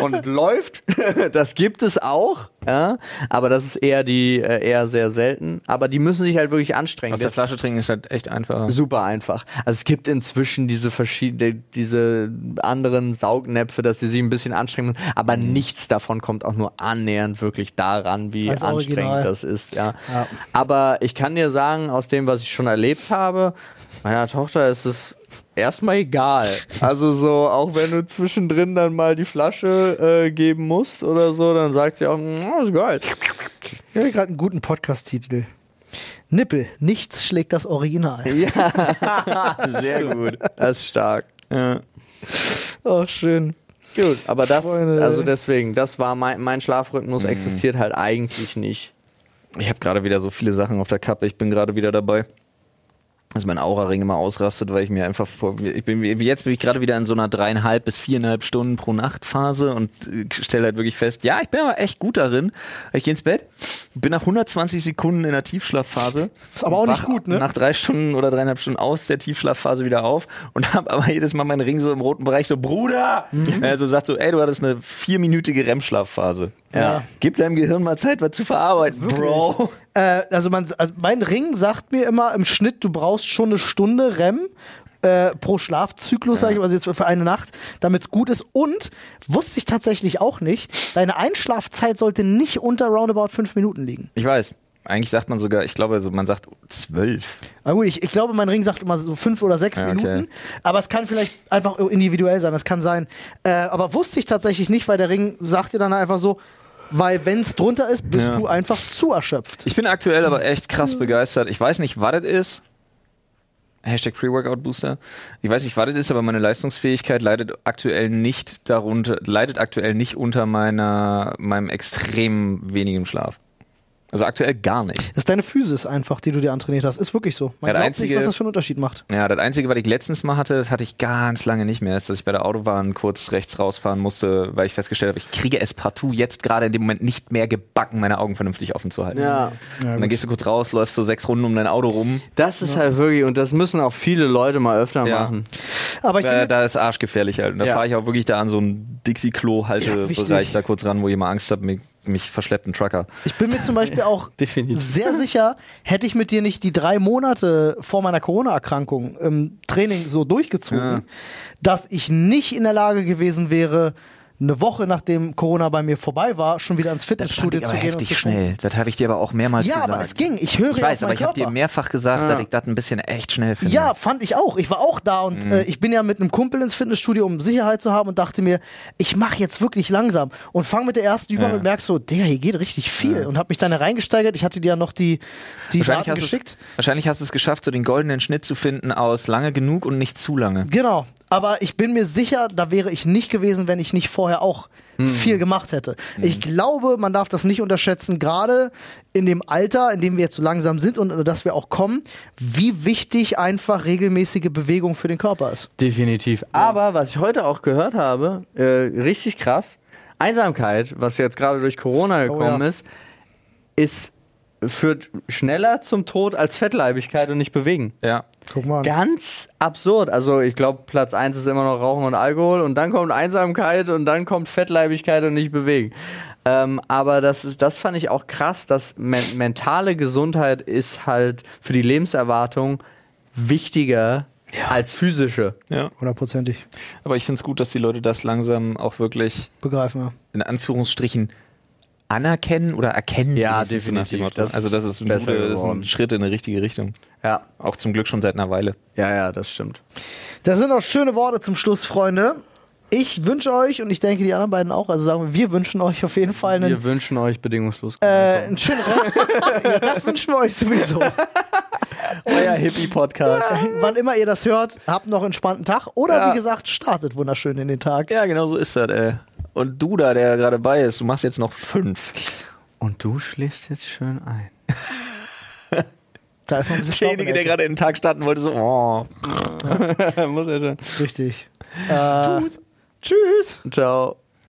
und 0.00 0.26
läuft. 0.26 0.82
Das 1.32 1.54
gibt 1.54 1.82
es 1.82 1.98
auch, 2.00 2.48
ja, 2.66 2.96
aber 3.30 3.48
das 3.48 3.64
ist 3.64 3.76
eher 3.76 4.04
die 4.04 4.40
äh, 4.40 4.64
eher 4.66 4.86
sehr 4.86 5.10
selten. 5.10 5.60
Aber 5.66 5.88
die 5.88 5.98
müssen 5.98 6.22
sich 6.24 6.36
halt 6.36 6.50
wirklich 6.50 6.74
anstrengen. 6.76 7.12
Aus 7.14 7.20
der 7.20 7.26
Das- 7.28 7.34
Flasche 7.34 7.56
trinken 7.56 7.78
ist 7.78 7.88
halt 7.88 8.10
echt 8.10 8.28
einfacher. 8.28 8.70
Super 8.70 9.02
einfach. 9.02 9.44
Also 9.64 9.78
es 9.78 9.84
gibt 9.84 10.08
inzwischen 10.08 10.68
diese 10.68 10.90
verschiedene, 10.90 11.54
diese 11.74 12.30
anderen 12.62 13.14
Saugnäpfe, 13.14 13.82
dass 13.82 14.00
sie 14.00 14.08
sich 14.08 14.20
ein 14.20 14.30
bisschen 14.30 14.52
anstrengen, 14.52 14.94
aber 15.14 15.36
Mhm. 15.36 15.52
nichts 15.52 15.88
davon 15.88 16.20
kommt 16.20 16.44
auch 16.44 16.54
nur 16.54 16.72
annähernd 16.80 17.40
wirklich 17.42 17.74
daran, 17.74 18.32
wie 18.32 18.50
Als 18.50 18.62
anstrengend 18.62 18.98
Original. 18.98 19.24
das 19.24 19.44
ist. 19.44 19.74
Ja. 19.74 19.94
Ja. 20.12 20.26
Aber 20.52 20.98
ich 21.00 21.14
kann 21.14 21.34
dir 21.34 21.50
sagen, 21.50 21.90
aus 21.90 22.08
dem, 22.08 22.26
was 22.26 22.42
ich 22.42 22.50
schon 22.52 22.66
erlebt 22.66 23.10
habe, 23.10 23.54
meiner 24.04 24.26
Tochter 24.28 24.68
ist 24.68 24.84
es 24.84 25.16
erstmal 25.54 25.96
egal. 25.96 26.48
Also 26.80 27.12
so, 27.12 27.48
auch 27.48 27.74
wenn 27.74 27.90
du 27.90 28.04
zwischendrin 28.04 28.74
dann 28.74 28.94
mal 28.94 29.14
die 29.14 29.24
Flasche 29.24 30.24
äh, 30.26 30.30
geben 30.30 30.66
musst 30.66 31.04
oder 31.04 31.32
so, 31.32 31.54
dann 31.54 31.72
sagt 31.72 31.98
sie 31.98 32.06
auch, 32.06 32.18
"Mm, 32.18 32.40
ist 32.64 32.72
geil. 32.72 33.00
Ich 33.92 33.96
habe 34.00 34.10
gerade 34.10 34.28
einen 34.28 34.36
guten 34.36 34.60
Podcast-Titel. 34.60 35.44
Nippel, 36.28 36.66
nichts 36.78 37.26
schlägt 37.26 37.52
das 37.52 37.66
Original. 37.66 38.24
Sehr 39.68 40.02
gut. 40.14 40.38
Das 40.56 40.78
ist 40.78 40.88
stark. 40.88 41.26
Ja. 41.50 41.80
Oh, 42.84 43.06
schön. 43.06 43.54
Gut, 43.94 44.18
aber 44.26 44.46
das, 44.46 44.64
Freunde. 44.64 45.02
also 45.04 45.22
deswegen, 45.22 45.74
das 45.74 45.98
war 45.98 46.14
mein, 46.14 46.40
mein 46.40 46.62
Schlafrhythmus 46.62 47.24
existiert 47.24 47.76
halt 47.76 47.94
eigentlich 47.94 48.56
nicht. 48.56 48.94
Ich 49.58 49.68
habe 49.68 49.78
gerade 49.80 50.02
wieder 50.02 50.18
so 50.18 50.30
viele 50.30 50.54
Sachen 50.54 50.80
auf 50.80 50.88
der 50.88 50.98
Kappe. 50.98 51.26
Ich 51.26 51.36
bin 51.36 51.50
gerade 51.50 51.74
wieder 51.76 51.92
dabei, 51.92 52.24
dass 53.34 53.46
mein 53.46 53.58
Aura-Ring 53.58 54.02
immer 54.02 54.16
ausrastet, 54.16 54.70
weil 54.72 54.84
ich 54.84 54.90
mir 54.90 55.04
einfach 55.04 55.26
vor, 55.26 55.56
ich 55.60 55.84
bin 55.84 56.02
jetzt 56.02 56.44
bin 56.44 56.52
ich 56.52 56.58
gerade 56.58 56.80
wieder 56.80 56.96
in 56.96 57.06
so 57.06 57.14
einer 57.14 57.28
dreieinhalb 57.28 57.84
bis 57.84 57.98
viereinhalb 57.98 58.44
Stunden 58.44 58.76
pro 58.76 58.92
Nacht 58.92 59.24
Phase 59.24 59.74
und 59.74 59.90
stelle 60.30 60.64
halt 60.64 60.76
wirklich 60.76 60.96
fest, 60.96 61.24
ja, 61.24 61.40
ich 61.40 61.48
bin 61.48 61.60
aber 61.60 61.78
echt 61.78 61.98
gut 61.98 62.16
darin. 62.16 62.52
Ich 62.92 63.04
gehe 63.04 63.12
ins 63.12 63.22
Bett, 63.22 63.44
bin 63.94 64.10
nach 64.10 64.20
120 64.20 64.82
Sekunden 64.82 65.24
in 65.24 65.32
der 65.32 65.44
Tiefschlafphase. 65.44 66.30
Ist 66.54 66.64
aber 66.64 66.78
auch 66.78 66.86
nicht 66.86 67.04
gut, 67.04 67.28
ne? 67.28 67.38
Nach 67.38 67.52
drei 67.52 67.72
Stunden 67.72 68.14
oder 68.14 68.30
dreieinhalb 68.30 68.58
Stunden 68.58 68.78
aus 68.78 69.06
der 69.06 69.18
Tiefschlafphase 69.18 69.84
wieder 69.84 70.04
auf 70.04 70.28
und 70.52 70.74
habe 70.74 70.90
aber 70.90 71.10
jedes 71.10 71.34
Mal 71.34 71.44
meinen 71.44 71.60
Ring 71.62 71.80
so 71.80 71.92
im 71.92 72.00
roten 72.00 72.24
Bereich 72.24 72.46
so, 72.46 72.56
Bruder! 72.56 73.26
Mhm. 73.32 73.62
Also 73.62 73.86
sagt 73.86 74.06
so, 74.06 74.16
ey, 74.16 74.32
du 74.32 74.40
hattest 74.40 74.62
eine 74.62 74.76
vierminütige 74.80 75.66
REM-Schlafphase. 75.66 76.52
Ja. 76.74 77.02
Gib 77.20 77.36
deinem 77.36 77.56
Gehirn 77.56 77.82
mal 77.82 77.98
Zeit, 77.98 78.20
was 78.20 78.32
zu 78.32 78.44
verarbeiten, 78.44 79.00
Bro. 79.08 79.70
Äh, 79.94 80.22
also, 80.30 80.50
man, 80.50 80.72
also 80.78 80.92
mein 80.96 81.22
Ring 81.22 81.54
sagt 81.54 81.92
mir 81.92 82.06
immer 82.06 82.34
im 82.34 82.44
Schnitt, 82.44 82.82
du 82.84 82.90
brauchst 82.90 83.28
schon 83.28 83.50
eine 83.50 83.58
Stunde 83.58 84.18
REM 84.18 84.40
äh, 85.02 85.34
pro 85.36 85.58
Schlafzyklus, 85.58 86.40
sage 86.40 86.54
ich 86.54 86.58
mal, 86.58 86.64
also 86.64 86.76
jetzt 86.76 86.96
für 86.96 87.06
eine 87.06 87.24
Nacht, 87.24 87.50
damit 87.80 88.02
es 88.02 88.10
gut 88.10 88.30
ist. 88.30 88.46
Und 88.52 88.90
wusste 89.26 89.58
ich 89.58 89.64
tatsächlich 89.64 90.20
auch 90.20 90.40
nicht, 90.40 90.96
deine 90.96 91.16
Einschlafzeit 91.16 91.98
sollte 91.98 92.24
nicht 92.24 92.58
unter 92.58 92.86
roundabout 92.86 93.28
fünf 93.28 93.54
Minuten 93.54 93.84
liegen. 93.84 94.10
Ich 94.14 94.24
weiß. 94.24 94.54
Eigentlich 94.84 95.10
sagt 95.10 95.28
man 95.28 95.38
sogar, 95.38 95.62
ich 95.62 95.74
glaube, 95.74 95.94
also 95.94 96.10
man 96.10 96.26
sagt 96.26 96.46
zwölf. 96.68 97.38
Na 97.64 97.72
gut, 97.72 97.86
ich, 97.86 98.02
ich 98.02 98.10
glaube, 98.10 98.34
mein 98.34 98.48
Ring 98.48 98.64
sagt 98.64 98.82
immer 98.82 98.98
so 98.98 99.14
fünf 99.14 99.40
oder 99.42 99.56
sechs 99.56 99.78
Ja, 99.78 99.86
okay. 99.86 99.94
Minuten. 99.94 100.28
Aber 100.64 100.80
es 100.80 100.88
kann 100.88 101.06
vielleicht 101.06 101.38
einfach 101.52 101.78
individuell 101.78 102.40
sein, 102.40 102.52
das 102.52 102.64
kann 102.64 102.82
sein. 102.82 103.06
Äh, 103.44 103.50
aber 103.50 103.94
wusste 103.94 104.18
ich 104.18 104.26
tatsächlich 104.26 104.70
nicht, 104.70 104.88
weil 104.88 104.98
der 104.98 105.08
Ring 105.08 105.36
sagt 105.38 105.72
dir 105.72 105.78
dann 105.78 105.92
einfach 105.92 106.18
so, 106.18 106.38
weil 106.92 107.24
wenn 107.26 107.40
es 107.40 107.54
drunter 107.56 107.88
ist, 107.88 108.10
bist 108.10 108.28
Ja. 108.28 108.36
du 108.36 108.46
einfach 108.46 108.76
zu 108.76 109.12
erschöpft. 109.12 109.66
Ich 109.66 109.74
bin 109.74 109.86
aktuell 109.86 110.24
aber 110.24 110.44
echt 110.44 110.68
krass 110.68 110.98
begeistert. 110.98 111.48
Ich 111.50 111.58
weiß 111.60 111.78
nicht, 111.78 112.00
was 112.00 112.12
das 112.12 112.24
ist. 112.24 112.62
Hashtag 113.84 114.14
Pre-Workout 114.14 114.62
Booster. 114.62 114.98
Ich 115.40 115.50
weiß 115.50 115.64
nicht, 115.64 115.76
was 115.76 115.86
das 115.86 115.96
ist, 115.96 116.10
aber 116.12 116.22
meine 116.22 116.38
Leistungsfähigkeit 116.38 117.20
leidet 117.20 117.52
aktuell 117.64 118.08
nicht 118.10 118.68
darunter, 118.70 119.18
leidet 119.24 119.58
aktuell 119.58 119.94
nicht 119.94 120.16
unter 120.16 120.46
meiner, 120.46 121.34
meinem 121.38 121.68
extrem 121.68 122.72
wenigen 122.72 123.06
Schlaf. 123.06 123.40
Also 124.12 124.26
aktuell 124.26 124.54
gar 124.54 124.84
nicht. 124.84 124.98
Das 125.10 125.18
ist 125.18 125.28
deine 125.30 125.42
Physis 125.42 125.86
einfach, 125.86 126.20
die 126.20 126.32
du 126.32 126.40
dir 126.40 126.52
antrainiert 126.52 126.84
hast. 126.84 126.98
Ist 126.98 127.14
wirklich 127.14 127.34
so. 127.34 127.46
Man 127.60 127.68
Ja, 127.68 127.72
glaubt 127.72 127.86
einzige- 127.86 128.08
nicht, 128.08 128.18
was 128.18 128.26
das 128.26 128.36
für 128.36 128.42
einen 128.42 128.48
Unterschied 128.48 128.76
macht. 128.78 129.06
Ja, 129.10 129.26
das 129.26 129.38
Einzige, 129.38 129.70
was 129.70 129.76
ich 129.78 129.86
letztens 129.86 130.22
mal 130.22 130.36
hatte, 130.36 130.54
das 130.58 130.70
hatte 130.70 130.82
ich 130.82 130.98
ganz 130.98 131.46
lange 131.46 131.64
nicht 131.64 131.80
mehr, 131.80 131.96
ist, 131.96 132.10
dass 132.10 132.18
ich 132.18 132.24
bei 132.26 132.32
der 132.32 132.44
Autobahn 132.44 132.92
kurz 132.92 133.32
rechts 133.32 133.58
rausfahren 133.58 133.98
musste, 133.98 134.54
weil 134.54 134.66
ich 134.66 134.74
festgestellt 134.74 135.08
habe, 135.12 135.18
ich 135.18 135.30
kriege 135.30 135.58
es 135.60 135.72
partout 135.72 136.12
jetzt 136.12 136.42
gerade 136.42 136.66
in 136.66 136.72
dem 136.72 136.82
Moment 136.82 137.02
nicht 137.02 137.32
mehr 137.32 137.48
gebacken, 137.48 138.00
meine 138.00 138.18
Augen 138.18 138.36
vernünftig 138.36 138.74
offen 138.76 138.90
zu 138.90 139.06
halten. 139.06 139.20
Ja. 139.20 139.50
Ja, 139.82 139.94
Und 139.94 140.02
dann 140.02 140.08
gehst 140.10 140.22
du 140.22 140.28
kurz 140.28 140.44
raus, 140.44 140.72
läufst 140.72 140.94
so 140.94 141.02
sechs 141.02 141.26
Runden 141.26 141.46
um 141.46 141.54
dein 141.54 141.66
Auto 141.66 141.88
rum. 141.88 142.20
Das 142.36 142.60
ist 142.60 142.76
halt 142.76 142.98
wirklich, 142.98 143.24
und 143.24 143.38
das 143.38 143.52
müssen 143.52 143.80
auch 143.80 143.94
viele 143.94 144.26
Leute 144.26 144.60
mal 144.60 144.78
öfter 144.78 145.06
Ja. 145.06 145.20
machen. 145.20 145.44
Aber 146.02 146.18
ich 146.18 146.24
bin 146.26 146.34
Da, 146.34 146.40
mir- 146.42 146.46
da 146.48 146.64
ist 146.64 146.76
arschgefährlich 146.76 147.40
halt. 147.40 147.54
Und 147.54 147.60
da 147.60 147.64
Ja. 147.64 147.72
fahre 147.74 147.86
ich 147.86 147.94
auch 147.94 148.04
wirklich 148.04 148.26
da 148.26 148.38
an 148.38 148.50
so 148.50 148.58
einen 148.58 149.00
Ja, 149.06 149.12
Dixie-Klo-Haltebereich 149.14 150.52
da 150.52 150.60
kurz 150.62 150.84
ran, 150.84 151.00
wo 151.02 151.08
ich 151.08 151.14
immer 151.14 151.28
Angst 151.28 151.50
habe, 151.50 151.64
mich, 151.64 151.80
mich 152.04 152.30
verschleppt 152.30 152.66
ein 152.66 152.72
Trucker. 152.72 153.06
Ich 153.24 153.34
bin 153.34 153.50
mir 153.50 153.62
zum 153.62 153.74
Beispiel 153.74 154.02
auch 154.02 154.30
sehr 154.72 155.14
sicher, 155.16 155.56
hätte 155.82 156.06
ich 156.06 156.14
mit 156.14 156.30
dir 156.30 156.42
nicht 156.42 156.62
die 156.64 156.72
drei 156.72 156.98
Monate 156.98 157.76
vor 157.80 158.02
meiner 158.02 158.20
Corona-Erkrankung 158.20 159.16
im 159.18 159.58
Training 159.66 160.08
so 160.08 160.24
durchgezogen, 160.24 160.82
Ja. 160.82 161.02
dass 161.60 161.86
ich 161.90 162.08
nicht 162.10 162.54
in 162.56 162.64
der 162.64 162.72
Lage 162.72 163.04
gewesen 163.04 163.50
wäre, 163.50 163.94
eine 164.42 164.60
Woche 164.60 164.86
nachdem 164.86 165.36
Corona 165.36 165.68
bei 165.68 165.82
mir 165.82 165.96
vorbei 165.96 166.36
war, 166.36 166.58
schon 166.60 166.78
wieder 166.78 166.92
ins 166.92 167.02
Das 167.02 167.06
fand 167.08 167.20
Fitnessstudio 167.20 167.60
zu 167.60 167.66
gehen. 167.66 167.74
und 167.76 167.82
heftig 167.86 168.08
zu 168.08 168.14
gucken. 168.14 168.32
schnell. 168.32 168.54
Das 168.60 168.76
habe 168.76 168.88
ich 168.88 168.96
dir 168.96 169.08
aber 169.10 169.20
auch 169.20 169.32
mehrmals 169.32 169.66
Ja, 169.66 169.74
gesagt. 169.76 169.90
aber 169.92 170.02
es 170.02 170.14
ging. 170.14 170.36
Ich 170.40 170.58
höre 170.58 170.72
Ich 170.72 170.78
ja 170.78 170.82
weiß, 170.84 170.98
auf 170.98 171.04
aber 171.04 171.14
ich 171.14 171.22
habe 171.22 171.34
dir 171.34 171.48
mehrfach 171.50 171.88
gesagt, 171.88 172.28
dass 172.28 172.40
ich 172.40 172.48
das 172.48 172.66
ein 172.66 172.74
bisschen 172.74 172.98
echt 173.00 173.32
schnell 173.32 173.56
finde. 173.56 173.74
Ja, 173.74 173.94
fand 173.94 174.22
ich 174.22 174.36
auch. 174.36 174.56
Ich 174.56 174.68
war 174.70 174.80
auch 174.80 175.00
da 175.00 175.20
und 175.20 175.44
Mhm. 175.44 175.52
äh, 175.52 175.62
ich 175.62 175.80
bin 175.80 175.92
ja 175.92 176.02
mit 176.02 176.20
einem 176.20 176.30
Kumpel 176.30 176.60
ins 176.62 176.74
Fitnessstudio, 176.74 177.24
um 177.24 177.40
Sicherheit 177.40 177.80
zu 177.82 177.92
haben 177.92 178.08
und 178.08 178.18
dachte 178.18 178.42
mir, 178.42 178.60
ich 178.98 179.16
mache 179.16 179.36
jetzt 179.38 179.60
wirklich 179.60 179.88
langsam 179.88 180.30
und 180.52 180.64
fange 180.64 180.86
mit 180.86 180.96
der 180.96 181.04
ersten 181.04 181.32
Übung 181.32 181.50
Ja. 181.50 181.54
und 181.56 181.62
merkst 181.62 181.86
so, 181.86 181.98
der 181.98 182.24
hier 182.24 182.38
geht 182.38 182.58
richtig 182.58 182.90
viel 182.90 183.26
und 183.26 183.38
habe 183.38 183.46
mich 183.50 183.58
dann 183.58 183.72
reingesteigert. 183.72 184.34
Ich 184.36 184.44
hatte 184.44 184.60
dir 184.60 184.68
ja 184.68 184.76
noch 184.76 184.92
die, 184.92 185.18
die 185.72 185.78
Wahrscheinlich 185.80 186.06
Daten 186.06 186.10
hast, 186.10 186.20
geschickt. 186.20 186.48
es, 186.50 186.76
wahrscheinlich 186.78 187.08
hast 187.08 187.20
du 187.20 187.24
es 187.24 187.32
geschafft, 187.32 187.64
so 187.64 187.70
den 187.70 187.84
goldenen 187.84 188.20
Schnitt 188.20 188.44
zu 188.44 188.54
finden 188.54 188.92
aus 188.92 189.26
lange 189.28 189.52
genug 189.52 189.86
und 189.86 189.98
nicht 189.98 190.18
zu 190.18 190.36
lange. 190.36 190.64
Genau. 190.70 191.06
Aber 191.32 191.62
ich 191.62 191.78
bin 191.78 191.94
mir 191.94 192.04
sicher, 192.04 192.48
da 192.54 192.70
wäre 192.70 192.90
ich 192.90 193.06
nicht 193.06 193.30
gewesen, 193.30 193.66
wenn 193.66 193.78
ich 193.78 193.94
nicht 193.94 194.10
vorher 194.10 194.42
auch 194.42 194.68
viel 194.98 195.38
gemacht 195.38 195.72
hätte. 195.72 195.96
Ich 196.20 196.40
glaube, 196.40 196.96
man 196.98 197.14
darf 197.14 197.28
das 197.30 197.44
nicht 197.44 197.62
unterschätzen, 197.62 198.18
gerade 198.18 198.70
in 199.14 199.24
dem 199.24 199.42
Alter, 199.46 199.92
in 199.92 200.02
dem 200.02 200.16
wir 200.18 200.24
jetzt 200.24 200.36
so 200.36 200.42
langsam 200.42 200.78
sind 200.78 200.98
und 200.98 201.24
dass 201.24 201.46
wir 201.46 201.54
auch 201.54 201.70
kommen, 201.70 202.02
wie 202.38 202.84
wichtig 202.84 203.38
einfach 203.38 203.86
regelmäßige 203.86 204.50
Bewegung 204.50 204.94
für 204.94 205.08
den 205.08 205.16
Körper 205.16 205.50
ist. 205.52 205.70
Definitiv. 205.80 206.44
Aber 206.52 206.92
was 206.92 207.08
ich 207.10 207.16
heute 207.16 207.46
auch 207.46 207.62
gehört 207.62 207.94
habe, 207.94 208.44
äh, 208.54 208.62
richtig 209.00 209.38
krass, 209.38 209.78
Einsamkeit, 210.18 210.94
was 210.98 211.16
jetzt 211.18 211.36
gerade 211.36 211.60
durch 211.60 211.78
Corona 211.78 212.24
gekommen 212.24 212.60
ja. 212.60 212.68
ist, 212.68 212.84
ist 213.74 214.12
führt 214.68 215.10
schneller 215.28 215.80
zum 215.80 216.06
Tod 216.06 216.34
als 216.34 216.56
Fettleibigkeit 216.56 217.30
und 217.30 217.38
nicht 217.38 217.52
bewegen. 217.52 217.92
Ja. 218.02 218.24
Guck 218.52 218.66
mal. 218.66 218.78
an. 218.78 218.82
Ganz 218.84 219.48
absurd. 219.58 220.10
Also 220.10 220.40
ich 220.40 220.54
glaube, 220.54 220.82
Platz 220.86 221.14
1 221.14 221.36
ist 221.36 221.46
immer 221.46 221.64
noch 221.64 221.80
Rauchen 221.80 222.04
und 222.04 222.14
Alkohol 222.14 222.60
und 222.60 222.74
dann 222.74 222.90
kommt 222.90 223.12
Einsamkeit 223.12 223.88
und 223.88 224.04
dann 224.04 224.24
kommt 224.24 224.48
Fettleibigkeit 224.48 225.24
und 225.24 225.34
nicht 225.34 225.52
bewegen. 225.52 225.92
Ähm, 226.44 226.80
aber 226.88 227.20
das, 227.20 227.44
ist, 227.44 227.62
das 227.62 227.78
fand 227.78 227.96
ich 227.96 228.08
auch 228.10 228.26
krass, 228.26 228.66
dass 228.66 228.96
men 228.96 229.22
mentale 229.36 229.94
Gesundheit 229.94 230.62
ist 230.62 231.06
halt 231.06 231.44
für 231.60 231.72
die 231.72 231.82
Lebenserwartung 231.82 232.82
wichtiger 233.34 234.26
als 234.68 234.92
physische. 234.92 235.54
ja. 235.68 235.90
Hundertprozentig. 236.00 236.66
Aber 237.04 237.16
ich 237.16 237.24
finde 237.24 237.38
es 237.38 237.42
gut, 237.42 237.60
dass 237.60 237.70
die 237.70 237.78
Leute 237.78 238.02
das 238.02 238.22
langsam 238.22 238.76
auch 238.76 238.98
wirklich 238.98 239.50
Begreifen 239.60 240.02
wir. 240.02 240.12
in 240.34 240.42
Anführungsstrichen 240.42 241.30
anerkennen 242.12 242.74
oder 242.74 242.90
erkennen. 242.90 243.36
Ja, 243.36 243.56
wenigstens 243.68 243.84
so 243.86 243.90
nach 243.92 244.00
dem 244.08 244.18
definitiv. 244.18 244.20
Motto. 244.20 244.42
Das 244.42 244.54
also 244.54 244.68
das 244.68 244.84
ist 244.84 245.00
ein, 245.00 245.08
besser 245.08 245.32
gute, 245.32 245.48
das 245.48 245.58
ist 245.60 245.64
ein. 245.64 245.84
Schritt 245.84 246.12
in 246.12 246.22
eine 246.22 246.30
richtige 246.30 246.60
Richtung. 246.62 246.94
Ja, 247.24 247.42
Auch 247.58 247.76
zum 247.76 247.92
Glück 247.92 248.06
schon 248.06 248.20
seit 248.22 248.34
einer 248.34 248.50
Weile. 248.50 248.74
ja, 248.96 249.12
ja, 249.14 249.32
das 249.32 249.50
stimmt. 249.50 249.80
Das 250.42 250.58
sind 250.58 250.70
auch 250.72 250.82
schöne 250.82 251.14
Worte 251.14 251.40
zum 251.40 251.56
Schluss, 251.56 251.84
Freunde. 251.84 252.36
Ich 252.90 253.24
wünsche 253.24 253.50
euch 253.54 253.80
und 253.80 253.88
ich 253.88 254.00
denke 254.00 254.22
die 254.22 254.34
anderen 254.34 254.50
beiden 254.50 254.70
auch, 254.70 254.90
also 254.90 255.02
sagen 255.02 255.22
wir, 255.22 255.32
wir 255.34 255.50
wünschen 255.52 255.80
euch 255.80 256.04
auf 256.04 256.16
jeden 256.16 256.34
Fall 256.34 256.56
einen, 256.56 256.68
Wir 256.68 256.82
wünschen 256.82 257.16
euch 257.16 257.40
bedingungslos. 257.40 257.96
äh, 258.02 258.06
einen 258.46 258.58
schönen 258.58 258.80
Rest. 258.80 259.64
ja, 259.64 259.78
das 259.78 260.04
wünschen 260.04 260.34
wir 260.34 260.38
euch 260.38 260.54
sowieso. 260.54 261.00
Euer 262.26 262.52
Hippie-Podcast. 262.52 263.46
Wann 263.80 263.96
immer 263.96 264.16
ihr 264.16 264.26
das 264.26 264.44
hört, 264.44 264.76
habt 264.86 265.06
noch 265.06 265.18
einen 265.18 265.26
entspannten 265.26 265.64
Tag 265.64 265.86
oder 265.94 266.16
Ja. 266.18 266.32
wie 266.32 266.36
gesagt, 266.36 266.68
startet 266.68 267.16
wunderschön 267.16 267.56
in 267.56 267.68
den 267.68 267.80
Tag. 267.80 268.10
Ja, 268.10 268.26
genau 268.26 268.46
so 268.46 268.56
ist 268.56 268.76
das, 268.76 268.88
ey. 268.90 269.14
Und 269.54 269.80
du 269.80 269.96
da, 269.96 270.14
der 270.14 270.36
gerade 270.36 270.58
bei 270.58 270.80
ist, 270.80 271.00
du 271.00 271.04
machst 271.04 271.24
jetzt 271.24 271.38
noch 271.38 271.52
fünf. 271.52 272.46
Und 272.78 273.02
du 273.04 273.18
schläfst 273.18 273.70
jetzt 273.70 273.84
schön 273.84 274.20
ein. 274.24 274.50
Da 276.48 276.58
ist 276.58 276.70
noch 276.70 276.76
ein 276.76 276.84
bisschen 276.84 277.08
Derjenige, 277.08 277.32
der 277.32 277.44
gerade 277.44 277.62
in 277.62 277.72
den 277.72 277.76
Tag 277.76 277.96
starten 277.96 278.24
wollte, 278.24 278.42
so, 278.42 278.52
oh. 278.52 279.06
Muss 280.26 280.48
er 280.48 280.60
schon. 280.60 280.76
Richtig. 281.00 281.48
Äh, 281.88 282.40
tschüss. 282.40 282.58
Tschüss. 283.00 283.60
Ciao. 283.70 284.21